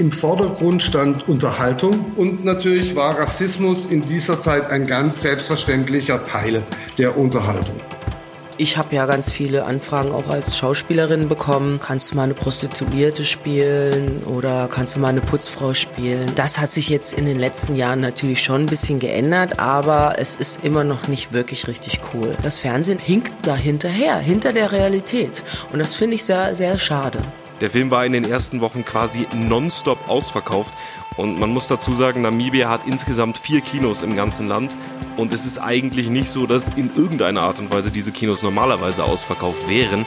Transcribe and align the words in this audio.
Im 0.00 0.12
Vordergrund 0.12 0.82
stand 0.82 1.28
Unterhaltung 1.28 2.12
und 2.16 2.42
natürlich 2.42 2.96
war 2.96 3.18
Rassismus 3.18 3.84
in 3.84 4.00
dieser 4.00 4.40
Zeit 4.40 4.70
ein 4.70 4.86
ganz 4.86 5.20
selbstverständlicher 5.20 6.22
Teil 6.22 6.62
der 6.96 7.18
Unterhaltung. 7.18 7.76
Ich 8.56 8.78
habe 8.78 8.94
ja 8.94 9.04
ganz 9.04 9.30
viele 9.30 9.66
Anfragen 9.66 10.12
auch 10.12 10.28
als 10.28 10.56
Schauspielerin 10.56 11.28
bekommen. 11.28 11.80
Kannst 11.80 12.12
du 12.12 12.16
mal 12.16 12.22
eine 12.22 12.32
Prostituierte 12.32 13.26
spielen 13.26 14.22
oder 14.24 14.70
kannst 14.72 14.96
du 14.96 15.00
mal 15.00 15.08
eine 15.08 15.20
Putzfrau 15.20 15.74
spielen? 15.74 16.32
Das 16.34 16.58
hat 16.58 16.70
sich 16.70 16.88
jetzt 16.88 17.12
in 17.12 17.26
den 17.26 17.38
letzten 17.38 17.76
Jahren 17.76 18.00
natürlich 18.00 18.42
schon 18.42 18.62
ein 18.62 18.66
bisschen 18.66 19.00
geändert, 19.00 19.58
aber 19.58 20.14
es 20.16 20.34
ist 20.34 20.64
immer 20.64 20.82
noch 20.82 21.08
nicht 21.08 21.34
wirklich 21.34 21.68
richtig 21.68 22.00
cool. 22.14 22.34
Das 22.42 22.58
Fernsehen 22.58 22.98
hinkt 22.98 23.34
da 23.46 23.54
hinterher, 23.54 24.16
hinter 24.18 24.54
der 24.54 24.72
Realität. 24.72 25.42
Und 25.74 25.78
das 25.78 25.94
finde 25.94 26.14
ich 26.14 26.24
sehr, 26.24 26.54
sehr 26.54 26.78
schade. 26.78 27.18
Der 27.60 27.68
Film 27.68 27.90
war 27.90 28.06
in 28.06 28.14
den 28.14 28.24
ersten 28.24 28.62
Wochen 28.62 28.86
quasi 28.86 29.26
nonstop 29.36 30.08
ausverkauft. 30.08 30.72
Und 31.18 31.38
man 31.38 31.50
muss 31.50 31.68
dazu 31.68 31.94
sagen, 31.94 32.22
Namibia 32.22 32.70
hat 32.70 32.86
insgesamt 32.86 33.36
vier 33.36 33.60
Kinos 33.60 34.00
im 34.00 34.16
ganzen 34.16 34.48
Land. 34.48 34.78
Und 35.18 35.34
es 35.34 35.44
ist 35.44 35.58
eigentlich 35.58 36.08
nicht 36.08 36.30
so, 36.30 36.46
dass 36.46 36.68
in 36.68 36.90
irgendeiner 36.96 37.42
Art 37.42 37.58
und 37.58 37.70
Weise 37.70 37.90
diese 37.90 38.12
Kinos 38.12 38.42
normalerweise 38.42 39.04
ausverkauft 39.04 39.68
wären. 39.68 40.06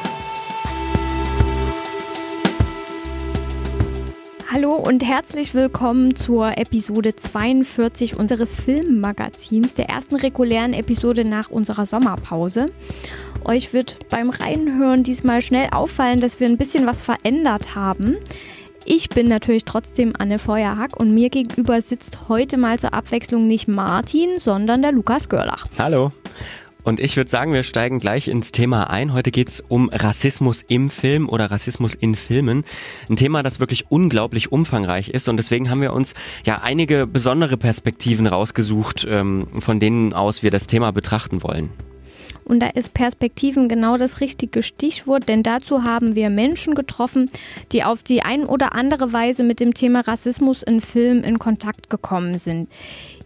Hallo 4.51 4.73
und 4.73 5.03
herzlich 5.03 5.53
willkommen 5.53 6.15
zur 6.15 6.57
Episode 6.57 7.15
42 7.15 8.17
unseres 8.17 8.55
Filmmagazins, 8.55 9.75
der 9.75 9.89
ersten 9.89 10.15
regulären 10.15 10.73
Episode 10.73 11.23
nach 11.23 11.51
unserer 11.51 11.85
Sommerpause. 11.85 12.65
Euch 13.45 13.73
wird 13.73 14.07
beim 14.09 14.29
Reinhören 14.29 15.03
diesmal 15.03 15.41
schnell 15.41 15.69
auffallen, 15.71 16.21
dass 16.21 16.39
wir 16.39 16.47
ein 16.47 16.57
bisschen 16.57 16.85
was 16.87 17.01
verändert 17.01 17.75
haben. 17.75 18.17
Ich 18.85 19.09
bin 19.09 19.27
natürlich 19.27 19.65
trotzdem 19.65 20.13
Anne 20.17 20.39
Feuerhack 20.39 20.97
und 20.97 21.13
mir 21.13 21.29
gegenüber 21.29 21.81
sitzt 21.81 22.29
heute 22.29 22.57
mal 22.57 22.79
zur 22.79 22.93
Abwechslung 22.93 23.47
nicht 23.47 23.67
Martin, 23.67 24.39
sondern 24.39 24.81
der 24.81 24.91
Lukas 24.91 25.29
Görlach. 25.29 25.65
Hallo. 25.77 26.11
Und 26.83 26.99
ich 26.99 27.15
würde 27.15 27.29
sagen, 27.29 27.53
wir 27.53 27.63
steigen 27.63 27.99
gleich 27.99 28.27
ins 28.27 28.51
Thema 28.51 28.89
ein. 28.89 29.13
Heute 29.13 29.31
geht 29.31 29.47
es 29.47 29.61
um 29.61 29.89
Rassismus 29.89 30.63
im 30.67 30.89
Film 30.89 31.29
oder 31.29 31.49
Rassismus 31.49 31.93
in 31.95 32.15
Filmen. 32.15 32.65
Ein 33.09 33.15
Thema, 33.15 33.41
das 33.41 33.61
wirklich 33.61 33.89
unglaublich 33.89 34.51
umfangreich 34.51 35.09
ist. 35.09 35.29
Und 35.29 35.37
deswegen 35.37 35.69
haben 35.69 35.81
wir 35.81 35.93
uns 35.93 36.13
ja 36.45 36.61
einige 36.61 37.07
besondere 37.07 37.55
Perspektiven 37.55 38.27
rausgesucht, 38.27 39.07
ähm, 39.09 39.47
von 39.59 39.79
denen 39.79 40.13
aus 40.13 40.43
wir 40.43 40.51
das 40.51 40.67
Thema 40.67 40.91
betrachten 40.91 41.41
wollen. 41.41 41.69
Und 42.45 42.61
da 42.61 42.67
ist 42.67 42.93
Perspektiven 42.93 43.69
genau 43.69 43.97
das 43.97 44.21
richtige 44.21 44.63
Stichwort, 44.63 45.29
denn 45.29 45.43
dazu 45.43 45.83
haben 45.83 46.15
wir 46.15 46.29
Menschen 46.29 46.75
getroffen, 46.75 47.29
die 47.71 47.83
auf 47.83 48.03
die 48.03 48.21
ein 48.21 48.45
oder 48.45 48.73
andere 48.73 49.13
Weise 49.13 49.43
mit 49.43 49.59
dem 49.59 49.73
Thema 49.73 50.01
Rassismus 50.01 50.63
in 50.63 50.81
Filmen 50.81 51.23
in 51.23 51.39
Kontakt 51.39 51.89
gekommen 51.89 52.39
sind. 52.39 52.69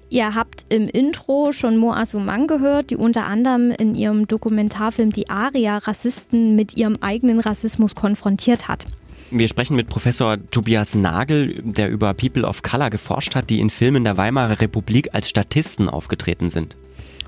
Ihr 0.10 0.36
habt 0.36 0.66
im 0.70 0.88
Intro 0.88 1.52
schon 1.52 1.76
Moa 1.78 2.06
Suman 2.06 2.48
gehört, 2.48 2.92
die 2.92 2.96
unter 2.96 3.26
anderem 3.26 3.72
in 3.72 3.94
ihrem 3.94 4.26
Dokumentarfilm 4.26 5.12
Die 5.12 5.30
Aria 5.30 5.80
Rassisten 5.80 6.56
mit 6.56 6.78
ihrem 6.78 6.98
eigenen 7.02 7.42
Rassismus 7.42 7.94
konfrontiert 7.94 8.70
hat. 8.70 8.86
Wir 9.30 9.50
sprechen 9.50 9.76
mit 9.76 9.90
Professor 9.90 10.38
Tobias 10.52 10.96
Nagel, 10.96 11.62
der 11.62 11.90
über 11.90 12.14
People 12.14 12.46
of 12.46 12.64
Color 12.64 12.90
geforscht 12.90 13.36
hat, 13.36 13.50
die 13.50 13.60
in 13.60 13.70
Filmen 13.70 14.06
der 14.06 14.16
Weimarer 14.16 14.62
Republik 14.62 15.10
als 15.12 15.28
Statisten 15.28 15.90
aufgetreten 15.90 16.50
sind. 16.50 16.78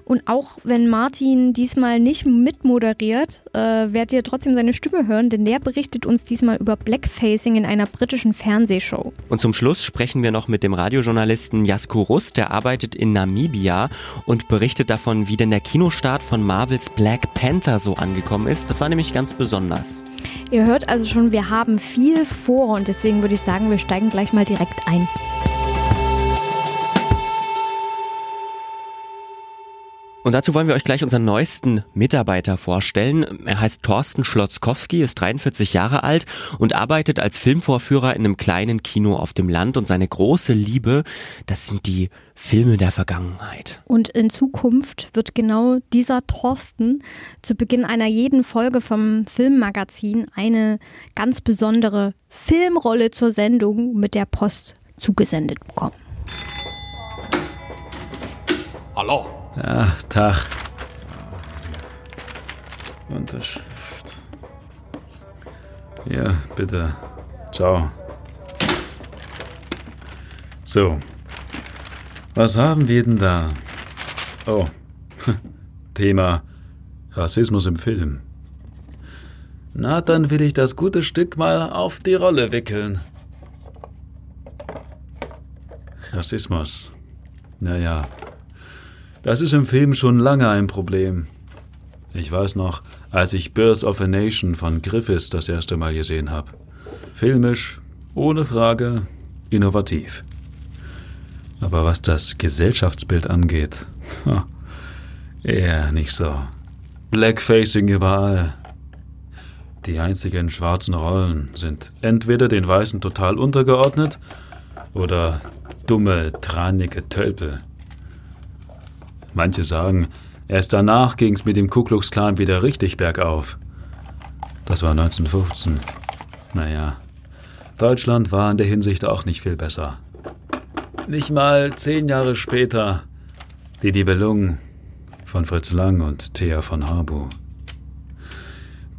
Und 0.09 0.27
auch 0.27 0.57
wenn 0.63 0.89
Martin 0.89 1.53
diesmal 1.53 1.99
nicht 1.99 2.25
mitmoderiert, 2.25 3.43
äh, 3.53 3.59
werdet 3.59 4.11
ihr 4.11 4.23
trotzdem 4.23 4.55
seine 4.55 4.73
Stimme 4.73 5.05
hören, 5.05 5.29
denn 5.29 5.45
der 5.45 5.59
berichtet 5.59 6.07
uns 6.07 6.23
diesmal 6.23 6.57
über 6.57 6.75
Blackfacing 6.75 7.55
in 7.55 7.63
einer 7.63 7.85
britischen 7.85 8.33
Fernsehshow. 8.33 9.13
Und 9.29 9.39
zum 9.39 9.53
Schluss 9.53 9.83
sprechen 9.83 10.23
wir 10.23 10.31
noch 10.31 10.47
mit 10.47 10.63
dem 10.63 10.73
Radiojournalisten 10.73 11.63
Jasko 11.63 12.01
Rus, 12.01 12.33
der 12.33 12.49
arbeitet 12.49 12.95
in 12.95 13.13
Namibia 13.13 13.91
und 14.25 14.47
berichtet 14.47 14.89
davon, 14.89 15.27
wie 15.27 15.37
denn 15.37 15.51
der 15.51 15.59
Kinostart 15.59 16.23
von 16.23 16.41
Marvels 16.41 16.89
Black 16.89 17.31
Panther 17.35 17.77
so 17.77 17.93
angekommen 17.93 18.47
ist. 18.47 18.67
Das 18.67 18.81
war 18.81 18.89
nämlich 18.89 19.13
ganz 19.13 19.33
besonders. 19.33 20.01
Ihr 20.49 20.65
hört 20.65 20.89
also 20.89 21.05
schon, 21.05 21.31
wir 21.31 21.51
haben 21.51 21.77
viel 21.77 22.25
vor 22.25 22.69
und 22.69 22.87
deswegen 22.87 23.21
würde 23.21 23.35
ich 23.35 23.41
sagen, 23.41 23.69
wir 23.69 23.77
steigen 23.77 24.09
gleich 24.09 24.33
mal 24.33 24.43
direkt 24.43 24.87
ein. 24.87 25.07
Und 30.21 30.33
dazu 30.33 30.53
wollen 30.53 30.67
wir 30.67 30.75
euch 30.75 30.83
gleich 30.83 31.01
unseren 31.01 31.23
neuesten 31.23 31.83
Mitarbeiter 31.93 32.57
vorstellen. 32.57 33.45
Er 33.45 33.61
heißt 33.61 33.83
Thorsten 33.83 34.25
Schlotzkowski, 34.25 35.01
ist 35.01 35.15
43 35.15 35.73
Jahre 35.73 36.03
alt 36.03 36.25
und 36.57 36.75
arbeitet 36.75 37.19
als 37.19 37.37
Filmvorführer 37.37 38.15
in 38.15 38.25
einem 38.25 38.35
kleinen 38.35 38.83
Kino 38.83 39.15
auf 39.15 39.33
dem 39.33 39.47
Land. 39.47 39.77
Und 39.77 39.87
seine 39.87 40.07
große 40.07 40.51
Liebe, 40.51 41.03
das 41.45 41.67
sind 41.67 41.85
die 41.85 42.09
Filme 42.35 42.75
der 42.75 42.91
Vergangenheit. 42.91 43.81
Und 43.85 44.09
in 44.09 44.29
Zukunft 44.29 45.09
wird 45.13 45.35
genau 45.35 45.79
dieser 45.93 46.25
Thorsten 46.27 47.01
zu 47.41 47.55
Beginn 47.55 47.85
einer 47.85 48.07
jeden 48.07 48.43
Folge 48.43 48.81
vom 48.81 49.25
Filmmagazin 49.25 50.27
eine 50.35 50.79
ganz 51.15 51.39
besondere 51.39 52.13
Filmrolle 52.27 53.11
zur 53.11 53.31
Sendung 53.31 53.95
mit 53.95 54.15
der 54.15 54.25
Post 54.25 54.75
zugesendet 54.99 55.65
bekommen. 55.65 55.95
Hallo. 58.97 59.38
Ja, 59.55 59.95
Tag. 60.09 60.45
Unterschrift. 63.09 64.13
Ja, 66.05 66.33
bitte. 66.55 66.95
Ciao. 67.51 67.91
So. 70.63 70.99
Was 72.35 72.57
haben 72.57 72.87
wir 72.87 73.03
denn 73.03 73.17
da? 73.17 73.49
Oh. 74.45 74.65
Thema 75.93 76.43
Rassismus 77.11 77.65
im 77.65 77.75
Film. 77.75 78.21
Na, 79.73 80.01
dann 80.01 80.29
will 80.29 80.41
ich 80.41 80.53
das 80.53 80.75
gute 80.75 81.03
Stück 81.03 81.37
mal 81.37 81.71
auf 81.71 81.99
die 81.99 82.13
Rolle 82.13 82.51
wickeln. 82.51 82.99
Rassismus. 86.11 86.91
Naja, 87.59 88.07
das 89.23 89.41
ist 89.41 89.53
im 89.53 89.65
Film 89.65 89.93
schon 89.93 90.19
lange 90.19 90.49
ein 90.49 90.67
Problem. 90.67 91.27
Ich 92.13 92.31
weiß 92.31 92.55
noch, 92.55 92.81
als 93.11 93.33
ich 93.33 93.53
Birth 93.53 93.83
of 93.83 94.01
a 94.01 94.07
Nation 94.07 94.55
von 94.55 94.81
Griffiths 94.81 95.29
das 95.29 95.49
erste 95.49 95.77
Mal 95.77 95.93
gesehen 95.93 96.31
habe. 96.31 96.51
Filmisch, 97.13 97.79
ohne 98.15 98.45
Frage, 98.45 99.03
innovativ. 99.49 100.23
Aber 101.61 101.83
was 101.83 102.01
das 102.01 102.37
Gesellschaftsbild 102.37 103.29
angeht, 103.29 103.85
eher 105.43 105.91
nicht 105.91 106.11
so. 106.11 106.33
Blackfacing 107.11 107.87
überall. 107.87 108.53
Die 109.85 109.99
einzigen 109.99 110.49
schwarzen 110.49 110.93
Rollen 110.93 111.49
sind 111.53 111.91
entweder 112.01 112.47
den 112.47 112.67
Weißen 112.67 113.01
total 113.01 113.37
untergeordnet 113.37 114.19
oder 114.93 115.41
dumme, 115.87 116.31
tranige 116.41 117.07
Tölpel. 117.09 117.59
Manche 119.39 119.63
sagen, 119.63 120.09
erst 120.49 120.73
danach 120.73 121.15
ging's 121.15 121.45
mit 121.45 121.55
dem 121.55 121.69
Ku 121.69 121.85
Klux 121.85 122.11
Klan 122.11 122.37
wieder 122.37 122.61
richtig 122.61 122.97
bergauf. 122.97 123.57
Das 124.65 124.83
war 124.83 124.91
1915. 124.91 125.79
Naja, 126.53 126.97
Deutschland 127.77 128.33
war 128.33 128.51
in 128.51 128.57
der 128.57 128.67
Hinsicht 128.67 129.05
auch 129.05 129.23
nicht 129.23 129.39
viel 129.39 129.55
besser. 129.55 129.97
Nicht 131.07 131.31
mal 131.31 131.73
zehn 131.73 132.09
Jahre 132.09 132.35
später 132.35 133.03
die 133.81 133.93
Nibelung 133.93 134.57
von 135.23 135.45
Fritz 135.45 135.71
Lang 135.71 136.01
und 136.01 136.33
Thea 136.33 136.61
von 136.61 136.89
Harbu. 136.89 137.29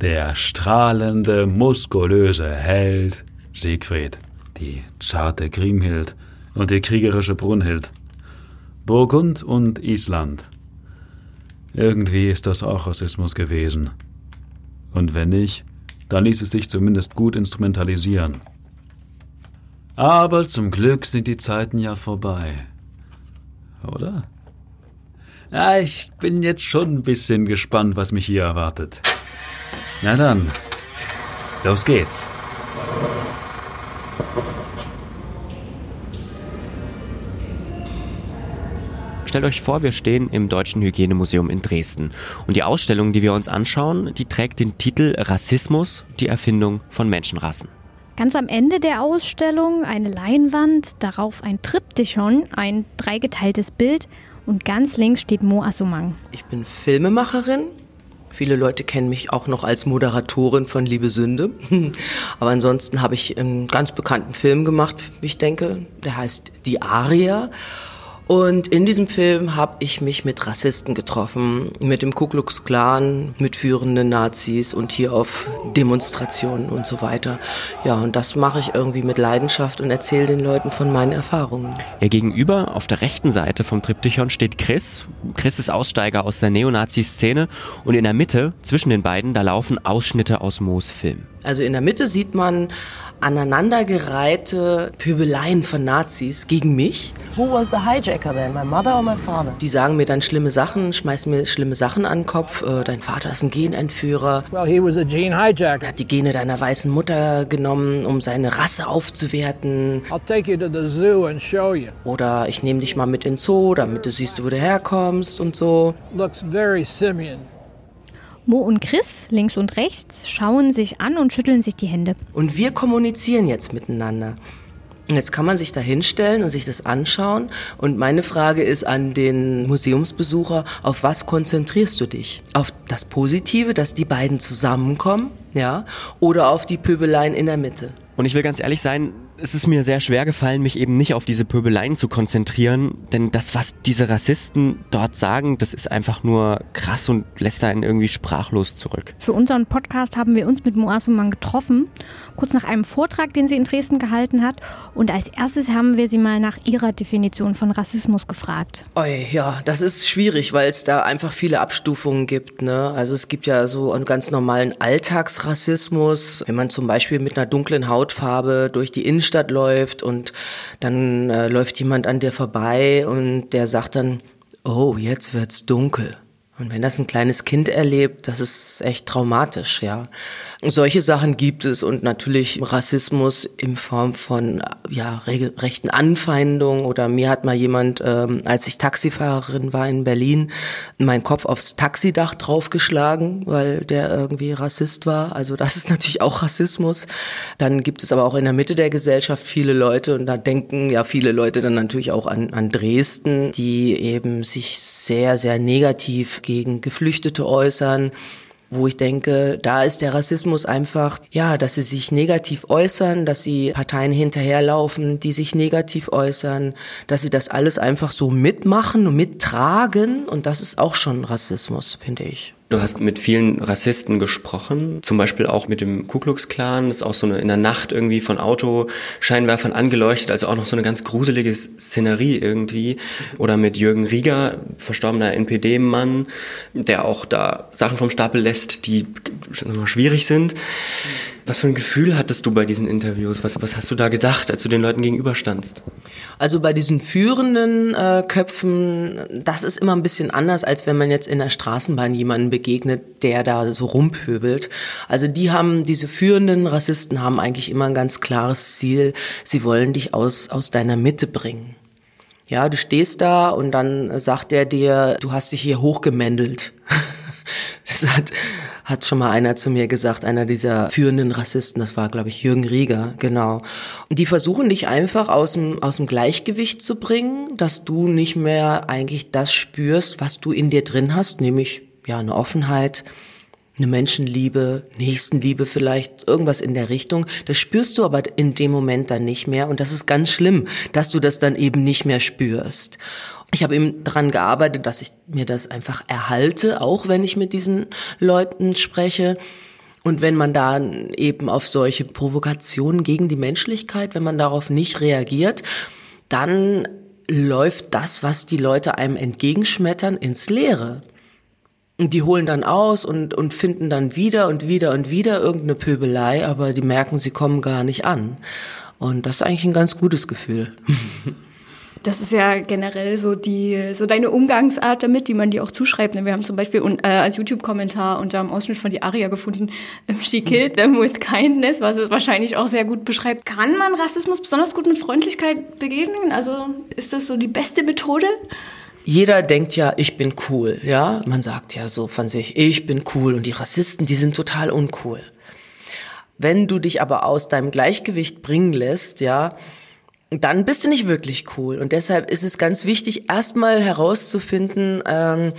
Der 0.01 0.35
strahlende, 0.37 1.47
muskulöse 1.47 2.51
Held 2.51 3.27
Siegfried, 3.53 4.17
die 4.57 4.85
zarte 5.01 5.51
Grimhild 5.51 6.17
und 6.55 6.71
die 6.71 6.81
kriegerische 6.81 7.35
Brunhild. 7.35 7.91
Burgund 8.91 9.45
und 9.45 9.79
Island. 9.79 10.43
Irgendwie 11.75 12.29
ist 12.29 12.49
das 12.49 12.65
auch 12.65 12.89
Rassismus 12.89 13.37
gewesen. 13.37 13.91
Und 14.93 15.15
wenn 15.15 15.29
nicht, 15.29 15.65
dann 16.09 16.25
ließ 16.25 16.43
es 16.43 16.51
sich 16.51 16.69
zumindest 16.69 17.15
gut 17.15 17.37
instrumentalisieren. 17.37 18.39
Aber 19.95 20.45
zum 20.49 20.73
Glück 20.73 21.07
sind 21.07 21.29
die 21.29 21.37
Zeiten 21.37 21.79
ja 21.79 21.95
vorbei. 21.95 22.67
Oder? 23.87 24.25
Ja, 25.53 25.79
ich 25.79 26.11
bin 26.19 26.43
jetzt 26.43 26.65
schon 26.65 26.95
ein 26.95 27.03
bisschen 27.03 27.45
gespannt, 27.45 27.95
was 27.95 28.11
mich 28.11 28.27
hier 28.27 28.43
erwartet. 28.43 29.03
Na 30.03 30.17
dann, 30.17 30.49
los 31.63 31.85
geht's. 31.85 32.27
Stellt 39.31 39.45
euch 39.45 39.61
vor, 39.61 39.85
wir 39.85 39.93
stehen 39.93 40.29
im 40.31 40.49
Deutschen 40.49 40.83
Hygienemuseum 40.83 41.51
in 41.51 41.63
Dresden. 41.63 42.11
Und 42.49 42.57
die 42.57 42.65
Ausstellung, 42.65 43.13
die 43.13 43.23
wir 43.23 43.33
uns 43.33 43.47
anschauen, 43.47 44.13
die 44.13 44.25
trägt 44.25 44.59
den 44.59 44.77
Titel 44.77 45.15
Rassismus, 45.17 46.05
die 46.19 46.27
Erfindung 46.27 46.81
von 46.91 47.09
Menschenrassen. 47.09 47.69
Ganz 48.17 48.35
am 48.35 48.49
Ende 48.49 48.81
der 48.81 49.03
Ausstellung 49.03 49.85
eine 49.85 50.11
Leinwand, 50.11 50.97
darauf 50.99 51.45
ein 51.45 51.63
Triptychon, 51.63 52.49
ein 52.57 52.87
dreigeteiltes 52.97 53.71
Bild 53.71 54.09
und 54.47 54.65
ganz 54.65 54.97
links 54.97 55.21
steht 55.21 55.45
Mo 55.45 55.63
Assumang. 55.63 56.17
Ich 56.33 56.45
bin 56.47 56.65
Filmemacherin. 56.65 57.67
Viele 58.31 58.57
Leute 58.57 58.83
kennen 58.83 59.09
mich 59.09 59.33
auch 59.33 59.47
noch 59.47 59.63
als 59.63 59.87
Moderatorin 59.87 60.67
von 60.67 60.87
Liebe 60.87 61.09
Sünde. 61.09 61.51
Aber 62.41 62.51
ansonsten 62.51 63.01
habe 63.01 63.15
ich 63.15 63.39
einen 63.39 63.69
ganz 63.69 63.93
bekannten 63.93 64.35
Film 64.35 64.65
gemacht, 64.65 64.97
wie 65.21 65.27
ich 65.27 65.39
denke. 65.39 65.87
Der 66.03 66.17
heißt 66.17 66.51
Die 66.67 66.83
Aria. 66.83 67.51
Und 68.31 68.69
in 68.69 68.87
diesem 68.87 69.09
Film 69.09 69.57
habe 69.57 69.79
ich 69.81 70.01
mich 70.01 70.25
mit 70.25 70.47
Rassisten 70.47 70.95
getroffen, 70.95 71.73
mit 71.81 72.01
dem 72.01 72.15
Ku 72.15 72.29
Klux 72.29 72.63
Klan, 72.63 73.35
mit 73.41 73.57
führenden 73.57 74.09
Nazis 74.09 74.73
und 74.73 74.93
hier 74.93 75.13
auf 75.13 75.51
Demonstrationen 75.77 76.69
und 76.69 76.87
so 76.87 77.03
weiter. 77.03 77.41
Ja, 77.85 77.97
und 77.97 78.15
das 78.15 78.37
mache 78.37 78.61
ich 78.61 78.73
irgendwie 78.73 79.03
mit 79.03 79.19
Leidenschaft 79.19 79.81
und 79.81 79.91
erzähle 79.91 80.27
den 80.27 80.39
Leuten 80.39 80.71
von 80.71 80.93
meinen 80.93 81.11
Erfahrungen. 81.11 81.75
Ja, 82.01 82.07
gegenüber 82.07 82.77
auf 82.77 82.87
der 82.87 83.01
rechten 83.01 83.33
Seite 83.33 83.65
vom 83.65 83.83
Triptychon 83.83 84.31
steht 84.31 84.59
Chris. 84.59 85.07
Chris 85.35 85.59
ist 85.59 85.69
Aussteiger 85.69 86.25
aus 86.25 86.39
der 86.39 86.51
Neonazi-Szene 86.51 87.49
und 87.85 87.95
in 87.95 88.05
der 88.05 88.15
Mitte, 88.15 88.53
zwischen 88.63 88.91
den 88.91 89.03
beiden, 89.03 89.35
da 89.35 89.43
laufen 89.43 89.85
Ausschnitte 89.85 90.41
aus 90.41 90.61
Moos 90.61 90.89
Film. 90.89 91.27
Also 91.43 91.63
in 91.63 91.73
der 91.73 91.81
Mitte 91.81 92.07
sieht 92.07 92.35
man 92.35 92.69
aneinandergereihte 93.21 94.93
Pöbeleien 94.99 95.63
von 95.63 95.85
Nazis 95.85 96.47
gegen 96.47 96.75
mich. 96.75 97.13
Who 97.37 97.53
was 97.53 97.71
the 97.71 97.77
hijacker 97.77 98.33
then, 98.33 98.53
my 98.53 98.65
mother 98.65 98.97
or 98.97 99.03
my 99.03 99.17
father? 99.17 99.53
Die 99.61 99.69
sagen 99.69 99.97
mir 99.97 100.05
dann 100.05 100.21
schlimme 100.21 100.51
Sachen, 100.51 100.93
schmeißen 100.93 101.31
mir 101.31 101.47
schlimme 101.47 101.75
Sachen 101.75 102.05
an 102.05 102.21
den 102.21 102.27
Kopf. 102.27 102.63
Äh, 102.63 102.85
dein 102.85 103.01
Vater 103.01 103.31
ist 103.31 103.43
ein 103.43 103.51
Genentführer. 103.51 104.45
Well, 104.51 104.67
he 104.67 104.83
was 104.83 104.97
a 104.97 105.05
gene 105.05 105.37
hijacker. 105.37 105.85
Er 105.85 105.89
hat 105.89 105.99
die 105.99 106.09
Gene 106.09 106.33
deiner 106.33 106.59
weißen 106.59 106.91
Mutter 106.91 107.45
genommen, 107.45 108.05
um 108.05 108.21
seine 108.21 108.59
Rasse 108.59 108.87
aufzuwerten. 108.89 110.03
I'll 110.11 110.21
take 110.27 110.51
you 110.51 110.57
to 110.59 110.69
the 110.69 110.89
zoo 110.89 111.27
and 111.27 111.41
show 111.41 111.75
you. 111.75 111.89
Oder 112.05 112.49
ich 112.49 112.63
nehme 112.63 112.81
dich 112.81 112.97
mal 112.97 113.07
mit 113.07 113.25
in 113.25 113.35
den 113.35 113.39
Zoo, 113.39 113.75
damit 113.75 114.07
du 114.07 114.11
siehst, 114.11 114.43
wo 114.45 114.49
du 114.49 114.57
herkommst 114.57 115.41
und 115.41 115.55
so. 115.55 115.95
Looks 116.15 116.45
very 116.51 116.85
simian. 116.85 117.39
Mo 118.47 118.59
und 118.59 118.81
Chris, 118.81 119.07
links 119.31 119.57
und 119.57 119.77
rechts, 119.77 120.29
schauen 120.29 120.73
sich 120.73 121.01
an 121.01 121.19
und 121.19 121.33
schütteln 121.33 121.63
sich 121.63 121.77
die 121.77 121.87
Hände. 121.87 122.15
Und 122.33 122.57
wir 122.57 122.71
kommunizieren 122.73 123.47
jetzt 123.47 123.73
miteinander. 123.73 124.37
Und 125.09 125.17
jetzt 125.17 125.33
kann 125.33 125.45
man 125.45 125.57
sich 125.57 125.73
da 125.73 125.81
hinstellen 125.81 126.43
und 126.43 126.51
sich 126.51 126.65
das 126.65 126.87
anschauen. 126.87 127.51
Und 127.79 127.99
meine 127.99 128.23
Frage 128.23 128.63
ist 128.63 128.87
an 128.87 129.13
den 129.13 129.67
Museumsbesucher, 129.67 130.65
auf 130.83 131.03
was 131.03 131.27
konzentrierst 131.27 132.01
du 132.01 132.07
dich? 132.07 132.43
Auf 132.53 132.73
das 132.87 133.05
Positive, 133.05 133.75
dass 133.75 133.93
die 133.93 134.05
beiden 134.05 134.39
zusammenkommen, 134.39 135.33
ja? 135.53 135.85
Oder 136.21 136.49
auf 136.49 136.65
die 136.65 136.79
Pöbeleien 136.79 137.35
in 137.35 137.47
der 137.47 137.57
Mitte? 137.57 137.93
Und 138.17 138.25
ich 138.25 138.35
will 138.35 138.43
ganz 138.43 138.61
ehrlich 138.61 138.81
sein, 138.81 139.13
es 139.43 139.55
ist 139.55 139.67
mir 139.67 139.85
sehr 139.85 140.01
schwer 140.01 140.25
gefallen, 140.25 140.63
mich 140.63 140.79
eben 140.79 140.97
nicht 140.97 141.15
auf 141.15 141.25
diese 141.25 141.45
Pöbeleien 141.45 141.97
zu 141.97 142.09
konzentrieren, 142.09 142.99
denn 143.13 143.31
das, 143.31 143.55
was 143.55 143.75
diese 143.83 144.09
Rassisten 144.09 144.85
dort 144.91 145.15
sagen, 145.15 145.59
das 145.59 145.73
ist 145.73 145.91
einfach 145.91 146.23
nur 146.23 146.61
krass 146.73 147.09
und 147.09 147.25
lässt 147.39 147.65
einen 147.65 147.83
irgendwie 147.83 148.09
sprachlos 148.09 148.77
zurück. 148.77 149.15
Für 149.19 149.33
unseren 149.33 149.67
Podcast 149.67 150.17
haben 150.17 150.35
wir 150.35 150.47
uns 150.47 150.65
mit 150.65 150.77
Moasuman 150.77 151.31
getroffen, 151.31 151.89
kurz 152.37 152.53
nach 152.53 152.65
einem 152.65 152.85
Vortrag, 152.85 153.33
den 153.33 153.49
sie 153.49 153.57
in 153.57 153.65
Dresden 153.65 153.99
gehalten 153.99 154.43
hat. 154.43 154.57
Und 154.95 155.11
als 155.11 155.29
erstes 155.29 155.71
haben 155.71 155.97
wir 155.97 156.09
sie 156.09 156.19
mal 156.19 156.41
nach 156.41 156.59
ihrer 156.65 156.93
Definition 156.93 157.55
von 157.55 157.71
Rassismus 157.71 158.27
gefragt. 158.27 158.85
Oi, 158.95 159.27
ja, 159.31 159.61
das 159.65 159.81
ist 159.81 160.09
schwierig, 160.09 160.53
weil 160.53 160.71
es 160.71 160.85
da 160.85 161.03
einfach 161.03 161.33
viele 161.33 161.61
Abstufungen 161.61 162.27
gibt. 162.27 162.63
Ne? 162.63 162.93
Also 162.95 163.15
es 163.15 163.29
gibt 163.29 163.47
ja 163.47 163.67
so 163.67 163.93
einen 163.93 164.05
ganz 164.05 164.31
normalen 164.31 164.81
Alltagsrassismus, 164.81 166.45
wenn 166.47 166.55
man 166.55 166.71
zum 166.71 166.87
Beispiel 166.87 167.19
mit 167.19 167.37
einer 167.37 167.47
dunklen 167.47 167.89
Hautfarbe 167.89 168.71
durch 168.73 168.93
die 168.93 169.07
Innenstadt 169.07 169.30
Innenstadt 169.31 169.51
läuft 169.53 170.03
und 170.03 170.33
dann 170.81 171.31
äh, 171.31 171.47
läuft 171.47 171.79
jemand 171.79 172.09
an 172.09 172.19
dir 172.19 172.33
vorbei 172.33 173.07
und 173.07 173.51
der 173.51 173.69
sagt 173.69 173.95
dann, 173.95 174.23
oh, 174.65 174.97
jetzt 174.99 175.35
wird's 175.35 175.67
dunkel. 175.67 176.17
Und 176.61 176.71
wenn 176.71 176.83
das 176.83 176.99
ein 176.99 177.07
kleines 177.07 177.47
Kind 177.47 177.71
erlebt, 177.71 178.29
das 178.29 178.39
ist 178.39 178.83
echt 178.83 179.07
traumatisch, 179.07 179.83
ja. 179.83 180.09
Solche 180.63 181.01
Sachen 181.01 181.39
gibt 181.39 181.65
es 181.65 181.83
und 181.83 182.03
natürlich 182.03 182.61
Rassismus 182.63 183.49
in 183.57 183.77
Form 183.77 184.13
von 184.13 184.63
ja 184.91 185.23
regelrechten 185.27 185.89
Anfeindungen 185.89 186.85
oder 186.85 187.09
mir 187.09 187.31
hat 187.31 187.47
mal 187.47 187.55
jemand, 187.55 188.03
ähm, 188.05 188.43
als 188.45 188.67
ich 188.67 188.77
Taxifahrerin 188.77 189.73
war 189.73 189.89
in 189.89 190.05
Berlin, 190.05 190.51
meinen 190.99 191.23
Kopf 191.23 191.47
aufs 191.47 191.77
Taxidach 191.77 192.35
draufgeschlagen, 192.35 193.47
weil 193.47 193.79
der 193.79 194.11
irgendwie 194.11 194.53
Rassist 194.53 195.07
war. 195.07 195.35
Also 195.35 195.57
das 195.57 195.79
ist 195.79 195.89
natürlich 195.89 196.21
auch 196.21 196.43
Rassismus. 196.43 197.07
Dann 197.57 197.83
gibt 197.83 198.03
es 198.03 198.13
aber 198.13 198.25
auch 198.25 198.35
in 198.35 198.45
der 198.45 198.53
Mitte 198.53 198.75
der 198.75 198.91
Gesellschaft 198.91 199.47
viele 199.47 199.73
Leute 199.73 200.15
und 200.15 200.27
da 200.27 200.37
denken 200.37 200.91
ja 200.91 201.05
viele 201.05 201.33
Leute 201.33 201.63
dann 201.63 201.73
natürlich 201.73 202.13
auch 202.13 202.27
an, 202.27 202.53
an 202.53 202.69
Dresden, 202.69 203.51
die 203.53 203.99
eben 203.99 204.45
sich 204.45 204.79
sehr, 204.79 205.39
sehr 205.39 205.59
negativ 205.59 206.43
gegen 206.55 206.81
Geflüchtete 206.81 207.47
äußern 207.47 208.13
wo 208.71 208.87
ich 208.87 208.97
denke, 208.97 209.59
da 209.61 209.83
ist 209.83 210.01
der 210.01 210.15
Rassismus 210.15 210.65
einfach, 210.65 211.19
ja, 211.33 211.59
dass 211.59 211.75
sie 211.75 211.83
sich 211.83 212.13
negativ 212.13 212.67
äußern, 212.69 213.27
dass 213.27 213.43
sie 213.43 213.73
Parteien 213.73 214.13
hinterherlaufen, 214.13 215.19
die 215.19 215.33
sich 215.33 215.57
negativ 215.57 216.09
äußern, 216.13 216.75
dass 217.09 217.23
sie 217.23 217.31
das 217.31 217.49
alles 217.49 217.79
einfach 217.79 218.13
so 218.13 218.31
mitmachen 218.31 219.09
und 219.09 219.17
mittragen 219.17 220.29
und 220.29 220.47
das 220.47 220.61
ist 220.61 220.79
auch 220.79 220.95
schon 220.95 221.25
Rassismus, 221.25 221.99
finde 222.01 222.23
ich. 222.23 222.55
Du 222.71 222.81
hast 222.81 223.01
mit 223.01 223.19
vielen 223.19 223.61
Rassisten 223.61 224.21
gesprochen, 224.21 225.03
zum 225.03 225.19
Beispiel 225.19 225.47
auch 225.47 225.67
mit 225.67 225.81
dem 225.81 226.07
Ku 226.07 226.21
Klux 226.21 226.47
Klan, 226.47 226.87
das 226.87 226.99
ist 226.99 227.03
auch 227.03 227.15
so 227.15 227.27
eine, 227.27 227.39
in 227.41 227.49
der 227.49 227.57
Nacht 227.57 227.91
irgendwie 227.91 228.21
von 228.21 228.39
Autoscheinwerfern 228.39 229.73
angeleuchtet, 229.73 230.31
also 230.31 230.47
auch 230.47 230.55
noch 230.55 230.67
so 230.67 230.77
eine 230.77 230.83
ganz 230.83 231.03
gruselige 231.03 231.53
Szenerie 231.53 232.39
irgendwie. 232.39 232.99
Oder 233.39 233.57
mit 233.57 233.77
Jürgen 233.77 234.07
Rieger, 234.07 234.59
verstorbener 234.77 235.35
NPD-Mann, 235.35 236.29
der 236.73 237.07
auch 237.07 237.25
da 237.25 237.69
Sachen 237.73 237.97
vom 237.97 238.09
Stapel 238.09 238.41
lässt, 238.41 238.87
die 238.87 239.05
schwierig 239.53 240.27
sind. 240.27 240.55
Was 241.47 241.61
für 241.61 241.69
ein 241.69 241.75
Gefühl 241.75 242.17
hattest 242.17 242.47
du 242.47 242.51
bei 242.53 242.65
diesen 242.65 242.87
Interviews? 242.87 243.43
Was, 243.43 243.61
was 243.63 243.77
hast 243.77 243.91
du 243.91 243.95
da 243.95 244.09
gedacht, 244.09 244.51
als 244.51 244.63
du 244.63 244.69
den 244.69 244.83
Leuten 244.83 245.03
gegenüberstandst? 245.03 245.83
Also 246.39 246.61
bei 246.61 246.73
diesen 246.73 247.01
führenden 247.01 247.95
äh, 247.95 248.23
Köpfen, 248.27 249.21
das 249.45 249.65
ist 249.65 249.79
immer 249.79 249.97
ein 249.97 250.03
bisschen 250.03 250.31
anders, 250.31 250.65
als 250.65 250.87
wenn 250.87 250.97
man 250.97 251.11
jetzt 251.11 251.27
in 251.27 251.39
der 251.39 251.49
Straßenbahn 251.49 252.15
jemanden 252.15 252.51
begegnet, 252.51 253.23
der 253.23 253.43
da 253.43 253.73
so 253.73 253.87
rumpöbelt. 253.87 254.71
Also 255.09 255.27
die 255.27 255.51
haben, 255.51 255.85
diese 255.85 256.09
führenden 256.09 256.67
Rassisten 256.67 257.21
haben 257.21 257.41
eigentlich 257.41 257.71
immer 257.71 257.87
ein 257.87 257.95
ganz 257.95 258.21
klares 258.21 258.77
Ziel. 258.77 259.13
Sie 259.45 259.65
wollen 259.65 259.93
dich 259.93 260.15
aus, 260.15 260.51
aus 260.51 260.71
deiner 260.71 260.97
Mitte 260.97 261.27
bringen. 261.27 261.75
Ja, 262.49 262.69
du 262.69 262.77
stehst 262.77 263.21
da 263.21 263.51
und 263.51 263.71
dann 263.71 264.19
sagt 264.19 264.53
er 264.53 264.65
dir, 264.65 265.17
du 265.21 265.31
hast 265.31 265.53
dich 265.53 265.61
hier 265.61 265.81
hochgemändelt. 265.81 266.73
Das 267.87 268.07
hat, 268.07 268.31
hat 268.91 269.05
schon 269.05 269.19
mal 269.19 269.31
einer 269.31 269.57
zu 269.57 269.71
mir 269.71 269.89
gesagt, 269.89 270.25
einer 270.25 270.45
dieser 270.45 270.91
führenden 270.91 271.33
Rassisten, 271.33 271.81
das 271.81 271.97
war, 271.97 272.09
glaube 272.09 272.29
ich, 272.29 272.43
Jürgen 272.43 272.65
Rieger, 272.65 273.15
genau. 273.19 273.63
Und 274.09 274.19
die 274.19 274.27
versuchen 274.27 274.69
dich 274.69 274.89
einfach 274.89 275.29
aus 275.29 275.53
dem, 275.53 275.83
aus 275.83 275.97
dem 275.97 276.07
Gleichgewicht 276.07 276.83
zu 276.83 276.97
bringen, 276.97 277.57
dass 277.57 277.85
du 277.85 278.09
nicht 278.09 278.37
mehr 278.37 278.91
eigentlich 278.91 279.31
das 279.31 279.53
spürst, 279.53 280.21
was 280.21 280.41
du 280.41 280.53
in 280.53 280.71
dir 280.71 280.83
drin 280.83 281.15
hast, 281.15 281.41
nämlich 281.41 281.83
ja 282.07 282.19
eine 282.19 282.35
Offenheit, 282.35 283.05
eine 283.81 283.87
Menschenliebe, 283.87 284.83
Nächstenliebe 284.99 285.65
vielleicht, 285.65 286.29
irgendwas 286.29 286.61
in 286.61 286.75
der 286.75 286.91
Richtung. 286.91 287.27
Das 287.47 287.57
spürst 287.57 287.97
du 287.97 288.05
aber 288.05 288.23
in 288.37 288.55
dem 288.55 288.71
Moment 288.71 289.11
dann 289.11 289.25
nicht 289.25 289.47
mehr. 289.47 289.69
Und 289.69 289.81
das 289.81 289.93
ist 289.93 290.07
ganz 290.07 290.31
schlimm, 290.31 290.67
dass 290.93 291.11
du 291.11 291.19
das 291.19 291.39
dann 291.39 291.57
eben 291.57 291.83
nicht 291.83 292.05
mehr 292.05 292.21
spürst. 292.21 292.99
Ich 293.53 293.63
habe 293.63 293.75
eben 293.75 294.05
daran 294.05 294.31
gearbeitet, 294.31 294.87
dass 294.87 295.03
ich 295.03 295.13
mir 295.27 295.45
das 295.45 295.71
einfach 295.71 296.05
erhalte, 296.07 296.81
auch 296.81 297.09
wenn 297.09 297.25
ich 297.25 297.37
mit 297.37 297.53
diesen 297.53 297.87
Leuten 298.19 298.77
spreche. 298.77 299.37
Und 300.03 300.23
wenn 300.23 300.37
man 300.37 300.55
da 300.55 300.81
eben 300.81 301.49
auf 301.49 301.67
solche 301.67 302.05
Provokationen 302.05 303.03
gegen 303.03 303.29
die 303.29 303.37
Menschlichkeit, 303.37 304.15
wenn 304.15 304.23
man 304.23 304.39
darauf 304.39 304.71
nicht 304.71 305.01
reagiert, 305.01 305.63
dann 306.29 306.87
läuft 307.29 307.95
das, 307.95 308.23
was 308.23 308.47
die 308.47 308.57
Leute 308.57 308.99
einem 308.99 309.17
entgegenschmettern, 309.17 310.17
ins 310.17 310.49
Leere. 310.49 311.03
Und 311.99 312.15
die 312.15 312.23
holen 312.23 312.47
dann 312.47 312.65
aus 312.65 313.05
und, 313.05 313.35
und 313.35 313.53
finden 313.53 313.91
dann 313.91 314.17
wieder 314.17 314.49
und 314.49 314.67
wieder 314.67 314.93
und 314.93 315.11
wieder 315.11 315.41
irgendeine 315.41 315.75
Pöbelei, 315.75 316.47
aber 316.47 316.73
die 316.73 316.83
merken, 316.83 317.19
sie 317.19 317.31
kommen 317.31 317.61
gar 317.61 317.85
nicht 317.85 318.07
an. 318.07 318.39
Und 318.99 319.27
das 319.27 319.37
ist 319.37 319.43
eigentlich 319.43 319.65
ein 319.65 319.73
ganz 319.73 319.99
gutes 319.99 320.27
Gefühl. 320.29 320.73
Das 322.03 322.23
ist 322.23 322.33
ja 322.33 322.61
generell 322.61 323.19
so 323.19 323.35
die, 323.35 323.93
so 323.93 324.07
deine 324.07 324.31
Umgangsart 324.31 325.03
damit, 325.03 325.29
die 325.29 325.35
man 325.35 325.51
dir 325.51 325.63
auch 325.63 325.71
zuschreibt. 325.71 326.15
Wir 326.15 326.33
haben 326.33 326.43
zum 326.43 326.57
Beispiel 326.57 326.83
äh, 327.03 327.09
als 327.09 327.37
YouTube-Kommentar 327.37 328.21
unter 328.21 328.39
dem 328.39 328.51
Ausschnitt 328.51 328.79
von 328.79 328.91
die 328.91 329.03
Aria 329.03 329.29
gefunden, 329.29 329.71
ähm, 330.09 330.19
she 330.23 330.41
killed 330.41 330.77
them 330.79 330.99
with 330.99 331.21
kindness, 331.21 331.81
was 331.83 331.99
es 331.99 332.11
wahrscheinlich 332.11 332.57
auch 332.57 332.69
sehr 332.69 332.87
gut 332.87 333.05
beschreibt. 333.05 333.45
Kann 333.45 333.77
man 333.77 333.95
Rassismus 333.95 334.41
besonders 334.41 334.75
gut 334.75 334.87
mit 334.87 334.99
Freundlichkeit 334.99 335.79
begegnen? 335.79 336.33
Also 336.33 336.69
ist 336.97 337.13
das 337.13 337.27
so 337.27 337.37
die 337.37 337.49
beste 337.49 337.83
Methode? 337.83 338.27
Jeder 339.05 339.43
denkt 339.43 339.77
ja, 339.77 339.93
ich 339.97 340.17
bin 340.17 340.35
cool, 340.49 340.81
ja? 340.83 341.21
Man 341.27 341.43
sagt 341.43 341.75
ja 341.75 341.89
so 341.89 342.07
von 342.07 342.29
sich, 342.29 342.57
ich 342.57 342.87
bin 342.87 343.03
cool 343.15 343.35
und 343.35 343.45
die 343.45 343.51
Rassisten, 343.51 344.07
die 344.07 344.15
sind 344.15 344.35
total 344.35 344.71
uncool. 344.71 345.21
Wenn 346.39 346.67
du 346.67 346.79
dich 346.79 347.03
aber 347.03 347.27
aus 347.27 347.49
deinem 347.49 347.71
Gleichgewicht 347.71 348.41
bringen 348.41 348.73
lässt, 348.73 349.21
ja, 349.21 349.57
dann 350.31 350.65
bist 350.65 350.85
du 350.85 350.89
nicht 350.89 351.09
wirklich 351.09 351.57
cool. 351.59 351.79
Und 351.79 351.93
deshalb 351.93 352.31
ist 352.31 352.45
es 352.45 352.57
ganz 352.57 352.85
wichtig, 352.85 353.29
erstmal 353.29 353.83
herauszufinden, 353.83 355.03
ähm, 355.07 355.53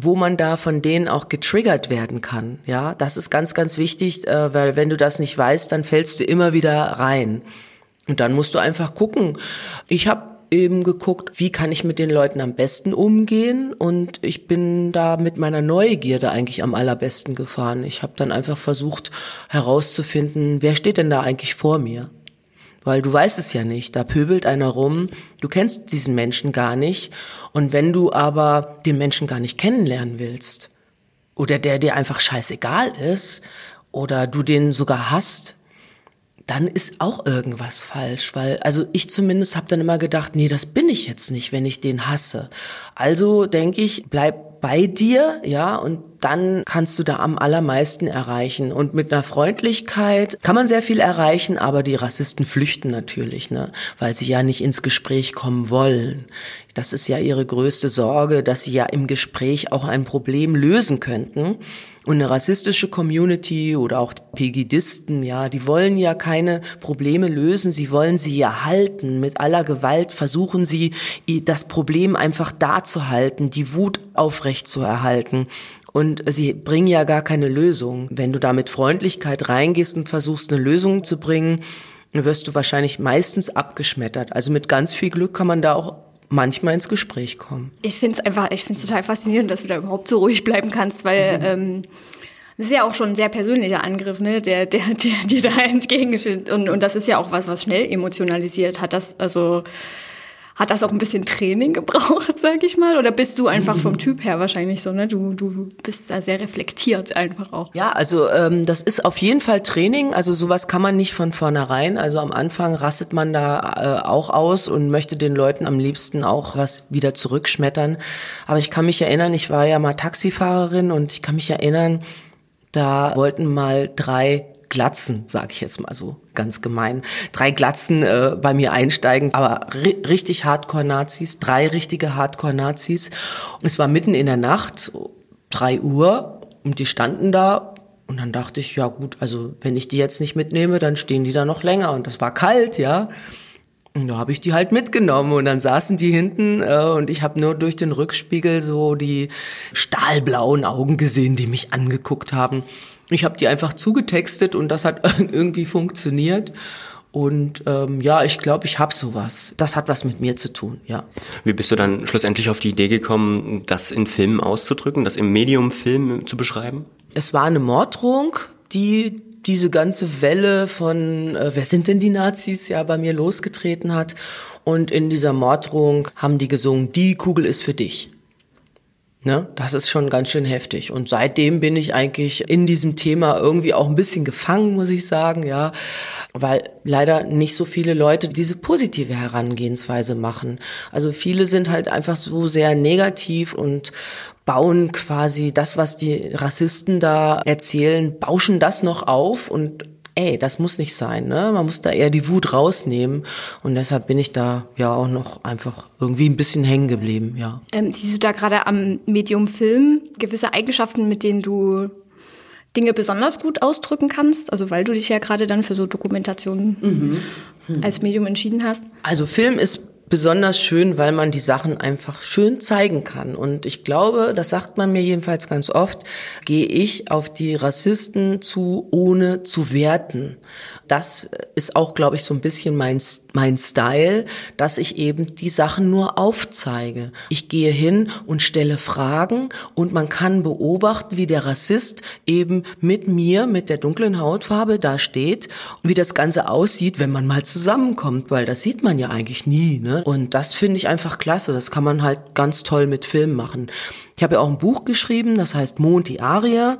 wo 0.00 0.16
man 0.16 0.36
da 0.36 0.56
von 0.56 0.82
denen 0.82 1.08
auch 1.08 1.28
getriggert 1.28 1.90
werden 1.90 2.20
kann. 2.20 2.58
Ja, 2.66 2.94
das 2.94 3.16
ist 3.16 3.30
ganz, 3.30 3.54
ganz 3.54 3.78
wichtig, 3.78 4.26
äh, 4.26 4.54
weil 4.54 4.76
wenn 4.76 4.90
du 4.90 4.96
das 4.96 5.18
nicht 5.18 5.36
weißt, 5.36 5.70
dann 5.70 5.84
fällst 5.84 6.20
du 6.20 6.24
immer 6.24 6.52
wieder 6.52 6.82
rein. 6.82 7.42
Und 8.08 8.20
dann 8.20 8.34
musst 8.34 8.54
du 8.54 8.58
einfach 8.58 8.94
gucken. 8.94 9.38
Ich 9.88 10.08
habe 10.08 10.34
eben 10.50 10.84
geguckt, 10.84 11.40
wie 11.40 11.50
kann 11.50 11.72
ich 11.72 11.84
mit 11.84 11.98
den 11.98 12.10
Leuten 12.10 12.40
am 12.40 12.54
besten 12.54 12.94
umgehen 12.94 13.72
und 13.72 14.20
ich 14.22 14.46
bin 14.46 14.92
da 14.92 15.16
mit 15.16 15.36
meiner 15.36 15.62
Neugierde 15.62 16.30
eigentlich 16.30 16.62
am 16.62 16.74
allerbesten 16.74 17.34
gefahren. 17.34 17.82
Ich 17.82 18.02
habe 18.02 18.12
dann 18.16 18.30
einfach 18.30 18.56
versucht 18.56 19.10
herauszufinden, 19.48 20.62
wer 20.62 20.76
steht 20.76 20.98
denn 20.98 21.10
da 21.10 21.20
eigentlich 21.20 21.54
vor 21.54 21.78
mir? 21.78 22.10
Weil 22.84 23.02
du 23.02 23.12
weißt 23.12 23.38
es 23.38 23.52
ja 23.54 23.64
nicht, 23.64 23.96
da 23.96 24.04
pöbelt 24.04 24.46
einer 24.46 24.68
rum, 24.68 25.08
du 25.40 25.48
kennst 25.48 25.90
diesen 25.90 26.14
Menschen 26.14 26.52
gar 26.52 26.76
nicht. 26.76 27.12
Und 27.52 27.72
wenn 27.72 27.92
du 27.92 28.12
aber 28.12 28.80
den 28.86 28.98
Menschen 28.98 29.26
gar 29.26 29.40
nicht 29.40 29.58
kennenlernen 29.58 30.18
willst 30.18 30.70
oder 31.34 31.58
der 31.58 31.78
dir 31.78 31.94
einfach 31.96 32.20
scheißegal 32.20 32.92
ist 33.00 33.42
oder 33.90 34.26
du 34.26 34.42
den 34.42 34.72
sogar 34.72 35.10
hast, 35.10 35.56
dann 36.46 36.66
ist 36.66 36.96
auch 36.98 37.24
irgendwas 37.24 37.82
falsch, 37.82 38.34
weil 38.34 38.58
also 38.58 38.84
ich 38.92 39.08
zumindest 39.08 39.56
habe 39.56 39.66
dann 39.68 39.80
immer 39.80 39.96
gedacht, 39.96 40.36
nee, 40.36 40.48
das 40.48 40.66
bin 40.66 40.88
ich 40.90 41.06
jetzt 41.06 41.30
nicht, 41.30 41.52
wenn 41.52 41.64
ich 41.64 41.80
den 41.80 42.06
hasse. 42.06 42.50
Also 42.94 43.46
denke 43.46 43.80
ich, 43.80 44.04
bleib 44.10 44.60
bei 44.60 44.86
dir, 44.86 45.40
ja, 45.44 45.76
und 45.76 46.13
dann 46.24 46.62
kannst 46.64 46.98
du 46.98 47.02
da 47.02 47.16
am 47.16 47.38
allermeisten 47.38 48.06
erreichen. 48.06 48.72
Und 48.72 48.94
mit 48.94 49.12
einer 49.12 49.22
Freundlichkeit 49.22 50.38
kann 50.42 50.54
man 50.54 50.66
sehr 50.66 50.82
viel 50.82 50.98
erreichen, 50.98 51.58
aber 51.58 51.82
die 51.82 51.94
Rassisten 51.94 52.46
flüchten 52.46 52.88
natürlich, 52.88 53.50
ne, 53.50 53.70
weil 53.98 54.14
sie 54.14 54.26
ja 54.26 54.42
nicht 54.42 54.62
ins 54.62 54.82
Gespräch 54.82 55.34
kommen 55.34 55.68
wollen. 55.68 56.24
Das 56.72 56.92
ist 56.92 57.06
ja 57.08 57.18
ihre 57.18 57.44
größte 57.44 57.88
Sorge, 57.88 58.42
dass 58.42 58.62
sie 58.62 58.72
ja 58.72 58.86
im 58.86 59.06
Gespräch 59.06 59.70
auch 59.70 59.84
ein 59.84 60.04
Problem 60.04 60.56
lösen 60.56 60.98
könnten. 60.98 61.58
Und 62.06 62.16
eine 62.16 62.28
rassistische 62.28 62.88
Community 62.88 63.76
oder 63.76 63.98
auch 63.98 64.12
Pegidisten, 64.34 65.22
ja, 65.22 65.48
die 65.48 65.66
wollen 65.66 65.96
ja 65.96 66.14
keine 66.14 66.60
Probleme 66.80 67.28
lösen, 67.28 67.72
sie 67.72 67.90
wollen 67.90 68.18
sie 68.18 68.36
ja 68.36 68.66
halten. 68.66 69.20
Mit 69.20 69.40
aller 69.40 69.64
Gewalt 69.64 70.12
versuchen 70.12 70.66
sie, 70.66 70.92
das 71.44 71.66
Problem 71.66 72.14
einfach 72.14 72.52
da 72.52 72.84
zu 72.84 73.08
halten, 73.08 73.48
die 73.48 73.72
Wut 73.72 74.00
aufrecht 74.12 74.68
zu 74.68 74.82
erhalten. 74.82 75.46
Und 75.96 76.24
sie 76.26 76.52
bringen 76.52 76.88
ja 76.88 77.04
gar 77.04 77.22
keine 77.22 77.48
Lösung. 77.48 78.08
Wenn 78.10 78.32
du 78.32 78.40
da 78.40 78.52
mit 78.52 78.68
Freundlichkeit 78.68 79.48
reingehst 79.48 79.96
und 79.96 80.08
versuchst, 80.08 80.52
eine 80.52 80.60
Lösung 80.60 81.04
zu 81.04 81.20
bringen, 81.20 81.60
wirst 82.12 82.48
du 82.48 82.54
wahrscheinlich 82.54 82.98
meistens 82.98 83.48
abgeschmettert. 83.48 84.34
Also 84.34 84.50
mit 84.50 84.68
ganz 84.68 84.92
viel 84.92 85.10
Glück 85.10 85.34
kann 85.34 85.46
man 85.46 85.62
da 85.62 85.74
auch 85.74 85.94
manchmal 86.28 86.74
ins 86.74 86.88
Gespräch 86.88 87.38
kommen. 87.38 87.70
Ich 87.80 87.96
finde 88.00 88.18
es 88.18 88.26
einfach, 88.26 88.50
ich 88.50 88.64
finde 88.64 88.80
es 88.80 88.86
total 88.86 89.04
faszinierend, 89.04 89.52
dass 89.52 89.62
du 89.62 89.68
da 89.68 89.76
überhaupt 89.76 90.08
so 90.08 90.18
ruhig 90.18 90.42
bleiben 90.42 90.72
kannst, 90.72 91.04
weil 91.04 91.38
mhm. 91.38 91.44
ähm, 91.44 91.82
das 92.56 92.66
ist 92.66 92.72
ja 92.72 92.84
auch 92.84 92.94
schon 92.94 93.10
ein 93.10 93.14
sehr 93.14 93.28
persönlicher 93.28 93.84
Angriff, 93.84 94.18
ne, 94.18 94.42
der, 94.42 94.66
der, 94.66 94.94
der 94.94 95.12
dir 95.26 95.42
da 95.42 95.56
entgegensteht. 95.62 96.50
Und, 96.50 96.68
und 96.68 96.82
das 96.82 96.96
ist 96.96 97.06
ja 97.06 97.18
auch 97.18 97.30
was, 97.30 97.46
was 97.46 97.62
schnell 97.62 97.88
emotionalisiert 97.88 98.80
hat. 98.80 98.92
Das, 98.92 99.14
also 99.20 99.62
hat 100.54 100.70
das 100.70 100.84
auch 100.84 100.92
ein 100.92 100.98
bisschen 100.98 101.24
Training 101.24 101.72
gebraucht, 101.72 102.34
sag 102.40 102.62
ich 102.62 102.76
mal? 102.76 102.96
Oder 102.96 103.10
bist 103.10 103.38
du 103.38 103.48
einfach 103.48 103.76
vom 103.76 103.98
Typ 103.98 104.22
her 104.22 104.38
wahrscheinlich 104.38 104.82
so, 104.82 104.92
ne? 104.92 105.08
Du, 105.08 105.34
du 105.34 105.68
bist 105.82 106.10
da 106.10 106.22
sehr 106.22 106.40
reflektiert 106.40 107.16
einfach 107.16 107.52
auch. 107.52 107.74
Ja, 107.74 107.90
also 107.92 108.30
ähm, 108.30 108.64
das 108.64 108.80
ist 108.80 109.04
auf 109.04 109.18
jeden 109.18 109.40
Fall 109.40 109.62
Training. 109.62 110.14
Also 110.14 110.32
sowas 110.32 110.68
kann 110.68 110.80
man 110.80 110.96
nicht 110.96 111.12
von 111.12 111.32
vornherein. 111.32 111.98
Also 111.98 112.20
am 112.20 112.30
Anfang 112.30 112.74
rastet 112.74 113.12
man 113.12 113.32
da 113.32 114.00
äh, 114.02 114.06
auch 114.06 114.30
aus 114.30 114.68
und 114.68 114.90
möchte 114.90 115.16
den 115.16 115.34
Leuten 115.34 115.66
am 115.66 115.78
liebsten 115.78 116.22
auch 116.22 116.56
was 116.56 116.84
wieder 116.88 117.14
zurückschmettern. 117.14 117.96
Aber 118.46 118.58
ich 118.58 118.70
kann 118.70 118.86
mich 118.86 119.02
erinnern, 119.02 119.34
ich 119.34 119.50
war 119.50 119.66
ja 119.66 119.80
mal 119.80 119.94
Taxifahrerin 119.94 120.92
und 120.92 121.12
ich 121.12 121.22
kann 121.22 121.34
mich 121.34 121.50
erinnern, 121.50 122.02
da 122.70 123.12
wollten 123.16 123.46
mal 123.46 123.90
drei 123.94 124.53
Glatzen, 124.74 125.24
sage 125.26 125.48
ich 125.52 125.60
jetzt 125.60 125.80
mal 125.80 125.94
so 125.94 126.16
ganz 126.34 126.60
gemein, 126.60 127.02
drei 127.32 127.50
Glatzen 127.50 128.02
äh, 128.02 128.36
bei 128.40 128.52
mir 128.52 128.72
einsteigen, 128.72 129.32
aber 129.32 129.72
ri 129.72 129.96
richtig 130.06 130.44
Hardcore-Nazis, 130.44 131.38
drei 131.38 131.68
richtige 131.68 132.14
Hardcore-Nazis. 132.14 133.08
Und 133.60 133.66
es 133.66 133.78
war 133.78 133.88
mitten 133.88 134.12
in 134.14 134.26
der 134.26 134.36
Nacht, 134.36 134.92
drei 135.48 135.80
Uhr, 135.80 136.42
und 136.64 136.78
die 136.78 136.86
standen 136.86 137.30
da 137.30 137.74
und 138.06 138.18
dann 138.18 138.32
dachte 138.32 138.60
ich, 138.60 138.76
ja 138.76 138.88
gut, 138.88 139.16
also 139.20 139.54
wenn 139.60 139.76
ich 139.76 139.88
die 139.88 139.96
jetzt 139.96 140.20
nicht 140.20 140.36
mitnehme, 140.36 140.78
dann 140.78 140.96
stehen 140.96 141.24
die 141.24 141.32
da 141.32 141.44
noch 141.44 141.62
länger. 141.62 141.92
Und 141.92 142.06
das 142.06 142.20
war 142.20 142.34
kalt, 142.34 142.78
ja. 142.78 143.08
Und 143.96 144.08
da 144.08 144.16
habe 144.16 144.32
ich 144.32 144.40
die 144.40 144.52
halt 144.52 144.72
mitgenommen 144.72 145.32
und 145.32 145.44
dann 145.44 145.60
saßen 145.60 145.96
die 145.96 146.10
hinten 146.10 146.60
äh, 146.60 146.84
und 146.96 147.08
ich 147.08 147.22
habe 147.22 147.40
nur 147.40 147.54
durch 147.54 147.76
den 147.76 147.92
Rückspiegel 147.92 148.60
so 148.60 148.96
die 148.96 149.28
stahlblauen 149.72 150.64
Augen 150.64 150.96
gesehen, 150.96 151.36
die 151.36 151.46
mich 151.46 151.72
angeguckt 151.72 152.32
haben. 152.32 152.64
Ich 153.14 153.24
habe 153.24 153.36
die 153.36 153.46
einfach 153.46 153.72
zugetextet 153.72 154.54
und 154.54 154.68
das 154.68 154.84
hat 154.84 155.00
irgendwie 155.32 155.64
funktioniert. 155.64 156.52
Und 157.12 157.62
ähm, 157.66 158.00
ja, 158.00 158.24
ich 158.24 158.38
glaube, 158.38 158.66
ich 158.66 158.80
habe 158.80 158.92
sowas. 158.92 159.54
Das 159.56 159.76
hat 159.76 159.88
was 159.88 160.02
mit 160.04 160.20
mir 160.20 160.34
zu 160.34 160.52
tun, 160.52 160.80
ja. 160.84 161.04
Wie 161.44 161.52
bist 161.52 161.70
du 161.70 161.76
dann 161.76 162.08
schlussendlich 162.08 162.50
auf 162.50 162.58
die 162.58 162.70
Idee 162.70 162.88
gekommen, 162.88 163.62
das 163.66 163.92
in 163.92 164.08
Filmen 164.08 164.40
auszudrücken, 164.40 165.04
das 165.04 165.16
im 165.16 165.32
Medium 165.32 165.70
Film 165.70 166.26
zu 166.26 166.36
beschreiben? 166.36 166.86
Es 167.14 167.32
war 167.32 167.44
eine 167.44 167.60
Morddrohung, 167.60 168.36
die 168.72 169.22
diese 169.46 169.70
ganze 169.70 170.22
Welle 170.22 170.66
von, 170.66 171.36
äh, 171.36 171.52
wer 171.54 171.64
sind 171.64 171.86
denn 171.86 172.00
die 172.00 172.10
Nazis, 172.10 172.68
ja 172.68 172.82
bei 172.82 172.98
mir 172.98 173.12
losgetreten 173.12 173.94
hat. 173.94 174.16
Und 174.64 174.90
in 174.90 175.08
dieser 175.08 175.32
Morddrohung 175.32 176.08
haben 176.16 176.38
die 176.38 176.48
gesungen, 176.48 176.90
die 176.90 177.14
Kugel 177.14 177.46
ist 177.46 177.62
für 177.62 177.74
dich. 177.74 178.10
Ne? 179.24 179.48
Das 179.54 179.72
ist 179.72 179.88
schon 179.88 180.10
ganz 180.10 180.28
schön 180.28 180.44
heftig. 180.44 180.92
Und 180.92 181.08
seitdem 181.08 181.58
bin 181.60 181.76
ich 181.76 181.94
eigentlich 181.94 182.48
in 182.50 182.66
diesem 182.66 182.94
Thema 182.94 183.38
irgendwie 183.38 183.72
auch 183.72 183.88
ein 183.88 183.94
bisschen 183.94 184.24
gefangen, 184.24 184.74
muss 184.74 184.90
ich 184.90 185.06
sagen, 185.06 185.44
ja. 185.44 185.72
Weil 186.34 186.70
leider 186.84 187.24
nicht 187.24 187.56
so 187.56 187.64
viele 187.64 187.94
Leute 187.94 188.28
diese 188.28 188.56
positive 188.56 189.14
Herangehensweise 189.14 190.14
machen. 190.14 190.58
Also 190.92 191.10
viele 191.10 191.46
sind 191.46 191.70
halt 191.70 191.88
einfach 191.88 192.16
so 192.16 192.46
sehr 192.46 192.74
negativ 192.74 193.54
und 193.54 193.92
bauen 194.44 194.92
quasi 194.92 195.52
das, 195.52 195.78
was 195.78 195.96
die 195.96 196.32
Rassisten 196.34 197.00
da 197.00 197.40
erzählen, 197.46 198.18
bauschen 198.18 198.60
das 198.60 198.82
noch 198.82 199.06
auf 199.06 199.50
und 199.50 199.84
ey, 200.14 200.38
das 200.38 200.58
muss 200.58 200.78
nicht 200.78 200.94
sein, 200.94 201.26
ne? 201.26 201.50
Man 201.52 201.66
muss 201.66 201.80
da 201.80 201.90
eher 201.90 202.10
die 202.10 202.28
Wut 202.28 202.52
rausnehmen. 202.52 203.24
Und 203.62 203.74
deshalb 203.74 204.06
bin 204.06 204.18
ich 204.18 204.32
da 204.32 204.66
ja 204.76 204.94
auch 204.94 205.08
noch 205.08 205.44
einfach 205.44 205.86
irgendwie 206.00 206.28
ein 206.28 206.36
bisschen 206.36 206.64
hängen 206.64 206.88
geblieben, 206.88 207.34
ja. 207.36 207.60
Ähm, 207.72 207.92
siehst 207.92 208.14
du 208.14 208.18
da 208.18 208.32
gerade 208.32 208.66
am 208.66 209.00
Medium 209.06 209.46
Film 209.46 210.02
gewisse 210.18 210.52
Eigenschaften, 210.52 211.08
mit 211.08 211.22
denen 211.22 211.42
du 211.42 211.88
Dinge 212.76 212.92
besonders 212.92 213.38
gut 213.38 213.62
ausdrücken 213.62 214.08
kannst? 214.08 214.52
Also 214.52 214.70
weil 214.70 214.84
du 214.84 214.92
dich 214.92 215.08
ja 215.08 215.18
gerade 215.18 215.46
dann 215.46 215.62
für 215.62 215.74
so 215.74 215.86
Dokumentationen 215.86 216.76
mhm. 216.80 217.82
Als 217.82 218.02
Medium 218.02 218.26
entschieden 218.26 218.62
hast. 218.62 218.82
Also 219.02 219.24
Film 219.24 219.58
ist 219.58 219.80
besonders 220.14 220.60
schön, 220.60 220.96
weil 220.96 221.10
man 221.10 221.32
die 221.32 221.40
Sachen 221.40 221.76
einfach 221.76 222.22
schön 222.22 222.60
zeigen 222.60 223.02
kann. 223.02 223.34
Und 223.34 223.66
ich 223.66 223.82
glaube, 223.82 224.32
das 224.32 224.48
sagt 224.48 224.78
man 224.78 224.92
mir 224.92 225.02
jedenfalls 225.02 225.48
ganz 225.48 225.70
oft, 225.70 226.04
gehe 226.44 226.66
ich 226.66 227.10
auf 227.10 227.32
die 227.32 227.56
Rassisten 227.56 228.40
zu, 228.40 228.86
ohne 228.92 229.42
zu 229.42 229.72
werten. 229.72 230.36
Das 230.86 231.28
ist 231.54 231.76
auch, 231.76 231.94
glaube 231.94 232.16
ich, 232.16 232.22
so 232.24 232.34
ein 232.34 232.40
bisschen 232.40 232.76
mein, 232.76 233.00
mein 233.32 233.56
Style, 233.56 234.26
dass 234.56 234.78
ich 234.78 234.98
eben 234.98 235.34
die 235.34 235.48
Sachen 235.48 235.90
nur 235.90 236.18
aufzeige. 236.18 237.10
Ich 237.30 237.48
gehe 237.48 237.72
hin 237.72 238.10
und 238.26 238.42
stelle 238.42 238.76
Fragen 238.76 239.48
und 239.74 239.92
man 239.92 240.08
kann 240.08 240.42
beobachten, 240.42 241.16
wie 241.16 241.26
der 241.26 241.46
Rassist 241.46 242.02
eben 242.26 242.64
mit 242.80 243.08
mir, 243.08 243.46
mit 243.46 243.68
der 243.68 243.78
dunklen 243.78 244.20
Hautfarbe 244.20 244.78
da 244.78 244.98
steht 244.98 245.48
und 245.82 245.88
wie 245.88 245.94
das 245.94 246.14
Ganze 246.14 246.48
aussieht, 246.48 246.98
wenn 246.98 247.10
man 247.10 247.26
mal 247.26 247.44
zusammenkommt, 247.44 248.30
weil 248.30 248.44
das 248.44 248.62
sieht 248.62 248.82
man 248.82 248.98
ja 248.98 249.08
eigentlich 249.08 249.46
nie. 249.46 249.80
Ne? 249.80 250.03
Und 250.04 250.34
das 250.34 250.52
finde 250.52 250.76
ich 250.76 250.86
einfach 250.86 251.18
klasse. 251.18 251.54
Das 251.54 251.70
kann 251.70 251.82
man 251.82 252.02
halt 252.02 252.34
ganz 252.34 252.62
toll 252.62 252.86
mit 252.86 253.06
Film 253.06 253.32
machen. 253.32 253.70
Ich 254.16 254.22
habe 254.22 254.34
ja 254.34 254.40
auch 254.40 254.48
ein 254.48 254.58
Buch 254.58 254.84
geschrieben, 254.84 255.34
das 255.34 255.54
heißt 255.54 255.80
Mond 255.80 256.08
die 256.08 256.20
Aria. 256.20 256.78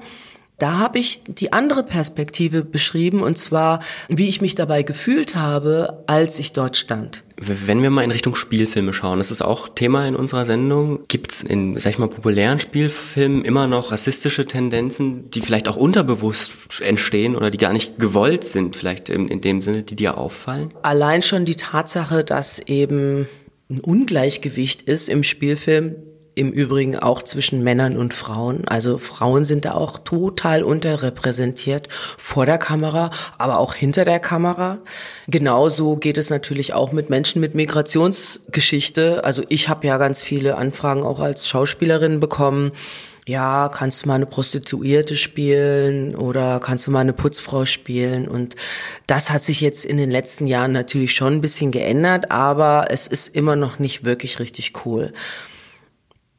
Da 0.58 0.78
habe 0.78 1.00
ich 1.00 1.22
die 1.26 1.52
andere 1.52 1.82
Perspektive 1.82 2.64
beschrieben, 2.64 3.22
und 3.22 3.36
zwar, 3.36 3.80
wie 4.08 4.28
ich 4.28 4.40
mich 4.40 4.54
dabei 4.54 4.84
gefühlt 4.84 5.34
habe, 5.34 6.04
als 6.06 6.38
ich 6.38 6.52
dort 6.52 6.76
stand. 6.76 7.24
Wenn 7.36 7.82
wir 7.82 7.90
mal 7.90 8.04
in 8.04 8.12
Richtung 8.12 8.36
Spielfilme 8.36 8.92
schauen, 8.92 9.18
das 9.18 9.32
ist 9.32 9.42
auch 9.42 9.68
Thema 9.68 10.06
in 10.06 10.14
unserer 10.14 10.44
Sendung. 10.44 11.00
Gibt 11.08 11.32
es 11.32 11.42
in, 11.42 11.76
sag 11.80 11.90
ich 11.90 11.98
mal, 11.98 12.08
populären 12.08 12.60
Spielfilmen 12.60 13.44
immer 13.44 13.66
noch 13.66 13.90
rassistische 13.90 14.46
Tendenzen, 14.46 15.28
die 15.30 15.40
vielleicht 15.40 15.68
auch 15.68 15.76
unterbewusst 15.76 16.80
entstehen 16.80 17.34
oder 17.34 17.50
die 17.50 17.58
gar 17.58 17.72
nicht 17.72 17.98
gewollt 17.98 18.44
sind, 18.44 18.76
vielleicht 18.76 19.08
in, 19.08 19.26
in 19.26 19.40
dem 19.40 19.60
Sinne, 19.60 19.82
die 19.82 19.96
dir 19.96 20.16
auffallen? 20.16 20.72
Allein 20.82 21.22
schon 21.22 21.44
die 21.44 21.56
Tatsache, 21.56 22.22
dass 22.22 22.60
eben 22.60 23.26
ein 23.68 23.80
Ungleichgewicht 23.80 24.82
ist 24.82 25.08
im 25.08 25.24
Spielfilm, 25.24 25.96
im 26.34 26.50
Übrigen 26.52 26.98
auch 26.98 27.22
zwischen 27.22 27.62
Männern 27.62 27.96
und 27.96 28.14
Frauen. 28.14 28.66
Also 28.66 28.98
Frauen 28.98 29.44
sind 29.44 29.64
da 29.64 29.72
auch 29.72 29.98
total 29.98 30.62
unterrepräsentiert 30.62 31.88
vor 31.90 32.46
der 32.46 32.58
Kamera, 32.58 33.10
aber 33.38 33.58
auch 33.58 33.74
hinter 33.74 34.04
der 34.04 34.20
Kamera. 34.20 34.78
Genauso 35.28 35.96
geht 35.96 36.18
es 36.18 36.30
natürlich 36.30 36.74
auch 36.74 36.92
mit 36.92 37.10
Menschen 37.10 37.40
mit 37.40 37.54
Migrationsgeschichte. 37.54 39.24
Also 39.24 39.42
ich 39.48 39.68
habe 39.68 39.86
ja 39.86 39.98
ganz 39.98 40.22
viele 40.22 40.56
Anfragen 40.56 41.04
auch 41.04 41.20
als 41.20 41.48
Schauspielerin 41.48 42.20
bekommen 42.20 42.72
ja, 43.26 43.70
kannst 43.72 44.02
du 44.02 44.08
mal 44.08 44.16
eine 44.16 44.26
Prostituierte 44.26 45.16
spielen 45.16 46.14
oder 46.14 46.60
kannst 46.60 46.86
du 46.86 46.90
mal 46.90 47.00
eine 47.00 47.14
Putzfrau 47.14 47.64
spielen? 47.64 48.28
Und 48.28 48.54
das 49.06 49.30
hat 49.30 49.42
sich 49.42 49.62
jetzt 49.62 49.86
in 49.86 49.96
den 49.96 50.10
letzten 50.10 50.46
Jahren 50.46 50.72
natürlich 50.72 51.14
schon 51.14 51.34
ein 51.34 51.40
bisschen 51.40 51.70
geändert, 51.70 52.30
aber 52.30 52.88
es 52.90 53.06
ist 53.06 53.34
immer 53.34 53.56
noch 53.56 53.78
nicht 53.78 54.04
wirklich 54.04 54.40
richtig 54.40 54.72
cool. 54.84 55.12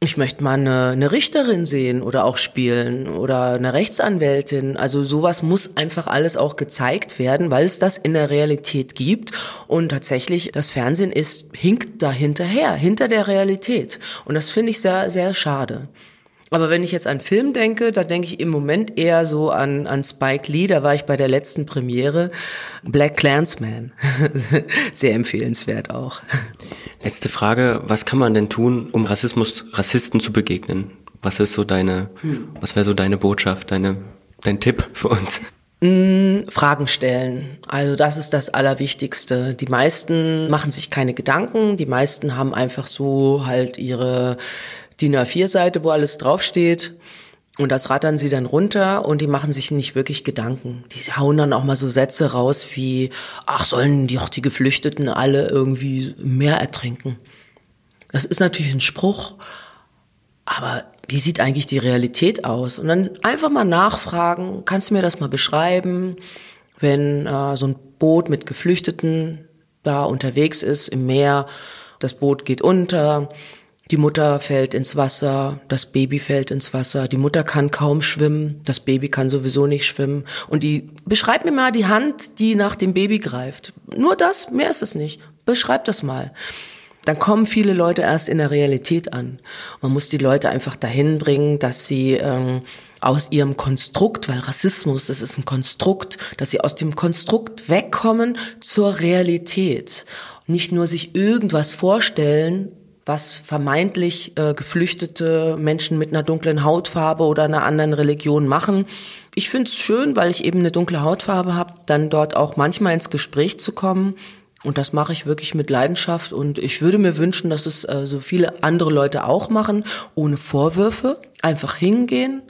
Ich 0.02 0.18
möchte 0.18 0.44
mal 0.44 0.54
eine, 0.54 0.90
eine 0.90 1.12
Richterin 1.12 1.66
sehen 1.66 2.04
oder 2.04 2.26
auch 2.26 2.38
spielen 2.38 3.08
oder 3.08 3.54
eine 3.54 3.74
Rechtsanwältin. 3.74 4.78
Also 4.78 5.02
sowas 5.02 5.42
muss 5.42 5.78
einfach 5.78 6.06
alles 6.06 6.38
auch 6.38 6.58
gezeigt 6.58 7.18
werden, 7.18 7.50
weil 7.50 7.66
es 7.66 7.80
das 7.80 7.98
in 7.98 8.14
der 8.14 8.30
Realität 8.30 8.94
gibt. 8.94 9.32
Und 9.68 9.90
tatsächlich, 9.90 10.52
das 10.52 10.70
Fernsehen 10.70 11.12
ist, 11.12 11.56
hinkt 11.56 12.04
da 12.04 12.12
hinterher, 12.12 12.74
hinter 12.74 13.08
der 13.08 13.28
Realität. 13.28 14.00
Und 14.26 14.36
das 14.36 14.52
finde 14.52 14.72
ich 14.72 14.82
sehr, 14.82 15.10
sehr 15.10 15.34
schade. 15.34 15.88
Aber 16.56 16.70
wenn 16.70 16.84
ich 16.84 16.94
jetzt 16.94 17.06
an 17.06 17.20
Film 17.20 17.52
denke, 17.52 17.92
da 17.92 18.06
denke 18.06 18.30
ich 18.30 18.40
im 18.40 18.48
Moment 18.48 18.98
eher 18.98 19.26
so 19.26 19.50
an, 19.50 19.88
an 19.88 20.06
Spike 20.06 20.50
Lee, 20.50 20.68
da 20.68 20.84
war 20.84 20.96
ich 20.96 21.04
bei 21.04 21.18
der 21.18 21.28
letzten 21.28 21.66
Premiere, 21.66 22.32
Black 22.82 23.18
Clansman. 23.18 23.92
Sehr 24.94 25.16
empfehlenswert 25.16 25.90
auch. 25.90 26.22
Letzte 27.04 27.28
Frage, 27.28 27.82
was 27.88 28.06
kann 28.06 28.20
man 28.20 28.34
denn 28.34 28.48
tun, 28.48 28.88
um 28.94 29.04
Rassismus, 29.04 29.66
Rassisten 29.74 30.22
zu 30.22 30.32
begegnen? 30.32 30.92
Was 31.22 31.42
ist 31.42 31.52
so 31.52 31.66
deine, 31.66 32.10
hm. 32.22 32.48
was 32.62 32.78
wäre 32.78 32.86
so 32.86 32.94
deine 32.94 33.18
Botschaft, 33.18 33.72
deine, 33.72 33.98
dein 34.42 34.62
Tipp 34.62 34.88
für 34.94 35.10
uns? 35.10 35.42
Mm, 35.82 36.48
Fragen 36.48 36.88
stellen. 36.88 37.58
Also 37.68 37.98
das 37.98 38.16
ist 38.16 38.34
das 38.34 38.48
Allerwichtigste. 38.48 39.56
Die 39.56 39.68
meisten 39.68 40.50
machen 40.50 40.72
sich 40.72 40.90
keine 40.90 41.14
Gedanken, 41.14 41.76
die 41.76 41.86
meisten 41.86 42.38
haben 42.38 42.54
einfach 42.54 42.88
so 42.88 43.46
halt 43.46 43.78
ihre 43.78 44.38
DIN 45.02 45.16
A4-Seite, 45.16 45.84
wo 45.84 45.90
alles 45.90 46.18
draufsteht. 46.18 46.94
Und 47.58 47.72
das 47.72 47.90
rattern 47.90 48.18
sie 48.18 48.30
dann 48.30 48.46
runter 48.46 49.06
und 49.06 49.22
die 49.22 49.28
machen 49.28 49.52
sich 49.52 49.72
nicht 49.72 49.96
wirklich 49.96 50.26
Gedanken. 50.26 50.84
Die 50.92 51.00
hauen 51.14 51.38
dann 51.38 51.54
auch 51.54 51.64
mal 51.64 51.78
so 51.78 51.88
Sätze 51.88 52.34
raus 52.34 52.68
wie, 52.74 53.12
ach, 53.46 53.66
sollen 53.66 54.08
die 54.08 54.20
auch 54.20 54.28
die 54.28 54.42
Geflüchteten 54.42 55.08
alle 55.08 55.48
irgendwie 55.48 56.14
mehr 56.18 56.58
ertrinken? 56.58 57.18
Das 58.12 58.26
ist 58.26 58.42
natürlich 58.42 58.74
ein 58.74 58.82
Spruch, 58.82 59.36
aber 60.46 60.84
wie 61.08 61.20
sieht 61.20 61.40
eigentlich 61.40 61.68
die 61.68 61.78
Realität 61.78 62.44
aus? 62.44 62.78
Und 62.78 62.90
dann 62.90 63.12
einfach 63.24 63.50
mal 63.50 63.64
nachfragen, 63.64 64.64
kannst 64.66 64.90
du 64.90 64.94
mir 64.94 65.02
das 65.02 65.20
mal 65.20 65.30
beschreiben, 65.30 66.18
wenn 66.80 67.26
äh, 67.26 67.56
so 67.56 67.68
ein 67.68 67.76
Boot 68.00 68.30
mit 68.30 68.46
Geflüchteten 68.46 69.48
da 69.84 70.04
unterwegs 70.04 70.62
ist 70.62 70.90
im 70.90 71.06
Meer, 71.06 71.48
das 72.00 72.16
Boot 72.16 72.46
geht 72.46 72.62
unter, 72.62 73.30
die 73.92 73.98
Mutter 73.98 74.40
fällt 74.40 74.74
ins 74.74 74.96
Wasser, 74.96 75.62
das 75.68 75.86
Baby 75.86 76.18
fällt 76.18 76.50
ins 76.50 76.74
Wasser, 76.74 77.08
die 77.08 77.18
Mutter 77.18 77.44
kann 77.44 77.70
kaum 77.70 78.02
schwimmen, 78.02 78.62
das 78.66 78.80
Baby 78.80 79.10
kann 79.10 79.30
sowieso 79.30 79.68
nicht 79.68 79.86
schwimmen. 79.86 80.26
Und 80.48 80.64
die, 80.64 80.90
beschreib 81.06 81.46
mir 81.46 81.52
mal 81.52 81.72
die 81.72 81.86
Hand, 81.86 82.40
die 82.40 82.56
nach 82.56 82.76
dem 82.76 82.94
Baby 82.94 83.20
greift. 83.20 83.74
Nur 83.96 84.16
das, 84.16 84.50
mehr 84.50 84.72
ist 84.72 84.82
es 84.82 84.96
nicht. 84.96 85.22
Beschreib 85.46 85.86
das 85.86 86.02
mal. 86.02 86.32
Dann 87.06 87.20
kommen 87.20 87.46
viele 87.46 87.74
Leute 87.74 88.02
erst 88.02 88.28
in 88.28 88.40
der 88.40 88.50
Realität 88.50 89.14
an. 89.14 89.40
Man 89.82 89.94
muss 89.94 90.10
die 90.10 90.18
Leute 90.18 90.50
einfach 90.50 90.76
dahin 90.76 91.20
bringen, 91.20 91.60
dass 91.60 91.86
sie 91.86 92.14
ähm, 92.14 92.64
aus 93.00 93.28
ihrem 93.30 93.56
Konstrukt, 93.56 94.28
weil 94.28 94.40
Rassismus, 94.40 95.06
das 95.06 95.22
ist 95.22 95.38
ein 95.38 95.46
Konstrukt, 95.46 96.18
dass 96.38 96.50
sie 96.50 96.62
aus 96.62 96.74
dem 96.74 96.96
Konstrukt 96.96 97.70
wegkommen 97.70 98.40
zur 98.60 99.00
Realität. 99.00 100.06
Nicht 100.48 100.72
nur 100.72 100.88
sich 100.88 101.14
irgendwas 101.14 101.76
vorstellen, 101.76 102.72
was 103.06 103.36
vermeintlich 103.36 104.36
äh, 104.36 104.54
geflüchtete 104.56 105.58
Menschen 105.58 105.98
mit 105.98 106.10
einer 106.10 106.24
dunklen 106.24 106.64
Hautfarbe 106.64 107.24
oder 107.24 107.44
einer 107.44 107.64
anderen 107.64 107.94
Religion 107.94 108.48
machen. 108.48 108.88
Ich 109.36 109.50
finde 109.50 109.70
es 109.70 109.76
schön, 109.76 110.16
weil 110.16 110.32
ich 110.32 110.44
eben 110.44 110.60
eine 110.60 110.72
dunkle 110.72 111.02
Hautfarbe 111.02 111.54
habe, 111.54 111.76
dann 111.86 112.10
dort 112.10 112.36
auch 112.36 112.56
manchmal 112.56 112.94
ins 112.94 113.12
Gespräch 113.12 113.60
zu 113.60 113.74
kommen. 113.74 114.16
Und 114.64 114.80
das 114.80 114.94
mache 114.94 115.14
ich 115.14 115.28
wirklich 115.28 115.54
mit 115.54 115.70
Leidenschaft. 115.70 116.34
Und 116.34 116.58
ich 116.58 116.82
würde 116.82 116.98
mir 116.98 117.18
wünschen, 117.18 117.52
dass 117.52 117.68
es 117.68 117.84
äh, 117.84 118.08
so 118.08 118.20
viele 118.20 118.64
andere 118.64 118.92
Leute 118.92 119.26
auch 119.26 119.50
machen, 119.50 119.84
ohne 120.16 120.38
Vorwürfe, 120.38 121.22
einfach 121.44 121.76
hingehen, 121.76 122.42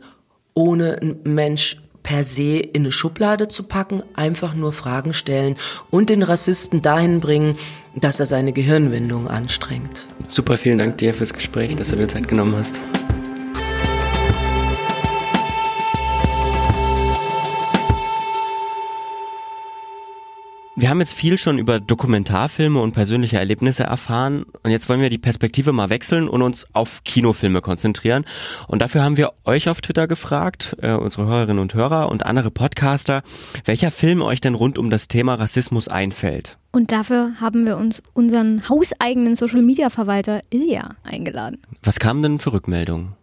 ohne 0.54 0.98
ein 1.02 1.20
Mensch 1.24 1.78
per 2.06 2.24
se 2.24 2.60
in 2.60 2.84
eine 2.84 2.92
Schublade 2.92 3.48
zu 3.48 3.64
packen, 3.64 4.04
einfach 4.14 4.54
nur 4.54 4.72
Fragen 4.72 5.14
stellen 5.14 5.58
und 5.90 6.10
den 6.10 6.22
Rassisten 6.22 6.84
dahin 6.84 7.20
bringen, 7.20 7.58
dass 7.96 8.20
er 8.20 8.26
seine 8.26 8.54
Gehirnwindung 8.54 9.28
anstrengt. 9.28 10.08
Super, 10.28 10.58
vielen 10.58 10.78
Dank 10.78 10.98
dir 10.98 11.14
fürs 11.14 11.34
Gespräch, 11.34 11.76
dass 11.76 11.90
du 11.90 11.98
dir 11.98 12.08
Zeit 12.08 12.28
genommen 12.28 12.56
hast. 12.58 12.80
Wir 20.78 20.90
haben 20.90 21.00
jetzt 21.00 21.14
viel 21.14 21.38
schon 21.38 21.58
über 21.58 21.80
Dokumentarfilme 21.80 22.82
und 22.82 22.92
persönliche 22.92 23.38
Erlebnisse 23.38 23.84
erfahren 23.84 24.46
und 24.62 24.72
jetzt 24.72 24.90
wollen 24.90 25.00
wir 25.00 25.10
die 25.10 25.18
Perspektive 25.18 25.72
mal 25.72 25.90
wechseln 25.90 26.28
und 26.28 26.42
uns 26.42 26.68
auf 26.74 27.02
Kinofilme 27.06 27.62
konzentrieren. 27.62 28.26
Und 28.68 28.82
dafür 28.82 29.02
haben 29.02 29.16
wir 29.16 29.32
euch 29.46 29.70
auf 29.70 29.80
Twitter 29.80 30.06
gefragt, 30.06 30.76
äh, 30.82 30.92
unsere 30.92 31.28
Hörerinnen 31.28 31.60
und 31.60 31.74
Hörer 31.76 32.10
und 32.10 32.26
andere 32.26 32.52
Podcaster, 32.52 33.24
welcher 33.64 33.90
Film 33.90 34.22
euch 34.22 34.42
denn 34.42 34.54
rund 34.54 34.78
um 34.78 34.90
das 34.90 35.08
Thema 35.08 35.36
Rassismus 35.36 35.88
einfällt. 35.88 36.58
Und 36.76 36.92
dafür 36.92 37.40
haben 37.40 37.66
wir 37.66 37.78
uns 37.78 38.04
unseren 38.12 38.68
hauseigenen 38.68 39.38
Social 39.38 39.62
Media 39.62 39.90
Verwalter 39.90 40.42
Ilja 40.50 40.96
eingeladen. 41.04 41.60
Was 41.82 42.00
kamen 42.00 42.22
denn 42.22 42.38
für 42.38 42.52
Rückmeldungen? 42.52 43.14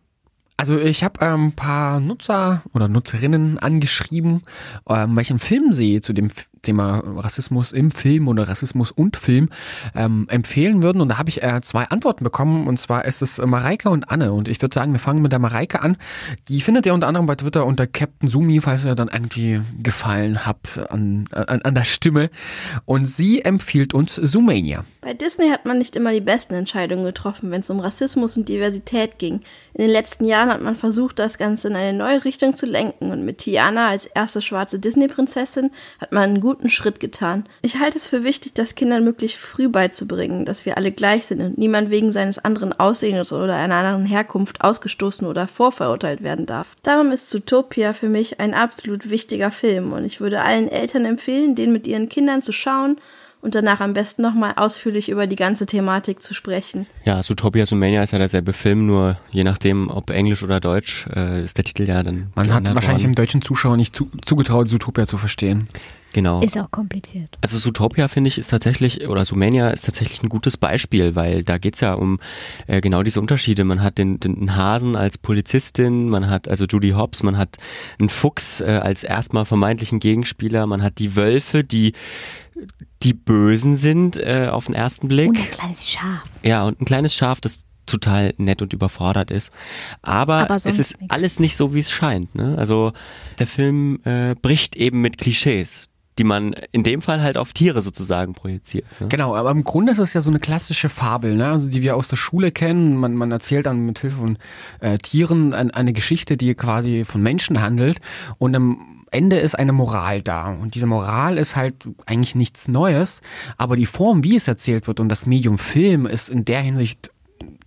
Also 0.56 0.78
ich 0.78 1.04
habe 1.04 1.20
ein 1.20 1.34
ähm, 1.34 1.52
paar 1.52 2.00
Nutzer 2.00 2.62
oder 2.72 2.88
Nutzerinnen 2.88 3.58
angeschrieben, 3.58 4.40
ähm, 4.88 5.16
welchen 5.16 5.38
Film 5.38 5.74
sie 5.74 6.00
zu 6.00 6.14
dem 6.14 6.30
Thema 6.62 7.02
Rassismus 7.04 7.72
im 7.72 7.90
Film 7.90 8.28
oder 8.28 8.48
Rassismus 8.48 8.90
und 8.90 9.16
Film 9.16 9.50
ähm, 9.94 10.26
empfehlen 10.28 10.82
würden. 10.82 11.00
Und 11.00 11.08
da 11.08 11.18
habe 11.18 11.28
ich 11.28 11.42
äh, 11.42 11.60
zwei 11.62 11.84
Antworten 11.84 12.24
bekommen. 12.24 12.66
Und 12.68 12.78
zwar 12.78 13.04
ist 13.04 13.20
es 13.20 13.38
Mareike 13.38 13.90
und 13.90 14.10
Anne. 14.10 14.32
Und 14.32 14.48
ich 14.48 14.62
würde 14.62 14.74
sagen, 14.74 14.92
wir 14.92 15.00
fangen 15.00 15.22
mit 15.22 15.32
der 15.32 15.38
Mareike 15.38 15.82
an. 15.82 15.96
Die 16.48 16.60
findet 16.60 16.86
ihr 16.86 16.94
unter 16.94 17.08
anderem 17.08 17.26
bei 17.26 17.34
Twitter 17.34 17.66
unter 17.66 17.86
Captain 17.86 18.28
Sumi, 18.28 18.60
falls 18.60 18.84
ihr 18.84 18.94
dann 18.94 19.08
irgendwie 19.12 19.60
gefallen 19.82 20.46
habt 20.46 20.78
an, 20.90 21.28
an, 21.32 21.62
an 21.62 21.74
der 21.74 21.84
Stimme. 21.84 22.30
Und 22.84 23.06
sie 23.06 23.42
empfiehlt 23.42 23.92
uns 23.92 24.14
Zoomania. 24.14 24.84
Bei 25.00 25.14
Disney 25.14 25.48
hat 25.48 25.66
man 25.66 25.78
nicht 25.78 25.96
immer 25.96 26.12
die 26.12 26.20
besten 26.20 26.54
Entscheidungen 26.54 27.04
getroffen, 27.04 27.50
wenn 27.50 27.60
es 27.60 27.70
um 27.70 27.80
Rassismus 27.80 28.36
und 28.36 28.48
Diversität 28.48 29.18
ging. 29.18 29.40
In 29.74 29.82
den 29.82 29.90
letzten 29.90 30.26
Jahren 30.26 30.48
hat 30.48 30.62
man 30.62 30.76
versucht, 30.76 31.18
das 31.18 31.38
Ganze 31.38 31.66
in 31.68 31.74
eine 31.74 31.96
neue 31.96 32.24
Richtung 32.24 32.54
zu 32.54 32.66
lenken. 32.66 33.10
Und 33.10 33.24
mit 33.24 33.38
Tiana 33.38 33.88
als 33.88 34.06
erste 34.06 34.40
schwarze 34.40 34.78
Disney-Prinzessin 34.78 35.70
hat 35.98 36.12
man 36.12 36.22
einen 36.22 36.40
guten 36.40 36.51
guten 36.52 36.68
Schritt 36.68 37.00
getan. 37.00 37.46
Ich 37.62 37.78
halte 37.78 37.96
es 37.96 38.06
für 38.06 38.24
wichtig, 38.24 38.52
das 38.52 38.74
Kindern 38.74 39.04
möglichst 39.04 39.38
früh 39.38 39.68
beizubringen, 39.70 40.44
dass 40.44 40.66
wir 40.66 40.76
alle 40.76 40.92
gleich 40.92 41.24
sind 41.24 41.40
und 41.40 41.56
niemand 41.56 41.88
wegen 41.88 42.12
seines 42.12 42.38
anderen 42.38 42.78
Aussehens 42.78 43.32
oder 43.32 43.54
einer 43.54 43.76
anderen 43.76 44.04
Herkunft 44.04 44.60
ausgestoßen 44.60 45.26
oder 45.26 45.48
vorverurteilt 45.48 46.22
werden 46.22 46.44
darf. 46.44 46.76
Darum 46.82 47.10
ist 47.10 47.30
Zootopia 47.30 47.94
für 47.94 48.10
mich 48.10 48.38
ein 48.38 48.52
absolut 48.52 49.08
wichtiger 49.08 49.50
Film 49.50 49.94
und 49.94 50.04
ich 50.04 50.20
würde 50.20 50.42
allen 50.42 50.68
Eltern 50.68 51.06
empfehlen, 51.06 51.54
den 51.54 51.72
mit 51.72 51.86
ihren 51.86 52.10
Kindern 52.10 52.42
zu 52.42 52.52
schauen 52.52 52.98
und 53.40 53.54
danach 53.54 53.80
am 53.80 53.94
besten 53.94 54.20
nochmal 54.20 54.52
ausführlich 54.56 55.08
über 55.08 55.26
die 55.26 55.36
ganze 55.36 55.64
Thematik 55.64 56.22
zu 56.22 56.34
sprechen. 56.34 56.86
Ja, 57.06 57.22
Zootopia 57.22 57.64
Zoomania 57.64 58.02
ist 58.02 58.12
ja 58.12 58.18
derselbe 58.18 58.52
Film, 58.52 58.84
nur 58.84 59.16
je 59.30 59.42
nachdem, 59.42 59.88
ob 59.88 60.10
Englisch 60.10 60.42
oder 60.42 60.60
Deutsch, 60.60 61.06
äh, 61.16 61.42
ist 61.42 61.56
der 61.56 61.64
Titel 61.64 61.88
ja 61.88 62.02
dann. 62.02 62.30
Man 62.34 62.52
hat 62.52 62.68
wahrscheinlich 62.74 63.04
worden. 63.04 63.14
dem 63.14 63.14
deutschen 63.14 63.40
Zuschauer 63.40 63.78
nicht 63.78 63.96
zu, 63.96 64.10
zugetraut, 64.22 64.68
Zootopia 64.68 65.06
zu 65.06 65.16
verstehen. 65.16 65.64
Genau. 66.12 66.40
Ist 66.42 66.58
auch 66.58 66.70
kompliziert. 66.70 67.36
Also 67.40 67.58
Zootopia 67.58 68.08
finde 68.08 68.28
ich 68.28 68.38
ist 68.38 68.48
tatsächlich, 68.48 69.08
oder 69.08 69.24
Zoomania 69.24 69.70
ist 69.70 69.84
tatsächlich 69.84 70.22
ein 70.22 70.28
gutes 70.28 70.56
Beispiel, 70.56 71.14
weil 71.14 71.42
da 71.44 71.58
geht's 71.58 71.80
ja 71.80 71.94
um 71.94 72.20
äh, 72.66 72.80
genau 72.80 73.02
diese 73.02 73.20
Unterschiede. 73.20 73.64
Man 73.64 73.82
hat 73.82 73.98
den, 73.98 74.20
den 74.20 74.54
Hasen 74.54 74.96
als 74.96 75.18
Polizistin, 75.18 76.08
man 76.08 76.28
hat 76.28 76.48
also 76.48 76.64
Judy 76.64 76.90
Hobbs, 76.90 77.22
man 77.22 77.38
hat 77.38 77.56
einen 77.98 78.08
Fuchs 78.08 78.60
äh, 78.60 78.64
als 78.64 79.04
erstmal 79.04 79.44
vermeintlichen 79.44 80.00
Gegenspieler, 80.00 80.66
man 80.66 80.82
hat 80.82 80.98
die 80.98 81.16
Wölfe, 81.16 81.64
die 81.64 81.92
die 83.02 83.14
Bösen 83.14 83.76
sind 83.76 84.16
äh, 84.18 84.48
auf 84.50 84.66
den 84.66 84.74
ersten 84.74 85.08
Blick. 85.08 85.30
Und 85.30 85.38
ein 85.38 85.50
kleines 85.50 85.88
Schaf. 85.88 86.24
Ja, 86.42 86.64
und 86.64 86.80
ein 86.80 86.84
kleines 86.84 87.14
Schaf, 87.14 87.40
das 87.40 87.64
total 87.86 88.32
nett 88.36 88.62
und 88.62 88.72
überfordert 88.72 89.30
ist. 89.30 89.52
Aber, 90.02 90.38
Aber 90.38 90.56
es 90.56 90.66
ist 90.66 91.00
nix. 91.00 91.12
alles 91.12 91.40
nicht 91.40 91.56
so, 91.56 91.74
wie 91.74 91.80
es 91.80 91.90
scheint. 91.90 92.34
Ne? 92.34 92.56
Also 92.56 92.92
der 93.38 93.46
Film 93.46 94.00
äh, 94.04 94.34
bricht 94.40 94.76
eben 94.76 95.00
mit 95.00 95.18
Klischees 95.18 95.88
die 96.18 96.24
man 96.24 96.54
in 96.72 96.82
dem 96.82 97.00
Fall 97.00 97.22
halt 97.22 97.36
auf 97.36 97.52
Tiere 97.52 97.80
sozusagen 97.80 98.34
projiziert. 98.34 98.84
Ne? 99.00 99.08
Genau, 99.08 99.34
aber 99.34 99.50
im 99.50 99.64
Grunde 99.64 99.92
ist 99.92 99.98
es 99.98 100.12
ja 100.12 100.20
so 100.20 100.30
eine 100.30 100.40
klassische 100.40 100.88
Fabel, 100.88 101.36
ne? 101.36 101.48
also 101.48 101.70
die 101.70 101.82
wir 101.82 101.96
aus 101.96 102.08
der 102.08 102.16
Schule 102.16 102.52
kennen. 102.52 102.96
Man, 102.96 103.14
man 103.14 103.30
erzählt 103.30 103.66
dann 103.66 103.86
mit 103.86 103.98
Hilfe 103.98 104.16
von 104.16 104.38
äh, 104.80 104.98
Tieren 104.98 105.54
ein, 105.54 105.70
eine 105.70 105.92
Geschichte, 105.92 106.36
die 106.36 106.54
quasi 106.54 107.04
von 107.04 107.22
Menschen 107.22 107.62
handelt 107.62 107.98
und 108.38 108.54
am 108.54 109.02
Ende 109.10 109.38
ist 109.38 109.58
eine 109.58 109.72
Moral 109.72 110.22
da. 110.22 110.52
Und 110.52 110.74
diese 110.74 110.86
Moral 110.86 111.36
ist 111.36 111.54
halt 111.54 111.74
eigentlich 112.06 112.34
nichts 112.34 112.66
Neues, 112.66 113.20
aber 113.58 113.76
die 113.76 113.86
Form, 113.86 114.24
wie 114.24 114.36
es 114.36 114.48
erzählt 114.48 114.86
wird 114.86 115.00
und 115.00 115.10
das 115.10 115.26
Medium 115.26 115.58
Film 115.58 116.06
ist 116.06 116.30
in 116.30 116.44
der 116.44 116.60
Hinsicht 116.60 117.10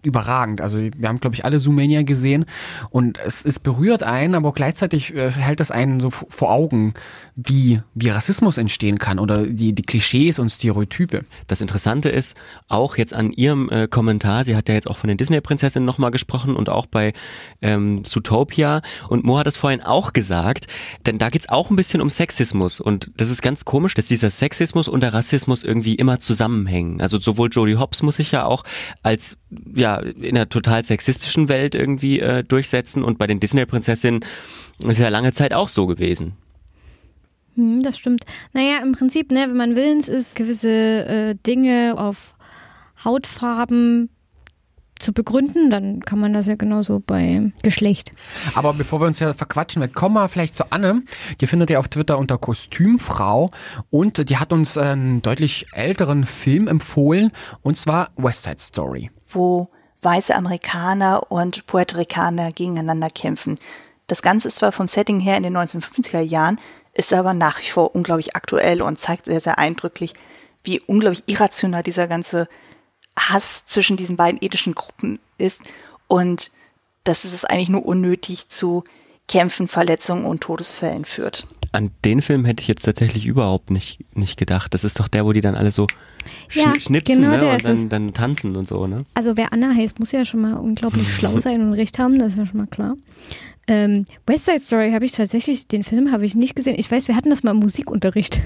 überragend. 0.05 0.61
Also 0.61 0.77
wir 0.77 1.09
haben, 1.09 1.19
glaube 1.19 1.35
ich, 1.35 1.45
alle 1.45 1.59
Zoomania 1.59 2.03
gesehen 2.03 2.45
und 2.89 3.17
es, 3.19 3.43
es 3.43 3.59
berührt 3.59 4.03
einen, 4.03 4.35
aber 4.35 4.53
gleichzeitig 4.53 5.15
äh, 5.15 5.31
hält 5.31 5.59
das 5.59 5.71
einen 5.71 5.99
so 5.99 6.09
vor 6.09 6.51
Augen, 6.51 6.93
wie, 7.35 7.81
wie 7.93 8.09
Rassismus 8.09 8.57
entstehen 8.57 8.97
kann 8.97 9.19
oder 9.19 9.45
die, 9.45 9.73
die 9.73 9.83
Klischees 9.83 10.39
und 10.39 10.49
Stereotype. 10.49 11.25
Das 11.47 11.59
Interessante 11.59 12.09
ist, 12.09 12.37
auch 12.69 12.95
jetzt 12.97 13.13
an 13.13 13.31
ihrem 13.33 13.69
äh, 13.69 13.87
Kommentar, 13.87 14.45
sie 14.45 14.55
hat 14.55 14.69
ja 14.69 14.75
jetzt 14.75 14.89
auch 14.89 14.97
von 14.97 15.09
den 15.09 15.17
Disney-Prinzessinnen 15.17 15.85
nochmal 15.85 16.11
gesprochen 16.11 16.55
und 16.55 16.69
auch 16.69 16.85
bei 16.85 17.13
ähm, 17.61 18.05
Zootopia 18.05 18.81
und 19.09 19.25
Mo 19.25 19.37
hat 19.37 19.47
es 19.47 19.57
vorhin 19.57 19.81
auch 19.81 20.13
gesagt, 20.13 20.67
denn 21.05 21.17
da 21.17 21.29
geht's 21.29 21.49
auch 21.49 21.69
ein 21.69 21.75
bisschen 21.75 22.01
um 22.01 22.09
Sexismus 22.09 22.79
und 22.79 23.11
das 23.17 23.29
ist 23.29 23.41
ganz 23.41 23.65
komisch, 23.65 23.95
dass 23.95 24.07
dieser 24.07 24.29
Sexismus 24.29 24.87
und 24.87 25.01
der 25.01 25.13
Rassismus 25.13 25.63
irgendwie 25.63 25.95
immer 25.95 26.19
zusammenhängen. 26.19 27.01
Also 27.01 27.19
sowohl 27.19 27.49
Jodie 27.51 27.77
Hobbs 27.77 28.01
muss 28.01 28.15
sich 28.15 28.31
ja 28.31 28.45
auch 28.45 28.63
als 29.03 29.37
ja 29.75 29.94
in 29.99 30.36
einer 30.36 30.49
total 30.49 30.84
sexistischen 30.84 31.49
Welt 31.49 31.75
irgendwie 31.75 32.19
äh, 32.19 32.43
durchsetzen 32.43 33.03
und 33.03 33.17
bei 33.17 33.27
den 33.27 33.39
Disney-Prinzessinnen 33.39 34.23
ist 34.88 34.99
ja 34.99 35.10
lange 35.10 35.34
Zeit 35.34 35.53
auch 35.53 35.69
so 35.69 35.88
gewesen. 35.88 36.34
Hm, 37.55 37.81
das 37.81 37.97
stimmt. 37.97 38.25
Naja, 38.53 38.79
im 38.84 38.91
Prinzip, 38.91 39.31
ne, 39.31 39.47
wenn 39.47 39.58
man 39.58 39.75
willens 39.75 40.08
ist, 40.08 40.36
gewisse 40.36 40.69
äh, 40.69 41.36
Dinge 41.45 41.95
auf 41.97 42.36
Hautfarben 43.03 44.10
zu 44.99 45.13
begründen, 45.13 45.69
dann 45.69 45.99
kann 45.99 46.19
man 46.19 46.34
das 46.34 46.47
ja 46.47 46.55
genauso 46.55 47.01
bei 47.05 47.51
Geschlecht. 47.63 48.12
Aber 48.55 48.73
bevor 48.73 49.01
wir 49.01 49.08
uns 49.08 49.19
ja 49.19 49.34
verquatschen, 49.34 49.81
wir 49.81 49.89
kommen 49.89 50.15
mal 50.15 50.27
vielleicht 50.27 50.55
zu 50.55 50.71
Anne. 50.71 51.03
Die 51.41 51.47
findet 51.47 51.69
ihr 51.69 51.79
auf 51.79 51.89
Twitter 51.89 52.17
unter 52.17 52.38
Kostümfrau 52.38 53.51
und 53.89 54.29
die 54.29 54.38
hat 54.38 54.53
uns 54.53 54.77
einen 54.77 55.21
deutlich 55.21 55.67
älteren 55.73 56.23
Film 56.23 56.67
empfohlen 56.67 57.31
und 57.62 57.77
zwar 57.77 58.12
West 58.15 58.43
Side 58.43 58.60
Story. 58.60 59.12
Wo 59.27 59.69
weiße 60.05 60.33
Amerikaner 60.33 61.31
und 61.31 61.67
Puerto 61.67 61.97
Ricaner 61.97 62.53
gegeneinander 62.53 63.09
kämpfen. 63.09 63.59
Das 64.07 64.21
Ganze 64.21 64.47
ist 64.47 64.57
zwar 64.57 64.71
vom 64.71 64.87
Setting 64.87 65.19
her 65.19 65.35
in 65.35 65.43
den 65.43 65.57
1950er 65.57 66.21
Jahren, 66.21 66.59
ist 66.93 67.11
aber 67.11 67.33
nach 67.33 67.59
wie 67.59 67.69
vor 67.69 67.93
unglaublich 67.93 68.35
aktuell 68.35 68.81
und 68.81 68.99
zeigt 68.99 69.25
sehr, 69.25 69.41
sehr 69.41 69.57
eindrücklich, 69.57 70.13
wie 70.63 70.79
unglaublich 70.79 71.23
irrational 71.25 71.83
dieser 71.83 72.07
ganze 72.07 72.47
Hass 73.17 73.65
zwischen 73.65 73.97
diesen 73.97 74.15
beiden 74.15 74.41
ethischen 74.41 74.75
Gruppen 74.75 75.19
ist 75.37 75.61
und 76.07 76.51
dass 77.03 77.23
es 77.23 77.45
eigentlich 77.45 77.69
nur 77.69 77.85
unnötig 77.85 78.49
zu 78.49 78.83
Kämpfen, 79.27 79.67
Verletzungen 79.67 80.25
und 80.25 80.41
Todesfällen 80.41 81.05
führt. 81.05 81.47
An 81.71 81.91
den 82.05 82.21
Film 82.21 82.45
hätte 82.45 82.61
ich 82.61 82.67
jetzt 82.67 82.83
tatsächlich 82.83 83.25
überhaupt 83.25 83.69
nicht, 83.69 83.99
nicht 84.15 84.38
gedacht. 84.38 84.73
Das 84.73 84.83
ist 84.83 84.99
doch 84.99 85.07
der, 85.07 85.25
wo 85.25 85.33
die 85.33 85.41
dann 85.41 85.55
alle 85.55 85.71
so 85.71 85.88
Ja, 86.53 86.73
sch 86.75 86.83
schnipsen 86.83 87.21
genau 87.21 87.38
ne? 87.38 87.51
und 87.51 87.65
dann, 87.65 87.89
dann 87.89 88.13
tanzen 88.13 88.55
und 88.55 88.67
so, 88.67 88.88
ne? 88.88 89.05
Also 89.13 89.35
wer 89.35 89.51
Anna 89.51 89.73
heißt, 89.73 89.99
muss 89.99 90.11
ja 90.11 90.23
schon 90.25 90.41
mal 90.41 90.53
unglaublich 90.53 91.13
schlau 91.13 91.39
sein 91.39 91.61
und 91.61 91.73
recht 91.73 91.99
haben, 91.99 92.19
das 92.19 92.33
ist 92.33 92.38
ja 92.38 92.45
schon 92.45 92.57
mal 92.57 92.67
klar. 92.67 92.95
Ähm, 93.67 94.05
West 94.27 94.45
Side 94.45 94.59
Story 94.61 94.91
habe 94.91 95.05
ich 95.05 95.11
tatsächlich, 95.11 95.67
den 95.67 95.83
Film 95.83 96.11
habe 96.11 96.23
ich 96.23 96.35
nicht 96.35 96.55
gesehen. 96.55 96.75
Ich 96.77 96.89
weiß, 96.89 97.07
wir 97.07 97.15
hatten 97.15 97.31
das 97.31 97.43
mal 97.43 97.51
im 97.51 97.57
Musikunterricht. 97.57 98.39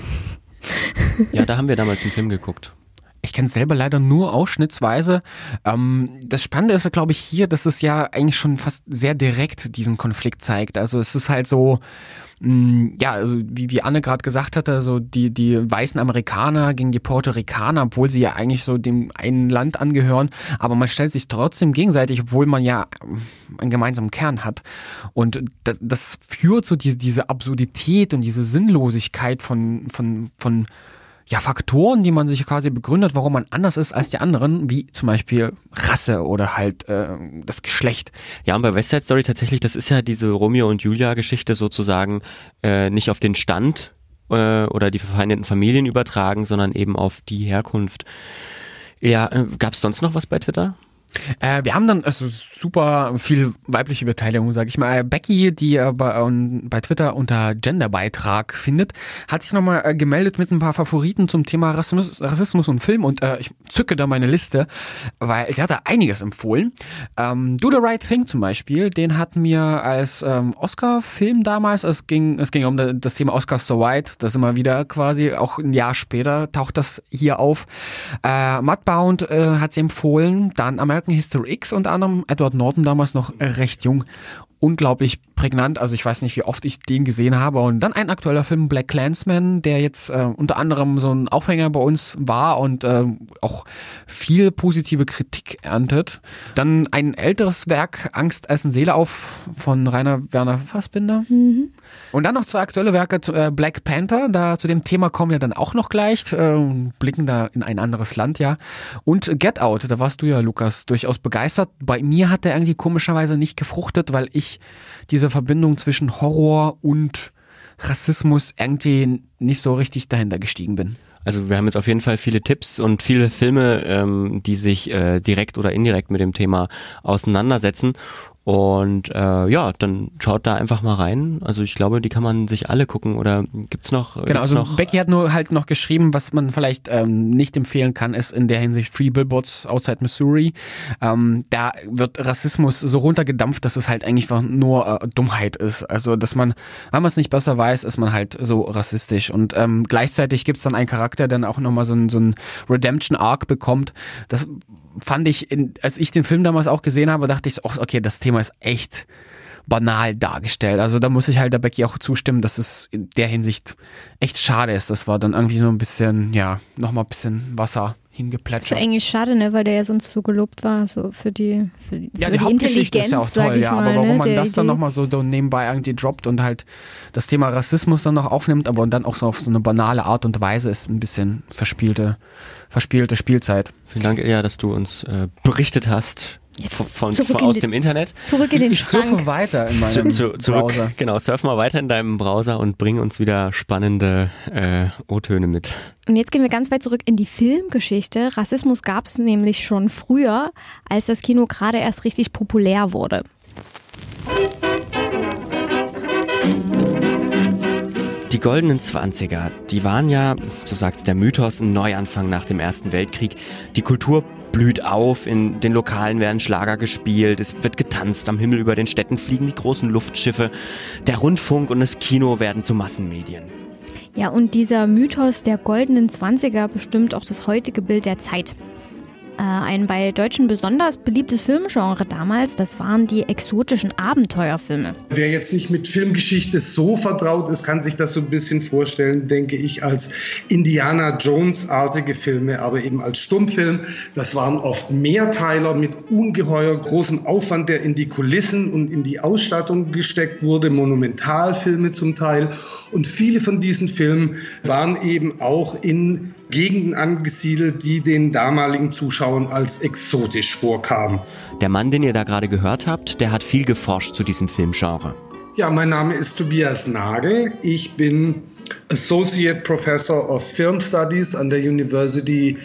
Ja, 1.34 1.46
da 1.46 1.58
haben 1.58 1.68
wir 1.68 1.76
damals 1.76 2.02
einen 2.04 2.12
Film 2.12 2.30
geguckt. 2.30 2.74
Ich 3.22 3.34
kenne 3.34 3.48
es 3.48 3.54
selber 3.54 3.76
leider 3.76 4.00
nur 4.00 4.34
ausschnittsweise. 4.34 5.22
Ähm, 5.66 6.20
das 6.26 6.44
Spannende 6.44 6.74
ist, 6.74 6.92
glaube 6.92 7.12
ich, 7.12 7.20
hier, 7.20 7.48
dass 7.48 7.66
es 7.66 7.82
ja 7.82 8.04
eigentlich 8.06 8.38
schon 8.38 8.58
fast 8.58 8.84
sehr 8.88 9.14
direkt 9.14 9.76
diesen 9.76 9.98
Konflikt 9.98 10.44
zeigt. 10.44 10.78
Also 10.78 11.00
es 11.00 11.16
ist 11.16 11.30
halt 11.30 11.48
so, 11.48 11.80
mh, 12.40 12.92
ja, 13.02 13.12
also 13.12 13.38
wie, 13.44 13.70
wie 13.70 13.82
Anne 13.82 14.02
gerade 14.02 14.22
gesagt 14.22 14.56
hatte, 14.56 14.82
so 14.82 15.00
die, 15.00 15.32
die 15.32 15.70
weißen 15.70 16.00
Amerikaner 16.00 16.74
gegen 16.74 16.92
die 16.92 17.00
Puerto 17.00 17.32
Ricaner, 17.32 17.84
obwohl 17.84 18.10
sie 18.10 18.22
ja 18.22 18.34
eigentlich 18.34 18.64
so 18.64 18.78
dem 18.78 19.12
einen 19.16 19.50
Land 19.50 19.80
angehören, 19.80 20.30
aber 20.58 20.76
man 20.76 20.88
stellt 20.88 21.12
sich 21.12 21.28
trotzdem 21.28 21.74
gegenseitig, 21.74 22.22
obwohl 22.22 22.46
man 22.46 22.64
ja 22.64 22.88
ähm, 23.04 23.22
einen 23.58 23.70
gemeinsamen 23.70 24.12
Kern 24.12 24.46
hat. 24.46 24.64
Und 25.14 25.42
das, 25.64 25.78
das 25.82 26.18
führt 26.28 26.66
so 26.66 26.76
diese, 26.76 26.98
diese 26.98 27.30
Absurdität 27.30 28.14
und 28.14 28.22
diese 28.22 28.44
Sinnlosigkeit 28.44 29.42
von, 29.42 29.88
von, 29.92 30.32
von 30.38 30.66
ja, 31.30 31.40
Faktoren, 31.40 32.02
die 32.02 32.12
man 32.12 32.28
sich 32.28 32.44
quasi 32.44 32.72
begründet, 32.72 33.14
warum 33.14 33.34
man 33.34 33.46
anders 33.52 33.78
ist 33.78 33.92
als 33.92 34.10
die 34.10 34.18
anderen, 34.18 34.68
wie 34.72 34.88
zum 34.88 35.06
Beispiel 35.06 35.54
Rasse 35.72 36.26
oder 36.26 36.58
halt 36.58 36.90
äh, 36.90 37.08
das 37.46 37.62
Geschlecht. 37.62 38.12
Ja, 38.46 38.56
und 38.56 38.64
bei 38.64 38.74
West 38.74 38.90
Side 38.90 39.04
Story 39.04 39.22
tatsächlich, 39.22 39.60
das 39.60 39.76
ist 39.76 39.90
ja 39.90 40.02
diese 40.02 40.30
Romeo 40.30 40.68
und 40.68 40.82
Julia 40.82 41.14
Geschichte 41.14 41.54
sozusagen 41.54 42.24
äh, 42.64 42.90
nicht 42.90 43.12
auf 43.12 43.20
den 43.20 43.36
Stand 43.36 43.94
äh, 44.32 44.66
oder 44.66 44.90
die 44.90 44.98
verfeindeten 44.98 45.46
Familien 45.46 45.86
übertragen, 45.86 46.46
sondern 46.46 46.72
eben 46.72 46.96
auf 46.96 47.22
die 47.22 47.46
Herkunft. 47.46 48.06
Ja, 49.00 49.32
äh, 49.32 49.46
gab 49.60 49.74
es 49.74 49.82
sonst 49.82 50.02
noch 50.02 50.16
was 50.16 50.26
bei 50.26 50.40
Twitter? 50.40 50.74
Äh, 51.40 51.64
wir 51.64 51.76
haben 51.76 51.88
dann 51.88 52.04
also 52.04 52.28
super 52.28 53.14
viel 53.18 53.54
weibliche 53.68 54.06
Beteiligung, 54.06 54.52
sag 54.52 54.68
ich 54.68 54.78
mal. 54.78 55.00
Äh, 55.00 55.04
Becky, 55.04 55.54
die 55.54 55.76
äh, 55.78 55.92
bei, 55.94 56.16
ähm, 56.16 56.70
bei 56.70 56.82
Twitter 56.82 57.16
unter 57.16 57.56
Genderbeitrag 57.56 58.54
findet, 58.54 58.94
hat 59.28 59.44
sich 59.44 59.54
nochmal 59.54 59.82
äh, 59.86 59.96
gemeldet 59.96 60.38
mit 60.38 60.52
ein 60.52 60.60
paar 60.60 60.74
Favoriten 60.74 61.28
zum 61.28 61.46
Thema 61.46 61.72
Rassismus, 61.72 62.22
Rassismus 62.22 62.68
und 62.68 62.80
Film 62.80 63.06
und 63.06 63.22
äh, 63.22 63.40
ich 63.40 63.52
zücke 63.68 63.96
da 63.96 64.08
meine 64.08 64.28
Liste, 64.28 64.68
weil 65.20 65.52
sie 65.54 65.62
hat 65.62 65.70
da 65.70 65.82
einiges 65.86 66.22
empfohlen. 66.22 66.74
Ähm, 67.18 67.58
Do 67.58 67.72
the 67.72 67.78
Right 67.80 68.06
Thing 68.06 68.26
zum 68.26 68.40
Beispiel, 68.42 68.90
den 68.90 69.18
hatten 69.18 69.44
wir 69.44 69.62
als 69.62 70.22
ähm, 70.22 70.54
Oscar-Film 70.58 71.44
damals. 71.44 71.84
Es 71.84 72.08
ging, 72.08 72.40
es 72.40 72.52
ging 72.52 72.66
um 72.66 73.00
das 73.00 73.14
Thema 73.14 73.34
Oscars 73.34 73.68
so 73.68 73.80
White, 73.80 74.14
das 74.20 74.36
immer 74.36 74.56
wieder 74.56 74.86
quasi, 74.86 75.34
auch 75.34 75.58
ein 75.58 75.74
Jahr 75.74 75.96
später 75.96 76.52
taucht 76.52 76.78
das 76.78 77.02
hier 77.10 77.40
auf. 77.40 77.68
Äh, 78.24 78.62
Mudbound 78.62 79.30
äh, 79.30 79.58
hat 79.60 79.74
sie 79.74 79.80
empfohlen, 79.80 80.52
dann 80.56 80.80
American 80.80 80.99
History 81.08 81.54
X 81.54 81.74
unter 81.74 81.92
anderem, 81.92 82.26
Edward 82.28 82.54
Norton 82.54 82.84
damals 82.84 83.14
noch 83.14 83.34
äh, 83.40 83.46
recht 83.46 83.84
jung, 83.84 84.06
unglaublich 84.60 85.20
prägnant, 85.36 85.80
also 85.80 85.96
ich 85.96 86.04
weiß 86.04 86.22
nicht, 86.22 86.36
wie 86.36 86.44
oft 86.44 86.66
ich 86.66 86.80
den 86.80 87.06
gesehen 87.06 87.40
habe. 87.40 87.60
Und 87.60 87.80
dann 87.80 87.94
ein 87.94 88.10
aktueller 88.10 88.44
Film, 88.44 88.68
Black 88.68 88.90
Clansman, 88.90 89.62
der 89.62 89.80
jetzt 89.80 90.10
äh, 90.10 90.28
unter 90.36 90.58
anderem 90.58 91.00
so 91.00 91.14
ein 91.14 91.30
Aufhänger 91.30 91.70
bei 91.70 91.80
uns 91.80 92.18
war 92.20 92.60
und 92.60 92.84
äh, 92.84 93.06
auch 93.42 93.64
viel 94.06 94.52
positive 94.52 95.06
Kritik 95.06 95.60
erntet. 95.62 96.20
Dann 96.56 96.88
ein 96.92 97.14
älteres 97.14 97.70
Werk, 97.70 98.10
Angst, 98.14 98.50
Essen, 98.50 98.70
Seele 98.70 98.96
auf 98.96 99.40
von 99.56 99.88
Rainer 99.88 100.22
Werner 100.32 100.60
Fassbinder. 100.60 101.24
Mhm. 101.30 101.70
Und 102.12 102.24
dann 102.24 102.34
noch 102.34 102.46
zwei 102.46 102.60
aktuelle 102.60 102.92
Werke, 102.92 103.22
zu, 103.22 103.34
äh, 103.34 103.52
Black 103.52 103.84
Panther, 103.84 104.28
da 104.30 104.58
zu 104.58 104.68
dem 104.68 104.84
Thema 104.84 105.10
kommen 105.10 105.32
wir 105.32 105.40
dann 105.40 105.54
auch 105.54 105.74
noch 105.74 105.90
gleich, 105.90 106.32
äh, 106.34 106.58
blicken 107.00 107.26
da 107.26 107.48
in 107.48 107.64
ein 107.64 107.80
anderes 107.80 108.16
Land, 108.16 108.40
ja. 108.40 108.58
Und 109.06 109.40
Get 109.40 109.62
Out, 109.62 109.86
da 109.90 110.00
warst 110.00 110.22
du 110.22 110.26
ja, 110.26 110.40
Lukas, 110.40 110.86
durchaus 110.86 111.20
begeistert. 111.20 111.70
Bei 111.80 112.02
mir 112.04 112.30
hat 112.30 112.46
der 112.46 112.56
irgendwie 112.56 112.76
komischerweise 112.76 113.38
nicht 113.38 113.58
gefruchtet, 113.58 114.12
weil 114.12 114.28
ich 114.34 114.49
diese 115.12 115.30
Verbindung 115.30 115.78
zwischen 115.78 116.22
Horror 116.22 116.78
und 116.82 117.32
Rassismus 117.80 118.54
irgendwie 118.58 119.22
nicht 119.40 119.62
so 119.62 119.74
richtig 119.74 120.08
dahinter 120.08 120.40
gestiegen 120.40 120.76
bin. 120.76 120.96
Also 121.26 121.50
wir 121.50 121.58
haben 121.58 121.66
jetzt 121.66 121.78
auf 121.78 121.88
jeden 121.88 122.02
Fall 122.02 122.18
viele 122.18 122.42
Tipps 122.42 122.80
und 122.80 123.04
viele 123.04 123.30
Filme, 123.30 123.84
ähm, 123.86 124.42
die 124.44 124.56
sich 124.56 124.90
äh, 124.90 125.20
direkt 125.20 125.58
oder 125.58 125.72
indirekt 125.72 126.12
mit 126.12 126.22
dem 126.22 126.34
Thema 126.34 126.70
auseinandersetzen. 127.04 127.94
Und 128.50 129.14
äh, 129.14 129.48
ja, 129.48 129.74
dann 129.78 130.10
schaut 130.18 130.48
da 130.48 130.56
einfach 130.56 130.82
mal 130.82 130.96
rein. 130.96 131.40
Also 131.44 131.62
ich 131.62 131.76
glaube, 131.76 132.02
die 132.02 132.10
kann 132.10 132.24
man 132.24 132.48
sich 132.48 132.70
alle 132.70 132.88
gucken. 132.88 133.18
Oder 133.18 133.44
gibt's 133.70 133.92
noch? 133.92 134.14
Genau, 134.14 134.26
gibt's 134.26 134.40
also 134.40 134.56
noch 134.56 134.76
Becky 134.76 134.98
hat 134.98 135.08
nur 135.08 135.34
halt 135.34 135.52
noch 135.52 135.68
geschrieben, 135.68 136.16
was 136.16 136.34
man 136.34 136.50
vielleicht 136.50 136.88
ähm, 136.90 137.30
nicht 137.30 137.56
empfehlen 137.58 137.94
kann, 137.94 138.16
ist 138.16 138.32
in 138.32 138.48
der 138.48 138.60
Hinsicht 138.60 138.92
Free 138.92 139.12
Billboards 139.12 139.68
Outside 139.68 139.98
Missouri. 140.00 140.54
Ähm, 141.00 141.46
da 141.52 141.74
wird 141.86 142.26
Rassismus 142.26 142.80
so 142.80 142.98
runtergedampft, 142.98 143.66
dass 143.66 143.76
es 143.76 143.88
halt 143.88 144.04
eigentlich 144.04 144.30
einfach 144.30 144.42
nur 144.42 145.02
äh, 145.04 145.08
Dummheit 145.10 145.56
ist. 145.56 145.84
Also, 145.84 146.16
dass 146.16 146.36
man, 146.36 146.54
wenn 146.92 147.02
man 147.02 147.08
es 147.08 147.18
nicht 147.18 147.30
besser 147.30 147.58
weiß, 147.58 147.84
ist 147.84 147.98
man 147.98 148.14
halt 148.14 148.38
so 148.40 148.62
rassistisch. 148.62 149.30
Und 149.30 149.54
ähm, 149.56 149.84
gleichzeitig 149.84 150.46
gibt's 150.46 150.64
dann 150.64 150.76
einen 150.76 150.88
Charakter, 150.88 151.28
der 151.28 151.40
dann 151.40 151.46
auch 151.46 151.60
nochmal 151.60 151.86
so 151.86 151.94
ein, 151.94 152.10
so 152.10 152.20
ein 152.20 152.36
Redemption-Arc 152.70 153.48
bekommt. 153.48 153.94
Das 154.28 154.48
fand 155.02 155.28
ich, 155.28 155.52
in, 155.52 155.74
als 155.82 155.98
ich 155.98 156.12
den 156.12 156.24
Film 156.24 156.44
damals 156.44 156.68
auch 156.68 156.82
gesehen 156.82 157.10
habe, 157.10 157.28
dachte 157.28 157.50
ich, 157.50 157.56
so, 157.56 157.62
oh, 157.64 157.72
okay, 157.80 158.02
das 158.02 158.20
Thema 158.20 158.39
ist 158.40 158.54
echt 158.60 159.06
banal 159.70 160.16
dargestellt. 160.16 160.80
Also 160.80 161.00
da 161.00 161.10
muss 161.10 161.28
ich 161.28 161.38
halt 161.38 161.54
der 161.54 161.60
Becky 161.60 161.86
auch 161.86 161.98
zustimmen, 161.98 162.42
dass 162.42 162.58
es 162.58 162.90
in 162.92 163.10
der 163.16 163.28
Hinsicht 163.28 163.78
echt 164.20 164.38
schade 164.38 164.74
ist. 164.74 164.90
Das 164.90 165.08
war 165.08 165.20
dann 165.20 165.34
irgendwie 165.34 165.60
so 165.60 165.70
ein 165.70 165.78
bisschen, 165.78 166.34
ja, 166.34 166.60
nochmal 166.76 167.06
ein 167.06 167.08
bisschen 167.08 167.54
Wasser 167.56 167.96
hingeplätschert. 168.10 168.78
ist 168.78 168.84
eigentlich 168.84 169.06
schade, 169.06 169.36
ne, 169.36 169.54
weil 169.54 169.64
der 169.64 169.76
ja 169.76 169.84
sonst 169.86 170.12
so 170.12 170.22
gelobt 170.22 170.64
war, 170.64 170.88
so 170.88 171.12
für 171.12 171.32
die, 171.32 171.70
für 171.78 172.00
die, 172.00 172.12
Ja, 172.18 172.28
für 172.28 172.34
die, 172.34 172.38
die 172.40 172.44
Hauptgeschichte 172.44 172.98
Intelligenz, 172.98 173.06
ist 173.06 173.12
ja 173.12 173.20
auch 173.20 173.30
sag 173.30 173.48
toll, 173.48 173.58
ich 173.58 173.64
ja. 173.64 173.72
mal, 173.72 173.84
aber 173.86 173.96
warum 173.96 174.10
ne, 174.10 174.18
man 174.18 174.28
der 174.28 174.36
das 174.44 174.52
dann 174.52 174.66
nochmal 174.66 174.92
so 174.92 175.06
nebenbei 175.06 175.68
irgendwie 175.68 175.94
droppt 175.94 176.28
und 176.28 176.42
halt 176.42 176.66
das 177.14 177.28
Thema 177.28 177.48
Rassismus 177.48 178.04
dann 178.04 178.16
noch 178.16 178.30
aufnimmt, 178.30 178.68
aber 178.68 178.86
dann 178.88 179.06
auch 179.06 179.16
so 179.16 179.28
auf 179.28 179.40
so 179.40 179.50
eine 179.50 179.62
banale 179.62 180.04
Art 180.04 180.26
und 180.26 180.42
Weise 180.42 180.70
ist 180.70 180.90
ein 180.90 181.00
bisschen 181.00 181.44
verspielte, 181.56 182.18
verspielte 182.70 183.16
Spielzeit. 183.16 183.72
Vielen 183.86 184.04
Dank, 184.04 184.20
Ilja, 184.20 184.42
dass 184.42 184.58
du 184.58 184.74
uns 184.74 185.04
äh, 185.06 185.30
berichtet 185.44 185.88
hast 185.88 186.40
von, 186.68 187.14
von, 187.14 187.36
aus 187.42 187.60
dem 187.60 187.74
Internet. 187.74 188.14
Zurück 188.26 188.52
in 188.54 188.60
den 188.60 188.72
Ich 188.72 188.80
Schrank. 188.82 189.06
surfe 189.06 189.26
weiter 189.26 189.68
in 189.68 189.80
meinem 189.80 190.12
Zu, 190.12 190.34
zurück, 190.38 190.68
Browser. 190.68 190.92
genau, 190.98 191.20
surf 191.20 191.44
mal 191.44 191.58
weiter 191.58 191.80
in 191.80 191.88
deinem 191.88 192.18
Browser 192.18 192.60
und 192.60 192.78
bring 192.78 193.00
uns 193.00 193.20
wieder 193.20 193.54
spannende 193.54 194.30
äh, 194.54 194.88
O-Töne 195.08 195.48
mit. 195.48 195.72
Und 196.08 196.16
jetzt 196.16 196.32
gehen 196.32 196.42
wir 196.42 196.50
ganz 196.50 196.72
weit 196.72 196.84
zurück 196.84 197.02
in 197.06 197.16
die 197.16 197.26
Filmgeschichte. 197.26 198.36
Rassismus 198.36 198.82
gab 198.82 199.06
es 199.08 199.18
nämlich 199.18 199.64
schon 199.64 199.90
früher, 199.90 200.52
als 200.90 201.06
das 201.06 201.22
Kino 201.22 201.46
gerade 201.48 201.78
erst 201.78 202.04
richtig 202.04 202.34
populär 202.34 202.94
wurde. 202.94 203.24
Die 208.32 208.40
goldenen 208.40 208.80
Zwanziger, 208.80 209.52
die 209.70 209.84
waren 209.84 210.08
ja, 210.10 210.36
so 210.64 210.76
sagt's 210.76 211.04
der 211.04 211.16
Mythos, 211.16 211.60
ein 211.60 211.74
Neuanfang 211.74 212.30
nach 212.30 212.46
dem 212.46 212.60
Ersten 212.60 212.92
Weltkrieg. 212.92 213.36
Die 213.76 213.82
Kultur 213.82 214.24
blüht 214.52 214.84
auf, 214.84 215.28
in 215.28 215.60
den 215.60 215.74
Lokalen 215.74 216.20
werden 216.20 216.40
Schlager 216.40 216.78
gespielt, 216.78 217.40
es 217.40 217.56
wird 217.62 217.78
getanzt, 217.78 218.30
am 218.30 218.40
Himmel 218.40 218.60
über 218.60 218.76
den 218.76 218.88
Städten 218.88 219.18
fliegen 219.18 219.48
die 219.48 219.56
großen 219.56 219.90
Luftschiffe, 219.90 220.52
der 221.08 221.18
Rundfunk 221.18 221.70
und 221.70 221.80
das 221.80 222.00
Kino 222.00 222.40
werden 222.40 222.64
zu 222.64 222.74
Massenmedien. 222.74 223.44
Ja, 224.16 224.30
und 224.30 224.54
dieser 224.54 224.88
Mythos 224.88 225.44
der 225.44 225.58
goldenen 225.58 226.10
Zwanziger 226.10 226.68
bestimmt 226.68 227.14
auch 227.14 227.24
das 227.24 227.48
heutige 227.48 227.82
Bild 227.82 228.06
der 228.06 228.18
Zeit. 228.18 228.56
Äh, 229.40 229.44
ein 229.44 229.88
bei 229.88 230.12
Deutschen 230.12 230.48
besonders 230.48 230.98
beliebtes 230.98 231.44
Filmgenre 231.44 232.06
damals, 232.06 232.58
das 232.58 232.78
waren 232.78 233.08
die 233.08 233.24
exotischen 233.24 233.98
Abenteuerfilme. 233.98 234.96
Wer 235.12 235.30
jetzt 235.30 235.54
nicht 235.54 235.70
mit 235.70 235.88
Filmgeschichte 235.88 236.60
so 236.60 236.98
vertraut 236.98 237.48
ist, 237.48 237.64
kann 237.64 237.82
sich 237.82 237.96
das 237.96 238.12
so 238.12 238.20
ein 238.20 238.30
bisschen 238.30 238.60
vorstellen, 238.60 239.30
denke 239.30 239.56
ich, 239.56 239.82
als 239.82 240.10
Indiana 240.50 241.18
Jones-artige 241.18 242.16
Filme, 242.16 242.60
aber 242.60 242.84
eben 242.84 243.02
als 243.02 243.20
Stummfilm. 243.20 243.86
Das 244.14 244.36
waren 244.36 244.58
oft 244.58 244.92
Mehrteiler 244.92 245.74
mit 245.74 245.92
ungeheuer 246.10 246.76
großem 246.76 247.26
Aufwand, 247.26 247.70
der 247.70 247.82
in 247.82 247.96
die 247.96 248.10
Kulissen 248.10 248.74
und 248.74 248.92
in 248.92 249.04
die 249.04 249.22
Ausstattung 249.22 249.94
gesteckt 249.94 250.44
wurde, 250.44 250.70
Monumentalfilme 250.70 251.94
zum 251.94 252.14
Teil. 252.14 252.50
Und 252.92 253.08
viele 253.08 253.40
von 253.40 253.62
diesen 253.62 253.88
Filmen 253.88 254.36
waren 254.64 255.02
eben 255.02 255.40
auch 255.40 255.82
in 255.82 256.36
Gegenden 256.50 256.96
angesiedelt, 256.96 257.84
die 257.84 258.02
den 258.02 258.32
damaligen 258.32 258.92
Zuschauern 258.92 259.48
als 259.48 259.82
exotisch 259.82 260.56
vorkamen. 260.56 261.20
Der 261.62 261.70
Mann, 261.70 261.92
den 261.92 262.04
ihr 262.04 262.14
da 262.14 262.24
gerade 262.24 262.48
gehört 262.48 262.88
habt, 262.88 263.22
der 263.22 263.32
hat 263.32 263.44
viel 263.44 263.66
geforscht 263.66 264.16
zu 264.16 264.24
diesem 264.24 264.48
Filmgenre. 264.48 265.16
Ja, 265.56 265.70
mein 265.70 265.90
Name 265.90 266.16
ist 266.16 266.38
Tobias 266.38 266.88
Nagel. 266.88 267.54
Ich 267.62 267.92
bin 267.98 268.44
Associate 268.90 269.60
Professor 269.62 270.30
of 270.30 270.44
Film 270.44 270.80
Studies 270.80 271.36
an 271.36 271.50
der 271.50 271.60
University 271.60 272.58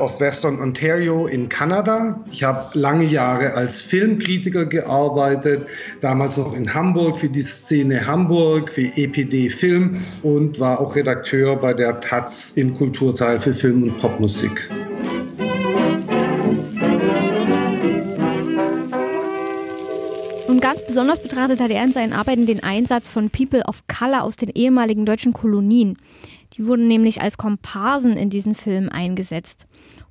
of 0.00 0.18
Western 0.20 0.60
Ontario 0.60 1.26
in 1.26 1.48
Kanada. 1.48 2.18
Ich 2.30 2.42
habe 2.42 2.78
lange 2.78 3.04
Jahre 3.04 3.54
als 3.54 3.80
Filmkritiker 3.80 4.64
gearbeitet, 4.64 5.66
damals 6.00 6.36
noch 6.36 6.54
in 6.54 6.72
Hamburg 6.72 7.18
für 7.18 7.28
die 7.28 7.42
Szene 7.42 8.06
Hamburg, 8.06 8.72
für 8.72 8.82
EPD 8.96 9.50
Film 9.50 10.02
und 10.22 10.58
war 10.58 10.80
auch 10.80 10.96
Redakteur 10.96 11.56
bei 11.56 11.74
der 11.74 12.00
Taz 12.00 12.52
im 12.56 12.74
Kulturteil 12.74 13.38
für 13.38 13.52
Film 13.52 13.82
und 13.82 13.98
Popmusik. 13.98 14.70
Und 20.48 20.60
ganz 20.60 20.84
besonders 20.86 21.22
betrachtet 21.22 21.60
hat 21.60 21.70
er 21.70 21.84
in 21.84 21.92
seinen 21.92 22.12
Arbeiten 22.12 22.44
den 22.44 22.62
Einsatz 22.62 23.08
von 23.08 23.30
People 23.30 23.62
of 23.66 23.84
Color 23.86 24.24
aus 24.24 24.36
den 24.36 24.50
ehemaligen 24.50 25.06
deutschen 25.06 25.32
Kolonien. 25.32 25.96
Die 26.54 26.66
wurden 26.66 26.88
nämlich 26.88 27.22
als 27.22 27.38
Komparsen 27.38 28.16
in 28.16 28.28
diesen 28.28 28.54
Filmen 28.54 28.88
eingesetzt. 28.88 29.66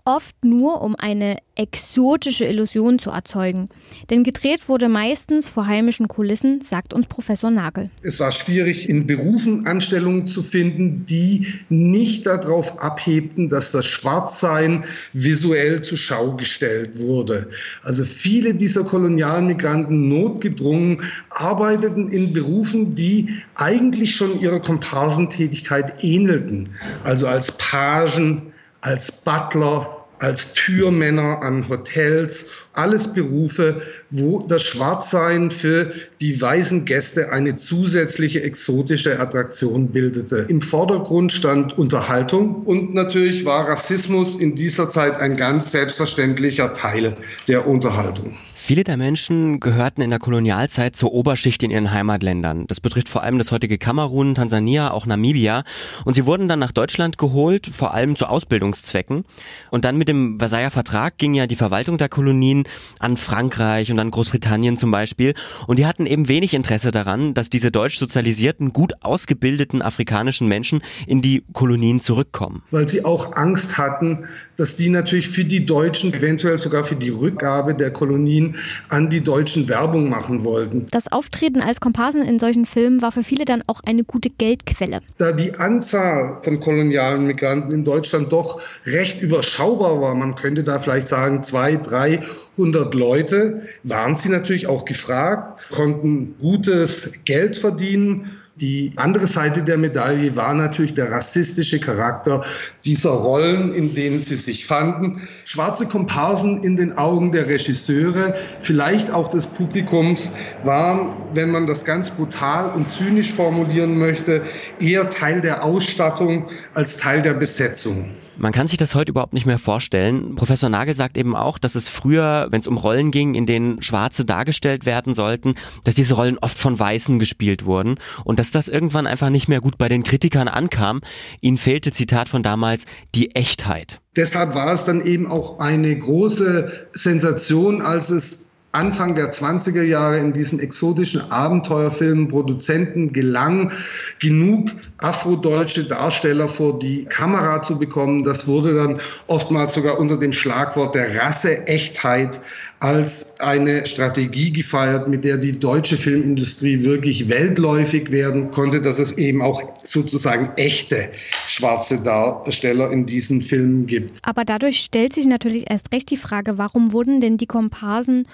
Oft 0.09 0.43
nur, 0.43 0.81
um 0.81 0.95
eine 0.95 1.37
exotische 1.53 2.43
Illusion 2.43 2.97
zu 2.97 3.11
erzeugen. 3.11 3.69
Denn 4.09 4.23
gedreht 4.23 4.67
wurde 4.67 4.89
meistens 4.89 5.47
vor 5.47 5.67
heimischen 5.67 6.07
Kulissen, 6.07 6.61
sagt 6.61 6.95
uns 6.95 7.05
Professor 7.05 7.51
Nagel. 7.51 7.91
Es 8.01 8.19
war 8.19 8.31
schwierig, 8.31 8.89
in 8.89 9.05
Berufen 9.05 9.67
Anstellungen 9.67 10.25
zu 10.25 10.41
finden, 10.41 11.05
die 11.05 11.45
nicht 11.69 12.25
darauf 12.25 12.81
abhebten, 12.81 13.49
dass 13.49 13.71
das 13.71 13.85
Schwarzsein 13.85 14.83
visuell 15.13 15.81
zur 15.81 15.99
Schau 15.99 16.35
gestellt 16.35 16.97
wurde. 16.97 17.47
Also 17.83 18.03
viele 18.03 18.55
dieser 18.55 18.85
Kolonialmigranten 18.85 20.09
notgedrungen 20.09 21.03
arbeiteten 21.29 22.11
in 22.11 22.33
Berufen, 22.33 22.95
die 22.95 23.35
eigentlich 23.53 24.15
schon 24.15 24.39
ihrer 24.39 24.59
Komparsentätigkeit 24.59 26.03
ähnelten. 26.03 26.69
Also 27.03 27.27
als 27.27 27.51
Pagen, 27.59 28.53
als 28.81 29.11
Butler, 29.11 29.98
als 30.19 30.53
Türmänner 30.53 31.41
an 31.41 31.67
Hotels, 31.67 32.47
alles 32.73 33.11
Berufe, 33.11 33.81
wo 34.11 34.39
das 34.39 34.63
Schwarzsein 34.63 35.51
für 35.51 35.93
die 36.19 36.39
weißen 36.39 36.85
Gäste 36.85 37.31
eine 37.31 37.55
zusätzliche 37.55 38.41
exotische 38.41 39.19
Attraktion 39.19 39.89
bildete. 39.89 40.45
Im 40.49 40.61
Vordergrund 40.61 41.31
stand 41.31 41.77
Unterhaltung 41.77 42.63
und 42.63 42.93
natürlich 42.93 43.45
war 43.45 43.67
Rassismus 43.67 44.35
in 44.35 44.55
dieser 44.55 44.89
Zeit 44.89 45.19
ein 45.19 45.37
ganz 45.37 45.71
selbstverständlicher 45.71 46.73
Teil 46.73 47.17
der 47.47 47.67
Unterhaltung. 47.67 48.35
Viele 48.69 48.83
der 48.83 48.97
Menschen 48.97 49.59
gehörten 49.59 50.03
in 50.03 50.11
der 50.11 50.19
Kolonialzeit 50.19 50.95
zur 50.95 51.11
Oberschicht 51.11 51.63
in 51.63 51.71
ihren 51.71 51.91
Heimatländern. 51.91 52.67
Das 52.67 52.79
betrifft 52.79 53.09
vor 53.09 53.23
allem 53.23 53.39
das 53.39 53.51
heutige 53.51 53.79
Kamerun, 53.79 54.35
Tansania, 54.35 54.91
auch 54.91 55.07
Namibia. 55.07 55.63
Und 56.05 56.13
sie 56.13 56.27
wurden 56.27 56.47
dann 56.47 56.59
nach 56.59 56.71
Deutschland 56.71 57.17
geholt, 57.17 57.65
vor 57.65 57.95
allem 57.95 58.15
zu 58.15 58.27
Ausbildungszwecken. 58.27 59.25
Und 59.71 59.85
dann 59.85 59.97
mit 59.97 60.07
dem 60.07 60.37
Versailler 60.37 60.69
Vertrag 60.69 61.17
ging 61.17 61.33
ja 61.33 61.47
die 61.47 61.55
Verwaltung 61.55 61.97
der 61.97 62.09
Kolonien 62.09 62.65
an 62.99 63.17
Frankreich 63.17 63.89
und 63.89 63.97
an 63.99 64.11
Großbritannien 64.11 64.77
zum 64.77 64.91
Beispiel. 64.91 65.33
Und 65.67 65.79
die 65.79 65.85
hatten 65.85 66.05
eben 66.05 66.27
wenig 66.27 66.53
Interesse 66.53 66.91
daran, 66.91 67.33
dass 67.33 67.49
diese 67.49 67.71
deutsch 67.71 67.97
sozialisierten, 67.97 68.73
gut 68.73 68.93
ausgebildeten 69.01 69.81
afrikanischen 69.81 70.47
Menschen 70.47 70.81
in 71.07 71.21
die 71.21 71.43
Kolonien 71.53 71.99
zurückkommen. 71.99 72.63
Weil 72.71 72.87
sie 72.87 73.05
auch 73.05 73.35
Angst 73.35 73.77
hatten, 73.77 74.25
dass 74.59 74.75
die 74.75 74.89
natürlich 74.89 75.29
für 75.29 75.45
die 75.45 75.65
Deutschen, 75.65 76.13
eventuell 76.13 76.57
sogar 76.57 76.83
für 76.83 76.95
die 76.95 77.09
Rückgabe 77.09 77.73
der 77.73 77.91
Kolonien 77.91 78.55
an 78.89 79.09
die 79.09 79.21
Deutschen 79.21 79.69
Werbung 79.69 80.09
machen 80.09 80.43
wollten. 80.43 80.85
Das 80.91 81.11
Auftreten 81.11 81.61
als 81.61 81.79
Komparsen 81.79 82.23
in 82.23 82.39
solchen 82.39 82.65
Filmen 82.65 83.01
war 83.01 83.11
für 83.11 83.23
viele 83.23 83.45
dann 83.45 83.63
auch 83.67 83.81
eine 83.85 84.03
gute 84.03 84.29
Geldquelle. 84.29 85.01
Da 85.17 85.31
die 85.31 85.55
Anzahl 85.55 86.39
von 86.41 86.59
kolonialen 86.59 87.25
Migranten 87.25 87.71
in 87.71 87.85
Deutschland 87.85 88.31
doch 88.31 88.61
recht 88.85 89.21
überschaubar 89.21 90.01
war, 90.01 90.13
man 90.15 90.35
könnte 90.35 90.63
da 90.63 90.79
vielleicht 90.79 91.07
sagen 91.07 91.41
200, 91.41 91.89
300 92.57 92.93
Leute, 92.93 93.61
waren 93.83 94.15
sie 94.15 94.29
natürlich 94.29 94.67
auch 94.67 94.85
gefragt, 94.85 95.61
konnten 95.71 96.35
gutes 96.39 97.13
Geld 97.25 97.55
verdienen. 97.55 98.38
Die 98.61 98.91
andere 98.97 99.25
Seite 99.25 99.63
der 99.63 99.77
Medaille 99.77 100.35
war 100.35 100.53
natürlich 100.53 100.93
der 100.93 101.09
rassistische 101.09 101.79
Charakter 101.79 102.43
dieser 102.83 103.11
Rollen, 103.11 103.73
in 103.73 103.95
denen 103.95 104.19
sie 104.19 104.35
sich 104.35 104.65
fanden. 104.65 105.29
Schwarze 105.45 105.85
Komparsen 105.85 106.61
in 106.63 106.75
den 106.75 106.97
Augen 106.97 107.31
der 107.31 107.47
Regisseure, 107.47 108.35
vielleicht 108.59 109.11
auch 109.11 109.29
des 109.29 109.47
Publikums, 109.47 110.31
waren, 110.63 111.13
wenn 111.31 111.51
man 111.51 111.67
das 111.67 111.85
ganz 111.85 112.11
brutal 112.11 112.73
und 112.73 112.89
zynisch 112.89 113.33
formulieren 113.33 113.97
möchte, 113.97 114.43
eher 114.81 115.09
Teil 115.09 115.39
der 115.39 115.63
Ausstattung 115.63 116.49
als 116.73 116.97
Teil 116.97 117.21
der 117.21 117.35
Besetzung. 117.35 118.09
Man 118.39 118.53
kann 118.53 118.67
sich 118.67 118.77
das 118.77 118.95
heute 118.95 119.11
überhaupt 119.11 119.33
nicht 119.33 119.45
mehr 119.45 119.57
vorstellen. 119.57 120.35
Professor 120.35 120.69
Nagel 120.69 120.95
sagt 120.95 121.17
eben 121.17 121.35
auch, 121.35 121.57
dass 121.57 121.75
es 121.75 121.89
früher, 121.89 122.47
wenn 122.51 122.61
es 122.61 122.67
um 122.67 122.77
Rollen 122.77 123.11
ging, 123.11 123.35
in 123.35 123.45
denen 123.45 123.81
Schwarze 123.81 124.23
dargestellt 124.23 124.85
werden 124.85 125.13
sollten, 125.13 125.55
dass 125.83 125.95
diese 125.95 126.13
Rollen 126.13 126.37
oft 126.37 126.57
von 126.57 126.79
Weißen 126.79 127.19
gespielt 127.19 127.65
wurden 127.65 127.99
und 128.23 128.39
dass 128.39 128.51
das 128.51 128.69
irgendwann 128.69 129.07
einfach 129.07 129.29
nicht 129.29 129.49
mehr 129.49 129.59
gut 129.59 129.77
bei 129.77 129.89
den 129.89 130.03
Kritikern 130.03 130.47
ankam. 130.47 131.01
Ihnen 131.41 131.57
fehlte, 131.57 131.91
Zitat 131.91 132.29
von 132.29 132.41
damals, 132.41 132.85
die 133.13 133.35
Echtheit. 133.35 133.99
Deshalb 134.15 134.55
war 134.55 134.71
es 134.71 134.85
dann 134.85 135.05
eben 135.05 135.29
auch 135.29 135.59
eine 135.59 135.97
große 135.97 136.87
Sensation, 136.93 137.81
als 137.81 138.09
es 138.09 138.48
Anfang 138.71 139.15
der 139.15 139.31
20er 139.31 139.81
Jahre 139.81 140.19
in 140.19 140.31
diesen 140.31 140.59
exotischen 140.59 141.31
Abenteuerfilmen 141.31 142.27
Produzenten 142.27 143.11
gelang, 143.13 143.71
genug 144.19 144.69
afrodeutsche 144.99 145.85
Darsteller 145.85 146.47
vor 146.47 146.77
die 146.77 147.05
Kamera 147.05 147.63
zu 147.63 147.79
bekommen. 147.79 148.23
Das 148.23 148.47
wurde 148.47 148.75
dann 148.75 149.01
oftmals 149.25 149.73
sogar 149.73 149.97
unter 149.97 150.17
dem 150.17 150.31
Schlagwort 150.31 150.93
der 150.93 151.15
Rasseechtheit 151.19 152.39
als 152.79 153.39
eine 153.39 153.85
Strategie 153.87 154.53
gefeiert, 154.53 155.09
mit 155.09 155.23
der 155.23 155.37
die 155.37 155.59
deutsche 155.59 155.97
Filmindustrie 155.97 156.85
wirklich 156.85 157.27
weltläufig 157.27 158.11
werden 158.11 158.51
konnte, 158.51 158.81
dass 158.81 158.99
es 158.99 159.17
eben 159.17 159.41
auch 159.41 159.63
sozusagen 159.83 160.51
echte 160.55 161.09
schwarze 161.47 162.01
Darsteller 162.03 162.91
in 162.91 163.05
diesen 163.05 163.41
Filmen 163.41 163.85
gibt. 163.87 164.19
Aber 164.21 164.45
dadurch 164.45 164.79
stellt 164.79 165.13
sich 165.13 165.25
natürlich 165.25 165.69
erst 165.69 165.91
recht 165.91 166.09
die 166.09 166.17
Frage, 166.17 166.57
warum 166.57 166.93
wurden 166.93 167.19
denn 167.19 167.37
die 167.37 167.47
Komparsen 167.47 168.27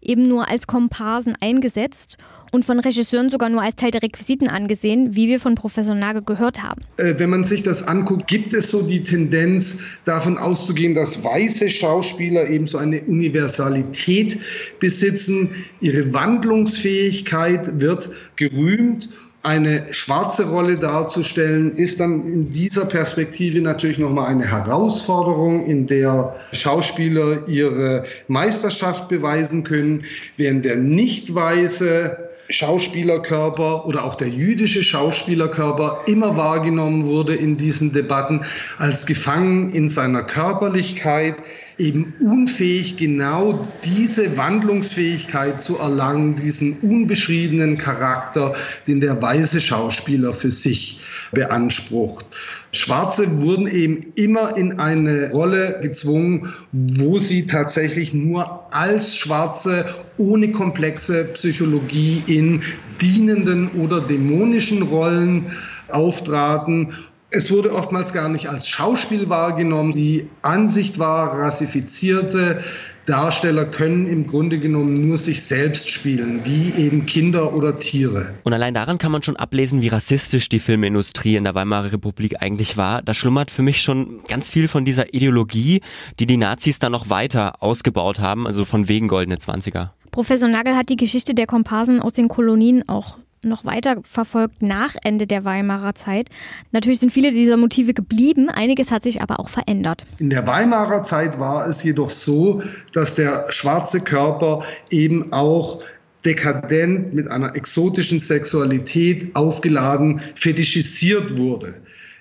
eben 0.00 0.22
nur 0.22 0.48
als 0.48 0.66
Komparsen 0.66 1.36
eingesetzt 1.40 2.16
und 2.52 2.64
von 2.64 2.80
Regisseuren 2.80 3.30
sogar 3.30 3.48
nur 3.48 3.62
als 3.62 3.76
Teil 3.76 3.90
der 3.90 4.02
Requisiten 4.02 4.48
angesehen, 4.48 5.14
wie 5.14 5.28
wir 5.28 5.40
von 5.40 5.54
Professor 5.54 5.94
Nagel 5.94 6.22
gehört 6.22 6.62
haben. 6.62 6.82
Äh, 6.96 7.14
wenn 7.18 7.30
man 7.30 7.44
sich 7.44 7.62
das 7.62 7.86
anguckt, 7.86 8.26
gibt 8.26 8.52
es 8.54 8.70
so 8.70 8.82
die 8.82 9.02
Tendenz, 9.02 9.80
davon 10.04 10.38
auszugehen, 10.38 10.94
dass 10.94 11.22
weiße 11.22 11.70
Schauspieler 11.70 12.48
eben 12.48 12.66
so 12.66 12.78
eine 12.78 13.02
Universalität 13.02 14.38
besitzen. 14.78 15.50
Ihre 15.80 16.12
Wandlungsfähigkeit 16.12 17.80
wird 17.80 18.10
gerühmt 18.36 19.08
eine 19.42 19.92
schwarze 19.92 20.50
Rolle 20.50 20.76
darzustellen, 20.76 21.76
ist 21.76 22.00
dann 22.00 22.22
in 22.24 22.52
dieser 22.52 22.84
Perspektive 22.84 23.60
natürlich 23.60 23.98
nochmal 23.98 24.26
eine 24.26 24.46
Herausforderung, 24.46 25.66
in 25.66 25.86
der 25.86 26.36
Schauspieler 26.52 27.48
ihre 27.48 28.04
Meisterschaft 28.28 29.08
beweisen 29.08 29.64
können, 29.64 30.04
während 30.36 30.64
der 30.64 30.76
nicht 30.76 31.34
weiße 31.34 32.29
Schauspielerkörper 32.50 33.86
oder 33.86 34.04
auch 34.04 34.14
der 34.14 34.28
jüdische 34.28 34.84
Schauspielerkörper 34.84 36.02
immer 36.06 36.36
wahrgenommen 36.36 37.06
wurde 37.06 37.34
in 37.34 37.56
diesen 37.56 37.92
Debatten 37.92 38.44
als 38.78 39.06
gefangen 39.06 39.72
in 39.72 39.88
seiner 39.88 40.22
Körperlichkeit, 40.22 41.36
eben 41.78 42.14
unfähig, 42.20 42.96
genau 42.96 43.66
diese 43.84 44.36
Wandlungsfähigkeit 44.36 45.62
zu 45.62 45.78
erlangen, 45.78 46.36
diesen 46.36 46.78
unbeschriebenen 46.80 47.78
Charakter, 47.78 48.54
den 48.86 49.00
der 49.00 49.22
weiße 49.22 49.60
Schauspieler 49.60 50.34
für 50.34 50.50
sich 50.50 51.00
beansprucht. 51.32 52.26
Schwarze 52.72 53.40
wurden 53.42 53.66
eben 53.66 54.12
immer 54.14 54.56
in 54.56 54.78
eine 54.78 55.30
Rolle 55.32 55.80
gezwungen, 55.82 56.52
wo 56.70 57.18
sie 57.18 57.46
tatsächlich 57.46 58.14
nur 58.14 58.72
als 58.72 59.16
Schwarze 59.16 59.86
ohne 60.18 60.52
komplexe 60.52 61.24
Psychologie 61.32 62.20
in 62.20 62.62
dienenden 63.00 63.68
oder 63.72 64.00
dämonischen 64.00 64.82
Rollen 64.82 65.52
auftraten 65.88 66.94
es 67.30 67.50
wurde 67.50 67.72
oftmals 67.72 68.12
gar 68.12 68.28
nicht 68.28 68.48
als 68.48 68.68
Schauspiel 68.68 69.28
wahrgenommen. 69.28 69.92
Die 69.92 70.28
Ansicht 70.42 70.98
war, 70.98 71.38
rassifizierte 71.38 72.64
Darsteller 73.10 73.64
können 73.64 74.06
im 74.06 74.24
Grunde 74.24 74.60
genommen 74.60 74.94
nur 74.94 75.18
sich 75.18 75.42
selbst 75.42 75.90
spielen, 75.90 76.42
wie 76.44 76.72
eben 76.80 77.06
Kinder 77.06 77.52
oder 77.54 77.76
Tiere. 77.76 78.34
Und 78.44 78.52
allein 78.52 78.72
daran 78.72 78.98
kann 78.98 79.10
man 79.10 79.24
schon 79.24 79.34
ablesen, 79.34 79.82
wie 79.82 79.88
rassistisch 79.88 80.48
die 80.48 80.60
Filmindustrie 80.60 81.34
in 81.34 81.42
der 81.42 81.56
Weimarer 81.56 81.90
Republik 81.90 82.40
eigentlich 82.40 82.76
war. 82.76 83.02
Da 83.02 83.12
schlummert 83.12 83.50
für 83.50 83.62
mich 83.62 83.82
schon 83.82 84.20
ganz 84.28 84.48
viel 84.48 84.68
von 84.68 84.84
dieser 84.84 85.12
Ideologie, 85.12 85.80
die 86.20 86.26
die 86.26 86.36
Nazis 86.36 86.78
dann 86.78 86.92
noch 86.92 87.10
weiter 87.10 87.60
ausgebaut 87.64 88.20
haben, 88.20 88.46
also 88.46 88.64
von 88.64 88.86
wegen 88.88 89.08
goldene 89.08 89.38
Zwanziger. 89.38 89.92
Professor 90.12 90.48
Nagel 90.48 90.76
hat 90.76 90.88
die 90.88 90.96
Geschichte 90.96 91.34
der 91.34 91.48
Komparsen 91.48 92.00
aus 92.00 92.12
den 92.12 92.28
Kolonien 92.28 92.88
auch 92.88 93.16
noch 93.42 93.64
weiter 93.64 93.96
verfolgt 94.02 94.62
nach 94.62 94.96
Ende 95.02 95.26
der 95.26 95.44
Weimarer 95.44 95.94
Zeit. 95.94 96.28
Natürlich 96.72 97.00
sind 97.00 97.12
viele 97.12 97.30
dieser 97.30 97.56
Motive 97.56 97.94
geblieben, 97.94 98.48
einiges 98.48 98.90
hat 98.90 99.02
sich 99.02 99.22
aber 99.22 99.40
auch 99.40 99.48
verändert. 99.48 100.04
In 100.18 100.30
der 100.30 100.46
Weimarer 100.46 101.02
Zeit 101.02 101.38
war 101.40 101.66
es 101.66 101.82
jedoch 101.82 102.10
so, 102.10 102.62
dass 102.92 103.14
der 103.14 103.46
schwarze 103.50 104.00
Körper 104.00 104.62
eben 104.90 105.32
auch 105.32 105.82
dekadent 106.24 107.14
mit 107.14 107.28
einer 107.28 107.56
exotischen 107.56 108.18
Sexualität 108.18 109.34
aufgeladen 109.34 110.20
fetischisiert 110.34 111.38
wurde. 111.38 111.74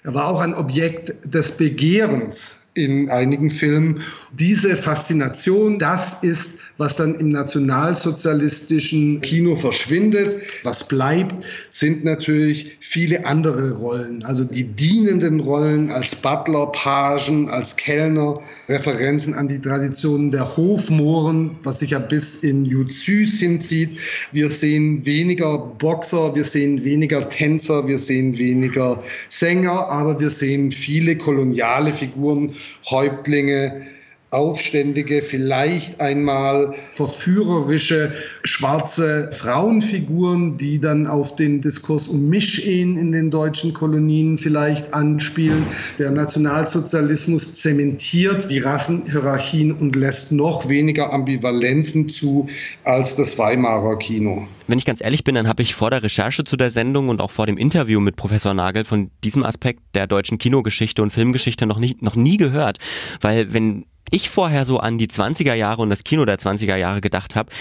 Er 0.04 0.14
war 0.14 0.28
auch 0.30 0.40
ein 0.40 0.54
Objekt 0.54 1.14
des 1.26 1.58
Begehrens 1.58 2.56
in 2.74 3.10
einigen 3.10 3.52
Filmen. 3.52 4.02
Diese 4.32 4.78
Faszination, 4.78 5.80
das 5.80 6.24
ist 6.24 6.59
was 6.80 6.96
dann 6.96 7.16
im 7.16 7.30
nationalsozialistischen 7.30 9.20
Kino 9.20 9.54
verschwindet. 9.56 10.42
Was 10.64 10.88
bleibt, 10.88 11.46
sind 11.70 12.06
natürlich 12.06 12.78
viele 12.80 13.26
andere 13.26 13.74
Rollen, 13.74 14.24
also 14.24 14.46
die 14.46 14.64
dienenden 14.64 15.42
Rollen 15.42 15.92
als 15.92 16.16
Butler, 16.16 16.68
Pagen, 16.68 17.50
als 17.50 17.76
Kellner, 17.76 18.40
Referenzen 18.70 19.34
an 19.34 19.50
die 19.50 19.60
Traditionen 19.60 20.32
der 20.32 20.56
Hofmohren, 20.56 21.58
was 21.64 21.80
sich 21.80 21.92
ja 21.92 22.00
bis 22.00 22.36
in 22.36 22.64
Juzys 22.64 23.40
hinzieht. 23.40 24.00
Wir 24.32 24.50
sehen 24.50 25.06
weniger 25.06 25.58
Boxer, 25.58 26.34
wir 26.34 26.46
sehen 26.46 26.86
weniger 26.86 27.28
Tänzer, 27.28 27.86
wir 27.90 27.98
sehen 27.98 28.38
weniger 28.38 29.04
Sänger, 29.28 29.90
aber 29.90 30.18
wir 30.18 30.30
sehen 30.30 30.72
viele 30.72 31.18
koloniale 31.18 31.92
Figuren, 31.92 32.56
Häuptlinge, 32.90 33.86
aufständige, 34.32 35.22
vielleicht 35.22 36.00
einmal 36.00 36.76
verführerische 36.92 38.14
schwarze 38.44 39.32
Frauenfiguren, 39.32 40.58
die 40.58 40.80
dann 40.80 41.08
auf 41.08 41.36
den 41.36 41.62
Diskurs 41.62 42.08
um 42.08 42.30
Mischehen 42.30 42.98
in 42.98 43.12
den 43.12 43.32
deutschen 43.32 43.74
Kolonien 43.74 44.38
vielleicht 44.38 44.94
anspielen. 44.94 45.66
Der 45.98 46.12
Nationalsozialismus 46.12 47.56
zementiert 47.56 48.52
die 48.52 48.60
Rassenhierarchien 48.60 49.72
und 49.72 49.96
lässt 49.96 50.32
noch 50.32 50.70
weniger 50.70 51.12
Ambivalenzen 51.12 52.08
zu 52.10 52.48
als 52.84 53.16
das 53.16 53.38
Weimarer 53.40 53.98
Kino. 53.98 54.48
Wenn 54.68 54.78
ich 54.78 54.86
ganz 54.86 55.02
ehrlich 55.02 55.24
bin, 55.24 55.34
dann 55.34 55.48
habe 55.48 55.64
ich 55.64 55.74
vor 55.74 55.90
der 55.90 56.04
Recherche 56.04 56.44
zu 56.44 56.56
der 56.56 56.70
Sendung 56.70 57.10
und 57.10 57.22
auch 57.22 57.32
vor 57.32 57.48
dem 57.48 57.58
Interview 57.58 58.00
mit 58.00 58.16
Professor 58.16 58.54
Nagel 58.54 58.86
von 58.86 59.10
diesem 59.24 59.44
Aspekt 59.44 59.82
der 59.96 60.06
deutschen 60.06 60.38
Kinogeschichte 60.38 61.02
und 61.02 61.10
Filmgeschichte 61.10 61.66
noch, 61.66 61.80
nicht, 61.80 62.04
noch 62.04 62.16
nie 62.16 62.38
gehört. 62.38 62.78
Weil 63.22 63.52
wenn 63.52 63.86
ich 64.12 64.30
vorher 64.30 64.66
so 64.66 64.80
an 64.80 64.98
die 64.98 65.08
20er 65.08 65.54
Jahre 65.54 65.82
und 65.82 65.90
das 65.90 66.04
Kino 66.04 66.26
der 66.26 66.38
20er 66.38 66.76
Jahre 66.76 67.02
gedacht 67.02 67.36
habe, 67.36 67.52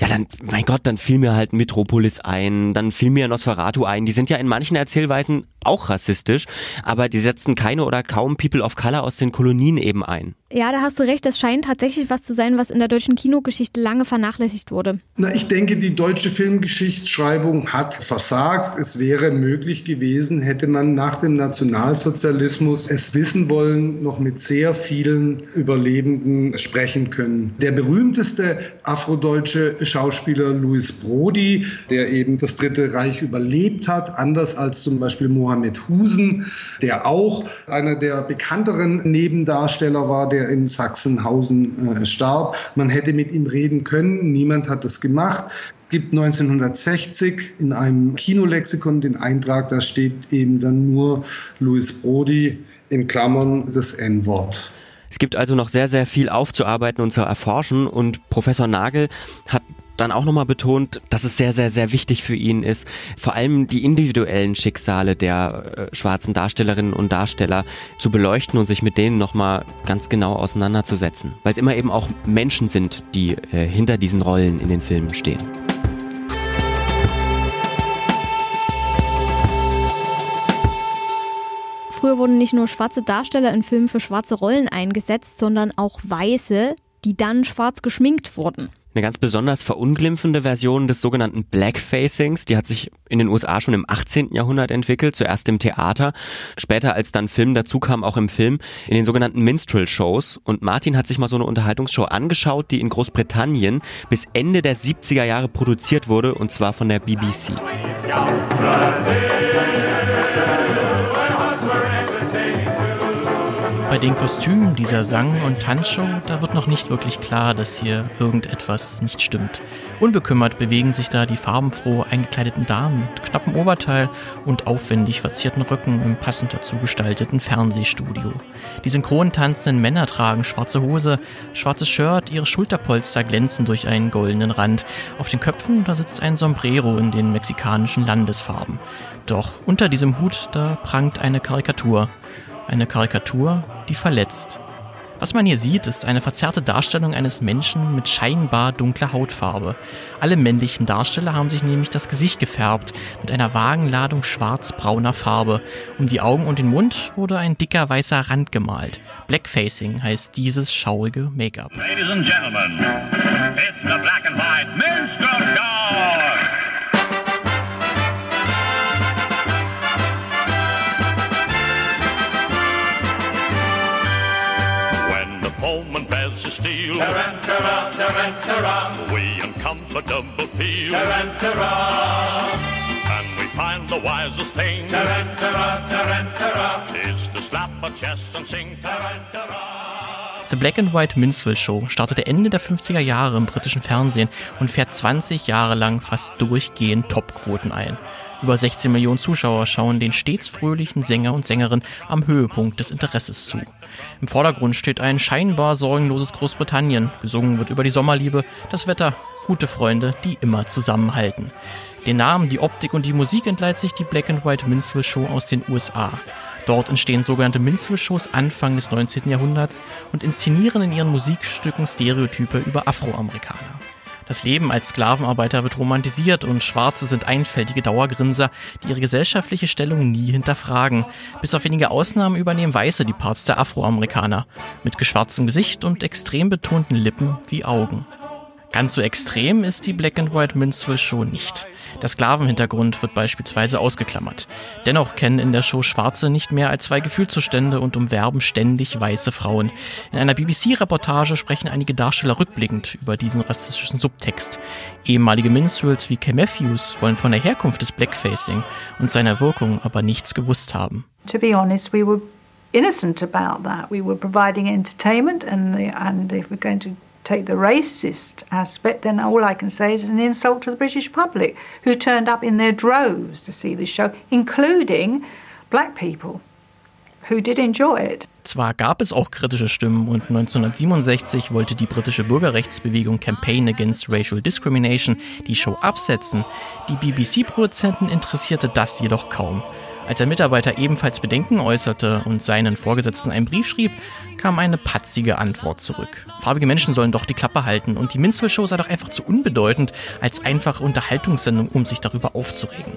ja 0.00 0.08
dann, 0.08 0.26
mein 0.42 0.64
Gott, 0.64 0.80
dann 0.84 0.96
fiel 0.96 1.18
mir 1.18 1.34
halt 1.34 1.52
Metropolis 1.52 2.20
ein, 2.20 2.74
dann 2.74 2.92
fiel 2.92 3.10
mir 3.10 3.28
Nosferatu 3.28 3.84
ein. 3.84 4.06
Die 4.06 4.12
sind 4.12 4.30
ja 4.30 4.36
in 4.36 4.48
manchen 4.48 4.76
Erzählweisen 4.76 5.46
auch 5.64 5.90
rassistisch, 5.90 6.46
aber 6.82 7.08
die 7.08 7.18
setzen 7.18 7.54
keine 7.54 7.84
oder 7.84 8.02
kaum 8.02 8.36
People 8.36 8.62
of 8.62 8.76
Color 8.76 9.02
aus 9.02 9.16
den 9.16 9.32
Kolonien 9.32 9.76
eben 9.76 10.04
ein. 10.04 10.34
Ja, 10.54 10.70
da 10.70 10.82
hast 10.82 11.00
du 11.00 11.04
recht. 11.04 11.24
Das 11.24 11.38
scheint 11.38 11.64
tatsächlich 11.64 12.10
was 12.10 12.22
zu 12.22 12.34
sein, 12.34 12.58
was 12.58 12.68
in 12.68 12.78
der 12.78 12.88
deutschen 12.88 13.14
Kinogeschichte 13.14 13.80
lange 13.80 14.04
vernachlässigt 14.04 14.70
wurde. 14.70 15.00
Na, 15.16 15.34
ich 15.34 15.48
denke, 15.48 15.78
die 15.78 15.94
deutsche 15.94 16.28
Filmgeschichtsschreibung 16.28 17.72
hat 17.72 17.94
versagt. 17.94 18.78
Es 18.78 18.98
wäre 18.98 19.30
möglich 19.30 19.84
gewesen, 19.84 20.42
hätte 20.42 20.66
man 20.66 20.94
nach 20.94 21.16
dem 21.16 21.34
Nationalsozialismus 21.34 22.90
es 22.90 23.14
wissen 23.14 23.48
wollen, 23.48 24.02
noch 24.02 24.18
mit 24.18 24.38
sehr 24.38 24.74
vielen 24.74 25.38
Überlebenden 25.92 26.58
sprechen 26.58 27.10
können. 27.10 27.54
Der 27.60 27.72
berühmteste 27.72 28.58
afrodeutsche 28.82 29.76
Schauspieler 29.84 30.50
Louis 30.50 30.92
Brody, 30.92 31.66
der 31.90 32.10
eben 32.10 32.38
das 32.38 32.56
Dritte 32.56 32.92
Reich 32.92 33.22
überlebt 33.22 33.88
hat, 33.88 34.18
anders 34.18 34.56
als 34.56 34.82
zum 34.82 34.98
Beispiel 34.98 35.28
Mohammed 35.28 35.88
Husen, 35.88 36.46
der 36.80 37.06
auch 37.06 37.44
einer 37.66 37.94
der 37.94 38.22
bekannteren 38.22 39.02
Nebendarsteller 39.10 40.08
war, 40.08 40.28
der 40.28 40.42
der 40.42 40.48
in 40.48 40.66
Sachsenhausen 40.66 41.96
äh, 41.96 42.06
starb. 42.06 42.56
Man 42.74 42.88
hätte 42.88 43.12
mit 43.12 43.30
ihm 43.30 43.46
reden 43.46 43.84
können, 43.84 44.32
niemand 44.32 44.68
hat 44.68 44.84
das 44.84 45.00
gemacht. 45.00 45.44
Es 45.80 45.88
gibt 45.88 46.12
1960 46.12 47.52
in 47.60 47.72
einem 47.72 48.16
Kinolexikon 48.16 49.00
den 49.00 49.16
Eintrag, 49.16 49.68
da 49.68 49.80
steht 49.80 50.32
eben 50.32 50.58
dann 50.58 50.90
nur 50.92 51.24
Louis 51.60 51.92
Brody 51.92 52.58
in 52.88 53.06
Klammern 53.06 53.70
das 53.72 53.92
N-Wort. 53.94 54.72
Es 55.12 55.18
gibt 55.18 55.36
also 55.36 55.54
noch 55.54 55.68
sehr, 55.68 55.88
sehr 55.88 56.06
viel 56.06 56.30
aufzuarbeiten 56.30 57.04
und 57.04 57.10
zu 57.10 57.20
erforschen 57.20 57.86
und 57.86 58.30
Professor 58.30 58.66
Nagel 58.66 59.10
hat 59.46 59.62
dann 59.98 60.10
auch 60.10 60.24
nochmal 60.24 60.46
betont, 60.46 61.00
dass 61.10 61.24
es 61.24 61.36
sehr, 61.36 61.52
sehr, 61.52 61.68
sehr 61.68 61.92
wichtig 61.92 62.22
für 62.22 62.34
ihn 62.34 62.62
ist, 62.62 62.88
vor 63.18 63.34
allem 63.34 63.66
die 63.66 63.84
individuellen 63.84 64.54
Schicksale 64.54 65.14
der 65.14 65.90
äh, 65.92 65.94
schwarzen 65.94 66.32
Darstellerinnen 66.32 66.94
und 66.94 67.12
Darsteller 67.12 67.66
zu 67.98 68.10
beleuchten 68.10 68.58
und 68.58 68.64
sich 68.64 68.80
mit 68.80 68.96
denen 68.96 69.18
nochmal 69.18 69.66
ganz 69.84 70.08
genau 70.08 70.32
auseinanderzusetzen. 70.32 71.34
Weil 71.42 71.52
es 71.52 71.58
immer 71.58 71.76
eben 71.76 71.90
auch 71.90 72.08
Menschen 72.24 72.68
sind, 72.68 73.04
die 73.14 73.36
äh, 73.52 73.68
hinter 73.68 73.98
diesen 73.98 74.22
Rollen 74.22 74.60
in 74.60 74.70
den 74.70 74.80
Filmen 74.80 75.12
stehen. 75.12 75.61
Früher 82.02 82.18
wurden 82.18 82.36
nicht 82.36 82.52
nur 82.52 82.66
schwarze 82.66 83.00
Darsteller 83.00 83.54
in 83.54 83.62
Filmen 83.62 83.86
für 83.86 84.00
schwarze 84.00 84.34
Rollen 84.34 84.66
eingesetzt, 84.66 85.38
sondern 85.38 85.70
auch 85.76 86.00
weiße, 86.02 86.74
die 87.04 87.16
dann 87.16 87.44
schwarz 87.44 87.80
geschminkt 87.80 88.36
wurden. 88.36 88.70
Eine 88.92 89.02
ganz 89.02 89.18
besonders 89.18 89.62
verunglimpfende 89.62 90.42
Version 90.42 90.88
des 90.88 91.00
sogenannten 91.00 91.44
Blackfacings, 91.44 92.44
die 92.44 92.56
hat 92.56 92.66
sich 92.66 92.90
in 93.08 93.20
den 93.20 93.28
USA 93.28 93.60
schon 93.60 93.72
im 93.74 93.84
18. 93.86 94.34
Jahrhundert 94.34 94.72
entwickelt, 94.72 95.14
zuerst 95.14 95.48
im 95.48 95.60
Theater, 95.60 96.12
später 96.56 96.94
als 96.94 97.12
dann 97.12 97.28
Film 97.28 97.54
dazu 97.54 97.78
kam, 97.78 98.02
auch 98.02 98.16
im 98.16 98.28
Film, 98.28 98.58
in 98.88 98.96
den 98.96 99.04
sogenannten 99.04 99.40
Minstrel-Shows. 99.40 100.40
Und 100.42 100.60
Martin 100.60 100.96
hat 100.96 101.06
sich 101.06 101.18
mal 101.18 101.28
so 101.28 101.36
eine 101.36 101.44
Unterhaltungsshow 101.44 102.02
angeschaut, 102.02 102.72
die 102.72 102.80
in 102.80 102.88
Großbritannien 102.88 103.80
bis 104.10 104.26
Ende 104.32 104.60
der 104.60 104.74
70er 104.74 105.22
Jahre 105.22 105.46
produziert 105.46 106.08
wurde, 106.08 106.34
und 106.34 106.50
zwar 106.50 106.72
von 106.72 106.88
der 106.88 106.98
BBC. 106.98 107.52
Bei 113.92 113.98
den 113.98 114.16
Kostümen 114.16 114.74
dieser 114.74 115.04
Sang- 115.04 115.42
und 115.42 115.60
Tanzshow, 115.60 116.08
da 116.24 116.40
wird 116.40 116.54
noch 116.54 116.66
nicht 116.66 116.88
wirklich 116.88 117.20
klar, 117.20 117.52
dass 117.52 117.78
hier 117.78 118.08
irgendetwas 118.18 119.02
nicht 119.02 119.20
stimmt. 119.20 119.60
Unbekümmert 120.00 120.58
bewegen 120.58 120.92
sich 120.92 121.10
da 121.10 121.26
die 121.26 121.36
farbenfroh 121.36 122.06
eingekleideten 122.10 122.64
Damen 122.64 123.00
mit 123.00 123.22
knappem 123.22 123.54
Oberteil 123.54 124.08
und 124.46 124.66
aufwendig 124.66 125.20
verzierten 125.20 125.60
Röcken 125.60 126.00
im 126.00 126.16
passend 126.16 126.54
dazu 126.54 126.78
gestalteten 126.78 127.38
Fernsehstudio. 127.38 128.32
Die 128.82 128.88
synchron 128.88 129.30
tanzenden 129.30 129.82
Männer 129.82 130.06
tragen 130.06 130.42
schwarze 130.42 130.80
Hose, 130.80 131.18
schwarzes 131.52 131.90
Shirt, 131.90 132.32
ihre 132.32 132.46
Schulterpolster 132.46 133.24
glänzen 133.24 133.66
durch 133.66 133.88
einen 133.88 134.10
goldenen 134.10 134.52
Rand. 134.52 134.86
Auf 135.18 135.28
den 135.28 135.40
Köpfen, 135.40 135.84
da 135.84 135.96
sitzt 135.96 136.22
ein 136.22 136.38
Sombrero 136.38 136.96
in 136.96 137.10
den 137.10 137.30
mexikanischen 137.30 138.06
Landesfarben. 138.06 138.78
Doch 139.26 139.52
unter 139.66 139.90
diesem 139.90 140.18
Hut, 140.18 140.48
da 140.52 140.78
prangt 140.82 141.18
eine 141.18 141.40
Karikatur. 141.40 142.08
Eine 142.68 142.86
Karikatur, 142.86 143.64
die 143.88 143.94
verletzt. 143.94 144.58
Was 145.22 145.34
man 145.34 145.46
hier 145.46 145.56
sieht, 145.56 145.86
ist 145.86 146.04
eine 146.04 146.20
verzerrte 146.20 146.62
Darstellung 146.62 147.14
eines 147.14 147.40
Menschen 147.40 147.94
mit 147.94 148.08
scheinbar 148.08 148.72
dunkler 148.72 149.12
Hautfarbe. 149.12 149.76
Alle 150.18 150.36
männlichen 150.36 150.84
Darsteller 150.84 151.32
haben 151.32 151.48
sich 151.48 151.62
nämlich 151.62 151.90
das 151.90 152.08
Gesicht 152.08 152.40
gefärbt 152.40 152.92
mit 153.20 153.30
einer 153.30 153.54
vagen 153.54 153.88
Ladung 153.88 154.24
schwarz-brauner 154.24 155.12
Farbe. 155.12 155.60
Um 156.00 156.08
die 156.08 156.20
Augen 156.20 156.48
und 156.48 156.58
den 156.58 156.66
Mund 156.66 157.12
wurde 157.14 157.38
ein 157.38 157.56
dicker 157.56 157.88
weißer 157.88 158.18
Rand 158.18 158.50
gemalt. 158.50 158.98
Blackfacing 159.28 160.02
heißt 160.02 160.36
dieses 160.36 160.74
schaurige 160.74 161.30
Make-up. 161.36 161.70
Ladies 161.76 162.10
and 162.10 162.26
gentlemen, 162.26 162.84
it's 163.54 163.82
the 163.82 163.98
black 164.00 164.28
and 164.28 164.36
white 164.36 164.76
minstrel 164.76 165.38
show! 165.54 166.51
Steel, 176.52 176.96
Tarantara, 176.96 177.90
tarantara, 177.92 179.12
we 179.12 179.40
uncomfortable 179.40 180.46
feel, 180.58 180.92
tarantara, 180.92 181.72
and 183.16 183.26
we 183.38 183.46
find 183.56 183.88
the 183.88 183.98
wisest 183.98 184.52
thing. 184.52 184.86
Tarantara, 184.88 185.88
tarantara. 185.88 187.08
is 187.08 187.28
to 187.28 187.40
slap 187.40 187.70
our 187.82 187.90
chests 187.92 188.34
and 188.34 188.46
sing. 188.46 188.76
Tarantara. 188.82 189.71
The 190.52 190.58
Black 190.58 190.78
and 190.78 190.92
White 190.92 191.18
Minstrel 191.18 191.56
Show 191.56 191.84
startete 191.88 192.26
Ende 192.26 192.50
der 192.50 192.60
50er 192.60 192.98
Jahre 192.98 193.38
im 193.38 193.46
britischen 193.46 193.80
Fernsehen 193.80 194.28
und 194.60 194.70
fährt 194.70 194.94
20 194.94 195.46
Jahre 195.46 195.74
lang 195.74 196.02
fast 196.02 196.34
durchgehend 196.36 197.08
Topquoten 197.08 197.72
ein. 197.72 197.96
Über 198.42 198.58
16 198.58 198.92
Millionen 198.92 199.18
Zuschauer 199.18 199.64
schauen 199.64 199.98
den 199.98 200.12
stets 200.12 200.50
fröhlichen 200.50 201.02
Sänger 201.02 201.32
und 201.32 201.46
Sängerin 201.46 201.80
am 202.06 202.26
Höhepunkt 202.26 202.80
des 202.80 202.90
Interesses 202.90 203.46
zu. 203.46 203.62
Im 204.20 204.28
Vordergrund 204.28 204.76
steht 204.76 205.00
ein 205.00 205.18
scheinbar 205.18 205.74
sorgenloses 205.74 206.34
Großbritannien. 206.34 207.10
Gesungen 207.22 207.56
wird 207.56 207.70
über 207.70 207.82
die 207.82 207.88
Sommerliebe, 207.88 208.44
das 208.70 208.86
Wetter, 208.86 209.14
gute 209.46 209.66
Freunde, 209.66 210.14
die 210.22 210.36
immer 210.42 210.66
zusammenhalten. 210.66 211.50
Den 212.04 212.18
Namen, 212.18 212.50
die 212.50 212.60
Optik 212.60 212.92
und 212.92 213.06
die 213.06 213.14
Musik 213.14 213.46
entleiht 213.46 213.78
sich 213.78 213.94
die 213.94 214.04
Black 214.04 214.28
and 214.28 214.44
White 214.44 214.68
Minstrel 214.68 215.02
Show 215.02 215.24
aus 215.24 215.46
den 215.46 215.62
USA. 215.70 216.12
Dort 216.66 216.88
entstehen 216.88 217.24
sogenannte 217.24 217.58
Minstrel-Shows 217.58 218.32
Anfang 218.32 218.76
des 218.76 218.90
19. 218.90 219.28
Jahrhunderts 219.28 219.80
und 220.12 220.22
inszenieren 220.22 220.82
in 220.82 220.92
ihren 220.92 221.08
Musikstücken 221.08 221.86
Stereotype 221.86 222.58
über 222.58 222.86
Afroamerikaner. 222.86 223.80
Das 224.28 224.44
Leben 224.44 224.70
als 224.70 224.88
Sklavenarbeiter 224.88 225.62
wird 225.62 225.78
romantisiert 225.78 226.44
und 226.44 226.62
Schwarze 226.62 227.06
sind 227.06 227.26
einfältige 227.26 227.82
Dauergrinser, 227.82 228.50
die 228.82 228.88
ihre 228.88 229.00
gesellschaftliche 229.00 229.66
Stellung 229.66 230.10
nie 230.10 230.30
hinterfragen. 230.30 231.04
Bis 231.40 231.54
auf 231.54 231.64
wenige 231.64 231.90
Ausnahmen 231.90 232.36
übernehmen 232.36 232.72
Weiße 232.72 233.04
die 233.04 233.12
Parts 233.12 233.44
der 233.44 233.58
Afroamerikaner. 233.58 234.46
Mit 234.84 234.96
geschwarztem 234.96 235.46
Gesicht 235.46 235.84
und 235.84 236.02
extrem 236.02 236.48
betonten 236.48 236.94
Lippen 236.94 237.36
wie 237.48 237.64
Augen. 237.64 238.06
Ganz 238.72 238.94
so 238.94 239.02
extrem 239.02 239.64
ist 239.64 239.86
die 239.86 239.92
Black 239.92 240.18
and 240.18 240.34
White 240.34 240.56
Minstrel 240.56 240.96
Show 240.96 241.24
nicht. 241.24 241.66
Der 242.00 242.08
Sklavenhintergrund 242.08 243.02
wird 243.02 243.14
beispielsweise 243.14 243.78
ausgeklammert. 243.78 244.48
Dennoch 244.86 245.14
kennen 245.14 245.38
in 245.38 245.52
der 245.52 245.60
Show 245.60 245.82
Schwarze 245.82 246.30
nicht 246.30 246.52
mehr 246.52 246.70
als 246.70 246.84
zwei 246.84 247.00
Gefühlszustände 247.00 247.80
und 247.80 247.98
umwerben 247.98 248.40
ständig 248.40 248.98
weiße 248.98 249.30
Frauen. 249.30 249.70
In 250.10 250.18
einer 250.18 250.32
BBC-Reportage 250.32 251.36
sprechen 251.36 251.68
einige 251.68 251.92
Darsteller 251.92 252.38
rückblickend 252.38 252.96
über 253.02 253.18
diesen 253.18 253.42
rassistischen 253.42 253.98
Subtext. 253.98 254.58
Ehemalige 255.04 255.50
Minstrels 255.50 256.08
wie 256.08 256.16
Kay 256.16 256.32
Matthews 256.32 256.96
wollen 257.00 257.16
von 257.16 257.32
der 257.32 257.42
Herkunft 257.42 257.82
des 257.82 257.92
Blackfacing 257.92 258.64
und 258.98 259.10
seiner 259.10 259.38
Wirkung 259.38 259.80
aber 259.82 260.00
nichts 260.00 260.32
gewusst 260.32 260.74
haben. 260.74 261.04
To 261.26 261.38
be 261.38 261.54
honest, 261.54 261.92
we 261.92 262.06
were 262.06 262.22
innocent 262.72 263.22
about 263.22 263.64
that. 263.64 263.90
We 263.90 264.02
were 264.02 264.16
providing 264.16 264.66
entertainment, 264.66 265.44
and 265.44 265.76
and 265.94 266.32
if 266.32 266.50
we're 266.50 266.56
going 266.56 266.80
to 266.80 266.96
take 267.24 267.46
the 267.46 267.52
racist 267.52 268.42
aspect, 268.50 269.02
then 269.02 269.20
all 269.20 269.44
I 269.44 269.54
can 269.54 269.70
say 269.70 269.94
is 269.94 270.04
an 270.04 270.18
insult 270.18 270.62
to 270.62 270.70
the 270.70 270.76
British 270.76 271.12
public 271.12 271.56
who 271.84 271.94
turned 271.94 272.28
up 272.28 272.42
in 272.42 272.56
their 272.56 272.72
droves 272.72 273.42
to 273.42 273.52
see 273.52 273.74
this 273.74 273.88
show, 273.88 274.10
including 274.30 275.24
black 275.70 275.94
people 275.94 276.40
who 277.28 277.40
did 277.40 277.58
enjoy 277.58 278.00
it. 278.00 278.26
Zwar 278.44 278.74
gab 278.74 279.00
es 279.00 279.12
auch 279.12 279.30
kritische 279.30 279.68
Stimmen 279.68 280.08
und 280.08 280.22
1967 280.28 281.52
wollte 281.54 281.76
die 281.76 281.86
britische 281.86 282.24
Bürgerrechtsbewegung 282.24 283.20
Campaign 283.20 283.68
Against 283.68 284.10
Racial 284.10 284.42
Discrimination 284.42 285.16
die 285.46 285.54
Show 285.54 285.76
absetzen. 285.80 286.44
Die 286.88 286.96
BBC-Produzenten 286.96 288.08
interessierte 288.08 288.68
das 288.68 288.98
jedoch 288.98 289.28
kaum. 289.28 289.62
Als 290.08 290.20
ein 290.20 290.28
Mitarbeiter 290.28 290.78
ebenfalls 290.78 291.20
Bedenken 291.20 291.60
äußerte 291.60 292.22
und 292.24 292.42
seinen 292.42 292.76
Vorgesetzten 292.76 293.30
einen 293.30 293.46
Brief 293.46 293.68
schrieb, 293.68 293.92
kam 294.36 294.58
eine 294.58 294.76
patzige 294.76 295.38
Antwort 295.38 295.80
zurück. 295.80 296.26
Farbige 296.40 296.66
Menschen 296.66 296.92
sollen 296.92 297.12
doch 297.12 297.24
die 297.24 297.34
Klappe 297.34 297.64
halten 297.64 297.96
und 297.96 298.12
die 298.12 298.18
Minstrel-Show 298.18 298.66
sei 298.66 298.76
doch 298.76 298.88
einfach 298.88 299.10
zu 299.10 299.22
unbedeutend 299.22 299.92
als 300.20 300.44
einfache 300.44 300.82
Unterhaltungssendung, 300.82 301.68
um 301.68 301.86
sich 301.86 302.00
darüber 302.00 302.34
aufzuregen. 302.34 302.94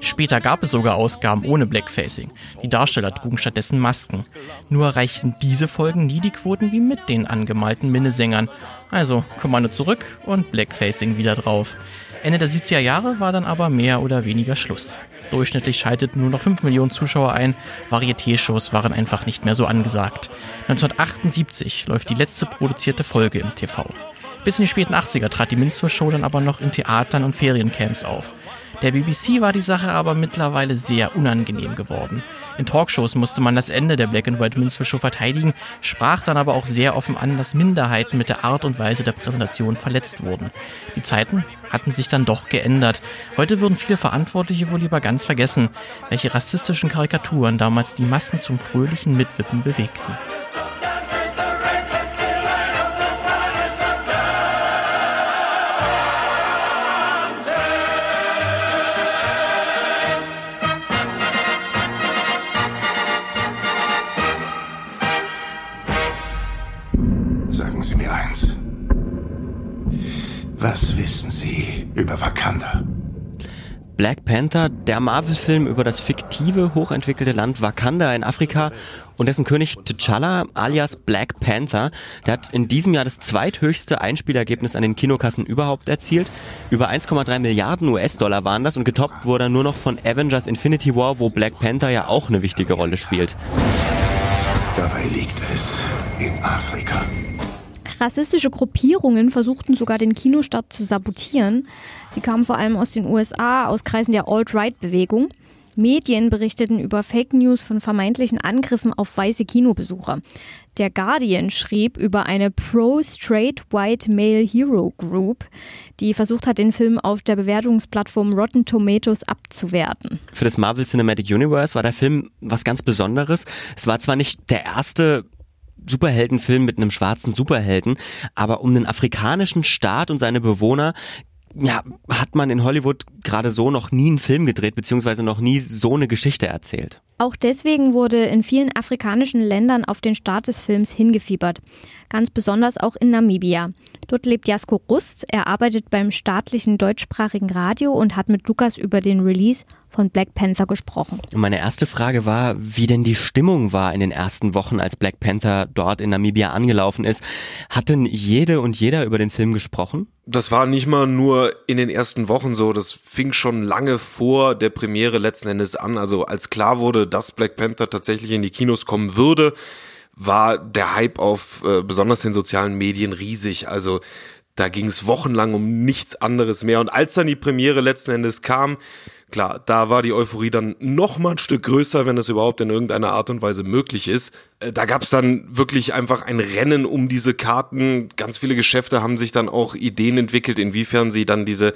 Später 0.00 0.40
gab 0.40 0.62
es 0.62 0.72
sogar 0.72 0.96
Ausgaben 0.96 1.44
ohne 1.44 1.66
Blackfacing. 1.66 2.30
Die 2.62 2.68
Darsteller 2.68 3.14
trugen 3.14 3.38
stattdessen 3.38 3.78
Masken. 3.78 4.24
Nur 4.70 4.86
erreichten 4.86 5.36
diese 5.42 5.68
Folgen 5.68 6.06
nie 6.06 6.20
die 6.20 6.30
Quoten 6.30 6.72
wie 6.72 6.80
mit 6.80 7.08
den 7.08 7.26
angemalten 7.26 7.92
Minnesängern. 7.92 8.48
Also 8.90 9.24
Kommando 9.40 9.68
zurück 9.68 10.04
und 10.24 10.50
Blackfacing 10.50 11.16
wieder 11.16 11.36
drauf. 11.36 11.76
Ende 12.22 12.38
der 12.38 12.48
70er 12.48 12.80
Jahre 12.80 13.20
war 13.20 13.32
dann 13.32 13.44
aber 13.44 13.68
mehr 13.68 14.02
oder 14.02 14.24
weniger 14.24 14.56
Schluss. 14.56 14.94
Durchschnittlich 15.30 15.78
schalteten 15.78 16.20
nur 16.20 16.30
noch 16.30 16.40
5 16.40 16.62
Millionen 16.62 16.90
Zuschauer 16.90 17.32
ein. 17.32 17.54
Varieté-Shows 17.90 18.72
waren 18.72 18.92
einfach 18.92 19.26
nicht 19.26 19.44
mehr 19.44 19.54
so 19.54 19.66
angesagt. 19.66 20.30
1978 20.68 21.86
läuft 21.86 22.10
die 22.10 22.14
letzte 22.14 22.46
produzierte 22.46 23.04
Folge 23.04 23.38
im 23.38 23.54
TV. 23.54 23.88
Bis 24.44 24.58
in 24.58 24.64
die 24.64 24.68
späten 24.68 24.94
80er 24.94 25.28
trat 25.28 25.50
die 25.50 25.56
Minstrel-Show 25.56 26.10
dann 26.10 26.24
aber 26.24 26.40
noch 26.40 26.60
in 26.60 26.72
Theatern 26.72 27.24
und 27.24 27.36
Feriencamps 27.36 28.04
auf. 28.04 28.32
Der 28.82 28.92
BBC 28.92 29.42
war 29.42 29.52
die 29.52 29.60
Sache 29.60 29.90
aber 29.90 30.14
mittlerweile 30.14 30.78
sehr 30.78 31.14
unangenehm 31.14 31.76
geworden. 31.76 32.22
In 32.56 32.64
Talkshows 32.64 33.14
musste 33.14 33.42
man 33.42 33.54
das 33.54 33.68
Ende 33.68 33.96
der 33.96 34.06
Black 34.06 34.26
and 34.26 34.40
White 34.40 34.58
Minstrel 34.58 34.86
Show 34.86 34.98
verteidigen, 34.98 35.52
sprach 35.82 36.22
dann 36.22 36.38
aber 36.38 36.54
auch 36.54 36.64
sehr 36.64 36.96
offen 36.96 37.18
an, 37.18 37.36
dass 37.36 37.52
Minderheiten 37.52 38.16
mit 38.16 38.30
der 38.30 38.42
Art 38.42 38.64
und 38.64 38.78
Weise 38.78 39.04
der 39.04 39.12
Präsentation 39.12 39.76
verletzt 39.76 40.24
wurden. 40.24 40.50
Die 40.96 41.02
Zeiten 41.02 41.44
hatten 41.68 41.92
sich 41.92 42.08
dann 42.08 42.24
doch 42.24 42.48
geändert. 42.48 43.02
Heute 43.36 43.60
würden 43.60 43.76
viele 43.76 43.98
Verantwortliche 43.98 44.70
wohl 44.70 44.80
lieber 44.80 45.00
ganz 45.02 45.26
vergessen, 45.26 45.68
welche 46.08 46.32
rassistischen 46.34 46.88
Karikaturen 46.88 47.58
damals 47.58 47.92
die 47.92 48.04
Massen 48.04 48.40
zum 48.40 48.58
fröhlichen 48.58 49.14
Mitwippen 49.14 49.62
bewegten. 49.62 50.16
Was 70.62 70.94
wissen 70.98 71.30
Sie 71.30 71.86
über 71.94 72.20
Wakanda? 72.20 72.82
Black 73.96 74.26
Panther, 74.26 74.68
der 74.68 75.00
Marvel-Film 75.00 75.66
über 75.66 75.84
das 75.84 76.00
fiktive, 76.00 76.74
hochentwickelte 76.74 77.32
Land 77.32 77.62
Wakanda 77.62 78.14
in 78.14 78.22
Afrika 78.22 78.70
und 79.16 79.24
dessen 79.24 79.46
König 79.46 79.76
T'Challa 79.78 80.48
alias 80.52 80.96
Black 80.96 81.40
Panther, 81.40 81.90
der 82.26 82.34
hat 82.34 82.52
in 82.52 82.68
diesem 82.68 82.92
Jahr 82.92 83.04
das 83.04 83.18
zweithöchste 83.18 84.02
Einspielergebnis 84.02 84.76
an 84.76 84.82
den 84.82 84.96
Kinokassen 84.96 85.46
überhaupt 85.46 85.88
erzielt. 85.88 86.30
Über 86.68 86.90
1,3 86.90 87.38
Milliarden 87.38 87.88
US-Dollar 87.88 88.44
waren 88.44 88.62
das 88.62 88.76
und 88.76 88.84
getoppt 88.84 89.24
wurde 89.24 89.44
er 89.44 89.48
nur 89.48 89.64
noch 89.64 89.76
von 89.76 89.98
Avengers 90.04 90.46
Infinity 90.46 90.94
War, 90.94 91.18
wo 91.18 91.30
Black 91.30 91.58
Panther 91.58 91.88
ja 91.88 92.06
auch 92.06 92.28
eine 92.28 92.42
wichtige 92.42 92.74
Rolle 92.74 92.98
spielt. 92.98 93.34
Dabei 94.76 95.04
liegt 95.04 95.40
es 95.54 95.78
in 96.18 96.38
Afrika. 96.42 97.00
Rassistische 98.00 98.50
Gruppierungen 98.50 99.30
versuchten 99.30 99.76
sogar 99.76 99.98
den 99.98 100.14
Kinostart 100.14 100.72
zu 100.72 100.84
sabotieren. 100.84 101.68
Sie 102.14 102.20
kamen 102.20 102.44
vor 102.44 102.56
allem 102.56 102.76
aus 102.76 102.90
den 102.90 103.06
USA, 103.06 103.66
aus 103.66 103.84
Kreisen 103.84 104.12
der 104.12 104.26
Alt-Right-Bewegung. 104.26 105.28
Medien 105.76 106.30
berichteten 106.30 106.78
über 106.78 107.02
Fake 107.02 107.32
News 107.32 107.62
von 107.62 107.80
vermeintlichen 107.80 108.40
Angriffen 108.40 108.92
auf 108.92 109.16
weiße 109.16 109.44
Kinobesucher. 109.44 110.20
Der 110.78 110.90
Guardian 110.90 111.50
schrieb 111.50 111.96
über 111.96 112.26
eine 112.26 112.50
Pro-Straight 112.50 113.62
White 113.70 114.10
Male 114.10 114.44
Hero 114.44 114.92
Group, 114.96 115.44
die 116.00 116.14
versucht 116.14 116.46
hat, 116.46 116.58
den 116.58 116.72
Film 116.72 116.98
auf 116.98 117.22
der 117.22 117.36
Bewertungsplattform 117.36 118.32
Rotten 118.32 118.64
Tomatoes 118.64 119.22
abzuwerten. 119.24 120.20
Für 120.32 120.44
das 120.44 120.58
Marvel 120.58 120.86
Cinematic 120.86 121.30
Universe 121.30 121.74
war 121.74 121.82
der 121.82 121.92
Film 121.92 122.30
was 122.40 122.64
ganz 122.64 122.82
Besonderes. 122.82 123.44
Es 123.76 123.86
war 123.86 123.98
zwar 123.98 124.16
nicht 124.16 124.50
der 124.50 124.64
erste 124.64 125.24
Superheldenfilm 125.88 126.64
mit 126.64 126.76
einem 126.76 126.90
schwarzen 126.90 127.32
Superhelden, 127.32 127.96
aber 128.34 128.62
um 128.62 128.74
den 128.74 128.86
afrikanischen 128.86 129.64
Staat 129.64 130.10
und 130.10 130.18
seine 130.18 130.40
Bewohner 130.40 130.94
ja, 131.54 131.82
hat 132.08 132.34
man 132.34 132.50
in 132.50 132.62
Hollywood 132.62 133.04
gerade 133.24 133.50
so 133.50 133.70
noch 133.70 133.90
nie 133.90 134.08
einen 134.08 134.18
Film 134.18 134.46
gedreht, 134.46 134.74
beziehungsweise 134.74 135.22
noch 135.22 135.40
nie 135.40 135.58
so 135.58 135.94
eine 135.94 136.06
Geschichte 136.06 136.46
erzählt. 136.46 137.02
Auch 137.18 137.36
deswegen 137.36 137.92
wurde 137.92 138.24
in 138.24 138.42
vielen 138.42 138.74
afrikanischen 138.74 139.40
Ländern 139.42 139.84
auf 139.84 140.00
den 140.00 140.14
Start 140.14 140.46
des 140.46 140.60
Films 140.60 140.92
hingefiebert. 140.92 141.58
Ganz 142.10 142.28
besonders 142.28 142.76
auch 142.76 142.96
in 142.96 143.10
Namibia. 143.10 143.70
Dort 144.08 144.26
lebt 144.26 144.48
Jasko 144.48 144.82
Rust. 144.90 145.24
Er 145.30 145.46
arbeitet 145.46 145.90
beim 145.90 146.10
staatlichen 146.10 146.76
deutschsprachigen 146.76 147.50
Radio 147.50 147.92
und 147.92 148.16
hat 148.16 148.28
mit 148.28 148.48
Lukas 148.48 148.76
über 148.76 149.00
den 149.00 149.20
Release 149.20 149.64
von 149.88 150.10
Black 150.10 150.34
Panther 150.34 150.66
gesprochen. 150.66 151.20
Meine 151.34 151.58
erste 151.58 151.86
Frage 151.86 152.26
war, 152.26 152.56
wie 152.58 152.88
denn 152.88 153.04
die 153.04 153.14
Stimmung 153.14 153.72
war 153.72 153.94
in 153.94 154.00
den 154.00 154.10
ersten 154.10 154.54
Wochen, 154.54 154.80
als 154.80 154.96
Black 154.96 155.20
Panther 155.20 155.68
dort 155.72 156.00
in 156.00 156.10
Namibia 156.10 156.50
angelaufen 156.50 157.04
ist. 157.04 157.22
Hat 157.68 157.88
denn 157.88 158.06
jede 158.06 158.60
und 158.60 158.78
jeder 158.78 159.04
über 159.04 159.18
den 159.18 159.30
Film 159.30 159.52
gesprochen? 159.52 160.08
Das 160.26 160.50
war 160.50 160.66
nicht 160.66 160.88
mal 160.88 161.06
nur 161.06 161.52
in 161.68 161.76
den 161.76 161.90
ersten 161.90 162.28
Wochen 162.28 162.54
so, 162.54 162.72
das 162.72 162.92
fing 162.92 163.32
schon 163.32 163.62
lange 163.62 163.98
vor 163.98 164.56
der 164.56 164.70
Premiere 164.70 165.18
letzten 165.18 165.48
Endes 165.48 165.76
an. 165.76 165.98
Also 165.98 166.24
als 166.24 166.50
klar 166.50 166.80
wurde, 166.80 167.06
dass 167.06 167.30
Black 167.32 167.56
Panther 167.56 167.88
tatsächlich 167.88 168.32
in 168.32 168.42
die 168.42 168.50
Kinos 168.50 168.86
kommen 168.86 169.16
würde, 169.16 169.54
war 170.20 170.58
der 170.58 170.94
Hype 170.94 171.18
auf 171.18 171.64
äh, 171.64 171.82
besonders 171.82 172.20
den 172.20 172.34
sozialen 172.34 172.74
Medien 172.74 173.14
riesig. 173.14 173.68
Also 173.68 174.00
da 174.54 174.68
ging 174.68 174.86
es 174.86 175.06
wochenlang 175.06 175.54
um 175.54 175.84
nichts 175.84 176.14
anderes 176.14 176.62
mehr. 176.62 176.78
Und 176.80 176.90
als 176.90 177.14
dann 177.14 177.26
die 177.26 177.36
Premiere 177.36 177.80
letzten 177.80 178.10
Endes 178.10 178.42
kam, 178.42 178.76
Klar, 179.30 179.62
da 179.64 179.88
war 179.90 180.02
die 180.02 180.12
Euphorie 180.12 180.50
dann 180.50 180.74
noch 180.80 181.18
mal 181.18 181.32
ein 181.32 181.38
Stück 181.38 181.62
größer, 181.62 182.04
wenn 182.04 182.18
es 182.18 182.28
überhaupt 182.28 182.60
in 182.60 182.70
irgendeiner 182.70 183.12
Art 183.12 183.30
und 183.30 183.42
Weise 183.42 183.62
möglich 183.62 184.08
ist. 184.08 184.34
Äh, 184.58 184.72
da 184.72 184.86
gab 184.86 185.02
es 185.02 185.10
dann 185.10 185.46
wirklich 185.50 185.94
einfach 185.94 186.22
ein 186.22 186.40
Rennen 186.40 186.84
um 186.84 187.08
diese 187.08 187.34
Karten. 187.34 188.08
Ganz 188.16 188.38
viele 188.38 188.56
Geschäfte 188.56 189.02
haben 189.02 189.16
sich 189.16 189.30
dann 189.30 189.48
auch 189.48 189.76
Ideen 189.76 190.18
entwickelt, 190.18 190.58
inwiefern 190.58 191.12
sie 191.12 191.26
dann 191.26 191.46
diese 191.46 191.74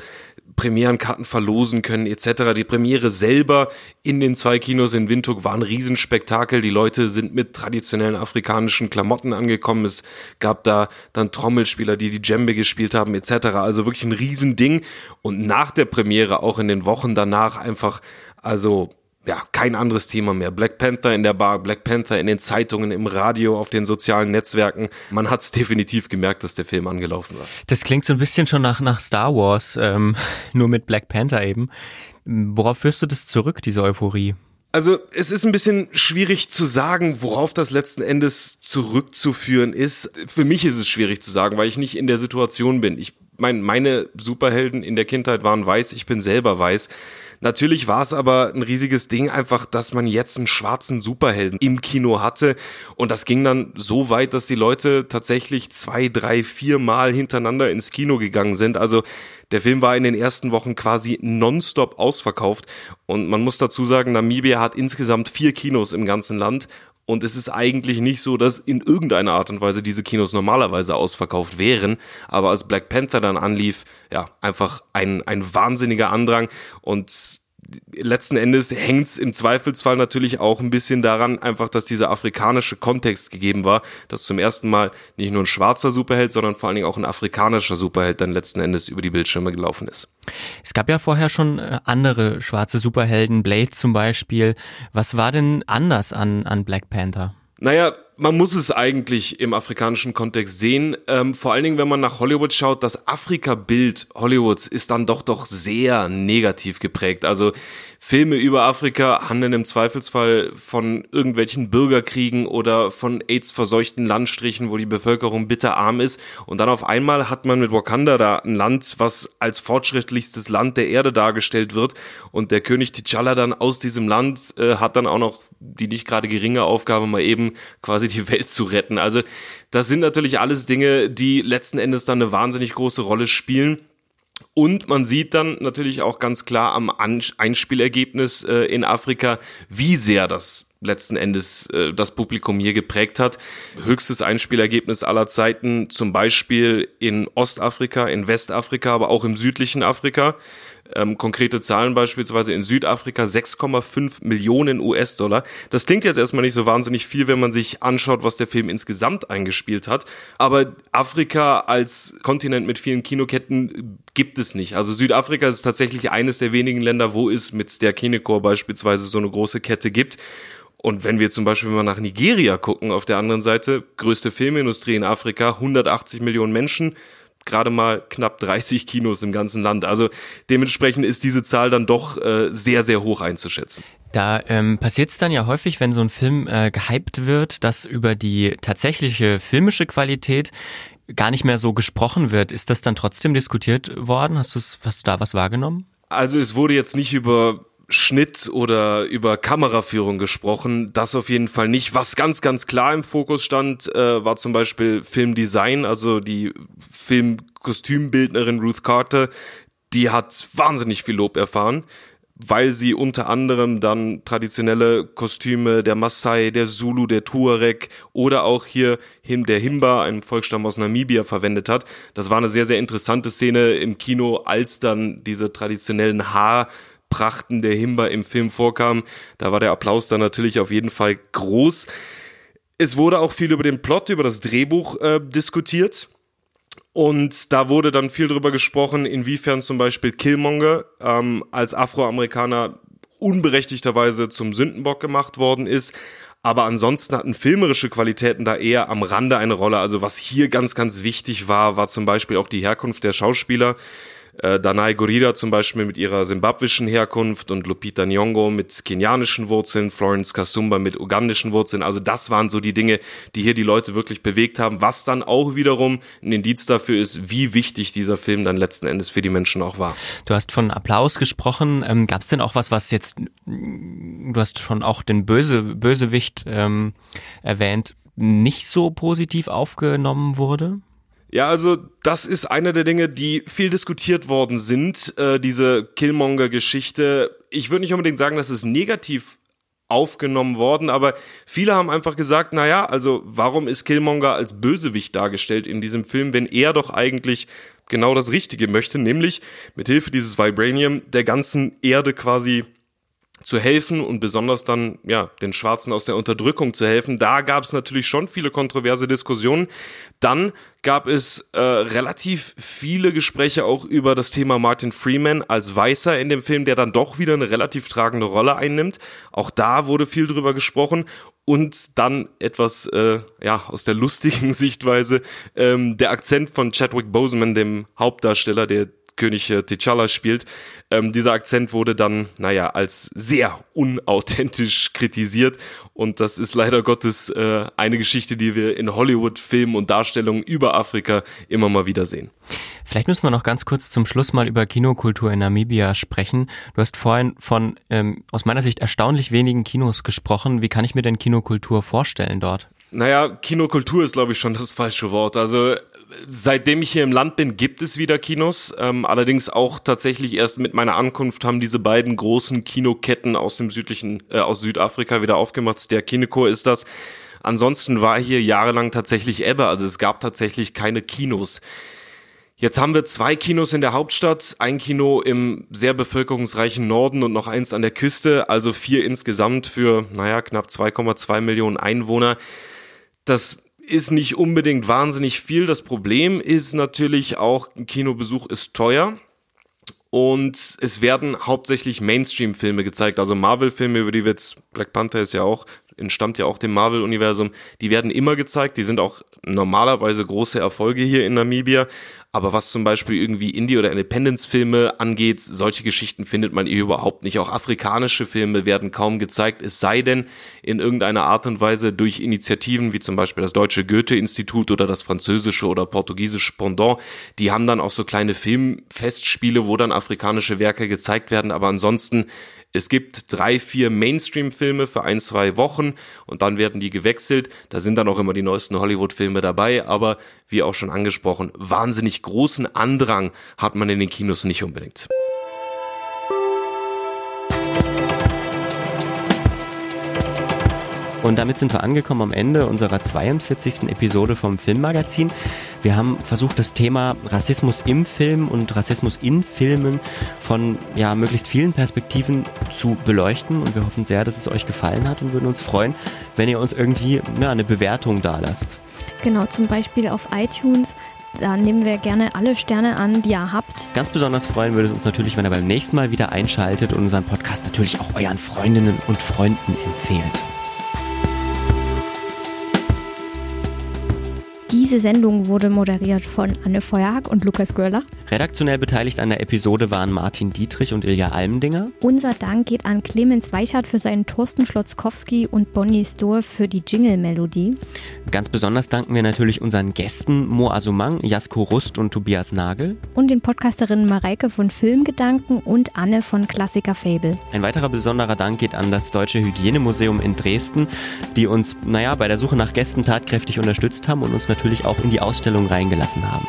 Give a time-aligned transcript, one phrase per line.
[0.56, 2.54] Premierenkarten verlosen können etc.
[2.54, 3.68] Die Premiere selber
[4.02, 6.60] in den zwei Kinos in Windhoek war ein Riesenspektakel.
[6.60, 9.84] Die Leute sind mit traditionellen afrikanischen Klamotten angekommen.
[9.84, 10.02] Es
[10.38, 13.46] gab da dann Trommelspieler, die die Djembe gespielt haben etc.
[13.54, 14.82] Also wirklich ein Riesending.
[15.22, 18.00] Und nach der Premiere, auch in den Wochen danach, einfach
[18.36, 18.90] also
[19.26, 20.50] ja, kein anderes Thema mehr.
[20.50, 24.30] Black Panther in der Bar, Black Panther in den Zeitungen, im Radio, auf den sozialen
[24.30, 24.88] Netzwerken.
[25.10, 27.46] Man hat es definitiv gemerkt, dass der Film angelaufen war.
[27.66, 30.16] Das klingt so ein bisschen schon nach, nach Star Wars, ähm,
[30.52, 31.70] nur mit Black Panther eben.
[32.24, 34.34] Worauf führst du das zurück, diese Euphorie?
[34.72, 40.10] Also es ist ein bisschen schwierig zu sagen, worauf das letzten Endes zurückzuführen ist.
[40.26, 42.98] Für mich ist es schwierig zu sagen, weil ich nicht in der Situation bin.
[42.98, 46.88] Ich mein, meine Superhelden in der Kindheit waren weiß, ich bin selber weiß.
[47.40, 51.80] Natürlich war es aber ein riesiges Ding einfach, dass man jetzt einen schwarzen Superhelden im
[51.80, 52.56] Kino hatte.
[52.96, 57.70] Und das ging dann so weit, dass die Leute tatsächlich zwei, drei, vier Mal hintereinander
[57.70, 58.76] ins Kino gegangen sind.
[58.76, 59.02] Also
[59.50, 62.66] der Film war in den ersten Wochen quasi nonstop ausverkauft.
[63.06, 66.68] Und man muss dazu sagen, Namibia hat insgesamt vier Kinos im ganzen Land.
[67.06, 70.94] Und es ist eigentlich nicht so, dass in irgendeiner Art und Weise diese Kinos normalerweise
[70.94, 71.98] ausverkauft wären.
[72.28, 76.48] Aber als Black Panther dann anlief, ja, einfach ein, ein wahnsinniger Andrang.
[76.80, 77.43] Und
[77.92, 82.76] letzten Endes hängt es im Zweifelsfall natürlich auch ein bisschen daran, einfach, dass dieser afrikanische
[82.76, 86.76] Kontext gegeben war, dass zum ersten Mal nicht nur ein schwarzer Superheld, sondern vor allen
[86.76, 90.08] Dingen auch ein afrikanischer Superheld dann letzten Endes über die Bildschirme gelaufen ist.
[90.62, 94.54] Es gab ja vorher schon äh, andere schwarze Superhelden, Blade zum Beispiel.
[94.92, 97.34] Was war denn anders an, an Black Panther?
[97.60, 100.96] Naja, man muss es eigentlich im afrikanischen Kontext sehen.
[101.08, 105.22] Ähm, vor allen Dingen, wenn man nach Hollywood schaut, das Afrika-Bild Hollywoods ist dann doch
[105.22, 107.24] doch sehr negativ geprägt.
[107.24, 107.52] Also
[108.06, 114.84] Filme über Afrika handeln im Zweifelsfall von irgendwelchen Bürgerkriegen oder von AIDS-verseuchten Landstrichen, wo die
[114.84, 116.20] Bevölkerung bitterarm ist.
[116.44, 120.76] Und dann auf einmal hat man mit Wakanda da ein Land, was als fortschrittlichstes Land
[120.76, 121.94] der Erde dargestellt wird.
[122.30, 126.06] Und der König T'Challa dann aus diesem Land äh, hat dann auch noch die nicht
[126.06, 128.98] gerade geringe Aufgabe, mal eben quasi die Welt zu retten.
[128.98, 129.22] Also
[129.70, 133.80] das sind natürlich alles Dinge, die letzten Endes dann eine wahnsinnig große Rolle spielen.
[134.52, 140.28] Und man sieht dann natürlich auch ganz klar am Einspielergebnis äh, in Afrika, wie sehr
[140.28, 143.38] das letzten Endes äh, das Publikum hier geprägt hat.
[143.84, 150.36] Höchstes Einspielergebnis aller Zeiten, zum Beispiel in Ostafrika, in Westafrika, aber auch im südlichen Afrika.
[150.94, 155.42] Ähm, konkrete Zahlen beispielsweise in Südafrika 6,5 Millionen US-Dollar.
[155.70, 158.68] Das klingt jetzt erstmal nicht so wahnsinnig viel, wenn man sich anschaut, was der Film
[158.68, 160.04] insgesamt eingespielt hat.
[160.36, 164.76] Aber Afrika als Kontinent mit vielen Kinoketten gibt es nicht.
[164.76, 169.16] Also Südafrika ist tatsächlich eines der wenigen Länder, wo es mit der Kinecore beispielsweise so
[169.16, 170.18] eine große Kette gibt.
[170.76, 174.96] Und wenn wir zum Beispiel mal nach Nigeria gucken, auf der anderen Seite, größte Filmindustrie
[174.96, 176.94] in Afrika, 180 Millionen Menschen,
[177.44, 179.84] gerade mal knapp 30 Kinos im ganzen Land.
[179.84, 180.08] Also
[180.50, 183.84] dementsprechend ist diese Zahl dann doch äh, sehr, sehr hoch einzuschätzen.
[184.12, 187.84] Da ähm, passiert es dann ja häufig, wenn so ein Film äh, gehypt wird, dass
[187.84, 190.52] über die tatsächliche filmische Qualität
[191.14, 192.52] gar nicht mehr so gesprochen wird.
[192.52, 194.38] Ist das dann trotzdem diskutiert worden?
[194.38, 195.86] Hast, hast du da was wahrgenommen?
[196.08, 200.92] Also es wurde jetzt nicht über Schnitt oder über Kameraführung gesprochen.
[200.92, 201.94] Das auf jeden Fall nicht.
[201.94, 206.52] Was ganz, ganz klar im Fokus stand, äh, war zum Beispiel Filmdesign, also die
[206.92, 209.28] Filmkostümbildnerin Ruth Carter.
[209.92, 211.84] Die hat wahnsinnig viel Lob erfahren
[212.36, 218.66] weil sie unter anderem dann traditionelle Kostüme der Maasai, der Zulu, der Tuareg oder auch
[218.66, 221.84] hier der Himba, einem Volksstamm aus Namibia, verwendet hat.
[222.12, 226.34] Das war eine sehr, sehr interessante Szene im Kino, als dann diese traditionellen
[227.14, 229.04] Haarprachten der Himba im Film vorkamen.
[229.38, 231.86] Da war der Applaus dann natürlich auf jeden Fall groß.
[232.78, 236.08] Es wurde auch viel über den Plot, über das Drehbuch äh, diskutiert.
[236.92, 242.78] Und da wurde dann viel drüber gesprochen, inwiefern zum Beispiel Killmonger ähm, als Afroamerikaner
[243.18, 245.92] unberechtigterweise zum Sündenbock gemacht worden ist.
[246.42, 249.78] Aber ansonsten hatten filmerische Qualitäten da eher am Rande eine Rolle.
[249.78, 253.76] Also was hier ganz, ganz wichtig war, war zum Beispiel auch die Herkunft der Schauspieler
[254.38, 259.90] äh, Danai Gurira zum Beispiel mit ihrer simbabwischen Herkunft und Lupita Nyong'o mit kenianischen Wurzeln,
[259.90, 261.82] Florence Kasumba mit ugandischen Wurzeln.
[261.82, 263.00] Also das waren so die Dinge,
[263.34, 267.30] die hier die Leute wirklich bewegt haben, was dann auch wiederum ein Indiz dafür ist,
[267.30, 269.96] wie wichtig dieser Film dann letzten Endes für die Menschen auch war.
[270.26, 271.84] Du hast von Applaus gesprochen.
[271.86, 273.16] Ähm, Gab es denn auch was, was jetzt,
[273.46, 276.94] du hast schon auch den Böse, Bösewicht ähm,
[277.42, 280.80] erwähnt, nicht so positiv aufgenommen wurde?
[281.34, 287.36] Ja, also das ist eine der Dinge, die viel diskutiert worden sind, äh, diese Killmonger-Geschichte.
[287.50, 289.36] Ich würde nicht unbedingt sagen, dass es negativ
[289.88, 291.14] aufgenommen worden, aber
[291.44, 296.32] viele haben einfach gesagt, naja, also warum ist Killmonger als Bösewicht dargestellt in diesem Film,
[296.32, 297.48] wenn er doch eigentlich
[297.88, 299.42] genau das Richtige möchte, nämlich
[299.74, 302.64] mit Hilfe dieses Vibranium der ganzen Erde quasi
[303.44, 307.18] zu helfen und besonders dann ja den Schwarzen aus der Unterdrückung zu helfen.
[307.18, 309.68] Da gab es natürlich schon viele kontroverse Diskussionen.
[310.24, 316.18] Dann gab es äh, relativ viele Gespräche auch über das Thema Martin Freeman als Weißer
[316.18, 318.98] in dem Film, der dann doch wieder eine relativ tragende Rolle einnimmt.
[319.32, 321.04] Auch da wurde viel drüber gesprochen.
[321.44, 325.20] Und dann etwas äh, ja aus der lustigen Sichtweise
[325.56, 330.46] ähm, der Akzent von Chadwick Boseman, dem Hauptdarsteller, der König äh, T'Challa spielt.
[330.94, 335.56] Ähm, dieser Akzent wurde dann, naja, als sehr unauthentisch kritisiert
[335.92, 340.76] und das ist leider Gottes äh, eine Geschichte, die wir in Hollywood-Filmen und Darstellungen über
[340.76, 342.30] Afrika immer mal wieder sehen.
[342.84, 346.50] Vielleicht müssen wir noch ganz kurz zum Schluss mal über Kinokultur in Namibia sprechen.
[346.74, 350.62] Du hast vorhin von ähm, aus meiner Sicht erstaunlich wenigen Kinos gesprochen.
[350.62, 352.68] Wie kann ich mir denn Kinokultur vorstellen dort?
[352.90, 355.36] Naja, Kinokultur ist, glaube ich, schon das falsche Wort.
[355.36, 355.74] Also
[356.26, 358.74] seitdem ich hier im Land bin, gibt es wieder Kinos.
[358.78, 363.70] Ähm, allerdings auch tatsächlich erst mit meiner Ankunft haben diese beiden großen Kinoketten aus dem
[363.70, 365.90] südlichen, äh, aus Südafrika wieder aufgemacht.
[365.90, 366.84] Der Kineko ist das.
[367.42, 369.66] Ansonsten war hier jahrelang tatsächlich Ebbe.
[369.66, 371.60] Also es gab tatsächlich keine Kinos.
[372.56, 377.32] Jetzt haben wir zwei Kinos in der Hauptstadt, ein Kino im sehr bevölkerungsreichen Norden und
[377.32, 382.38] noch eins an der Küste, also vier insgesamt für, naja, knapp 2,2 Millionen Einwohner.
[383.24, 385.66] Das ist nicht unbedingt wahnsinnig viel.
[385.66, 389.18] Das Problem ist natürlich auch, ein Kinobesuch ist teuer.
[390.10, 395.32] Und es werden hauptsächlich Mainstream-Filme gezeigt, also Marvel-Filme, über die wir jetzt, Black Panther ist
[395.32, 395.66] ja auch,
[395.96, 401.02] entstammt ja auch dem Marvel-Universum, die werden immer gezeigt, die sind auch normalerweise große Erfolge
[401.02, 401.86] hier in Namibia,
[402.34, 407.22] aber was zum Beispiel irgendwie Indie- oder Independence-Filme angeht, solche Geschichten findet man hier überhaupt
[407.22, 407.38] nicht.
[407.38, 410.26] Auch afrikanische Filme werden kaum gezeigt, es sei denn
[410.60, 415.02] in irgendeiner Art und Weise durch Initiativen wie zum Beispiel das Deutsche Goethe-Institut oder das
[415.02, 416.98] französische oder portugiesische Pendant.
[417.38, 422.26] Die haben dann auch so kleine Filmfestspiele, wo dann afrikanische Werke gezeigt werden, aber ansonsten
[422.76, 425.94] es gibt drei, vier Mainstream-Filme für ein, zwei Wochen
[426.26, 427.48] und dann werden die gewechselt.
[427.68, 430.18] Da sind dann auch immer die neuesten Hollywood-Filme dabei, aber
[430.48, 435.06] wie auch schon angesprochen, wahnsinnig großen Andrang hat man in den Kinos nicht unbedingt.
[441.24, 443.84] Und damit sind wir angekommen am Ende unserer 42.
[443.88, 445.30] Episode vom Filmmagazin.
[445.82, 450.00] Wir haben versucht, das Thema Rassismus im Film und Rassismus in Filmen
[450.38, 453.62] von ja, möglichst vielen Perspektiven zu beleuchten.
[453.62, 455.94] Und wir hoffen sehr, dass es euch gefallen hat und würden uns freuen,
[456.36, 458.78] wenn ihr uns irgendwie ja, eine Bewertung da lasst.
[459.22, 460.94] Genau, zum Beispiel auf iTunes.
[461.40, 463.88] Da nehmen wir gerne alle Sterne an, die ihr habt.
[463.94, 467.04] Ganz besonders freuen würde es uns natürlich, wenn ihr beim nächsten Mal wieder einschaltet und
[467.04, 470.53] unseren Podcast natürlich auch euren Freundinnen und Freunden empfehlt.
[474.84, 478.04] Diese Sendung wurde moderiert von Anne Feuerhack und Lukas Görlach.
[478.30, 481.88] Redaktionell beteiligt an der Episode waren Martin Dietrich und Ilja Almendinger.
[482.02, 486.82] Unser Dank geht an Clemens Weichert für seinen Thorsten Schlotzkowski und Bonnie Stohr für die
[486.86, 487.70] Jingle-Melodie.
[488.30, 492.98] Ganz besonders danken wir natürlich unseren Gästen Mo Asumang, Jasko Rust und Tobias Nagel.
[493.14, 497.38] Und den Podcasterinnen Mareike von Filmgedanken und Anne von Klassiker Fable.
[497.52, 500.88] Ein weiterer besonderer Dank geht an das Deutsche Hygienemuseum in Dresden,
[501.36, 505.04] die uns, naja, bei der Suche nach Gästen tatkräftig unterstützt haben und uns natürlich auch
[505.04, 506.46] in die Ausstellung reingelassen haben.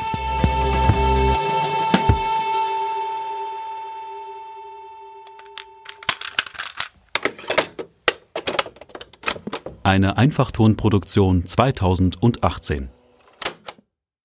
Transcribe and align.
Eine 9.84 10.18
Einfachtonproduktion 10.18 11.46
2018. 11.46 12.90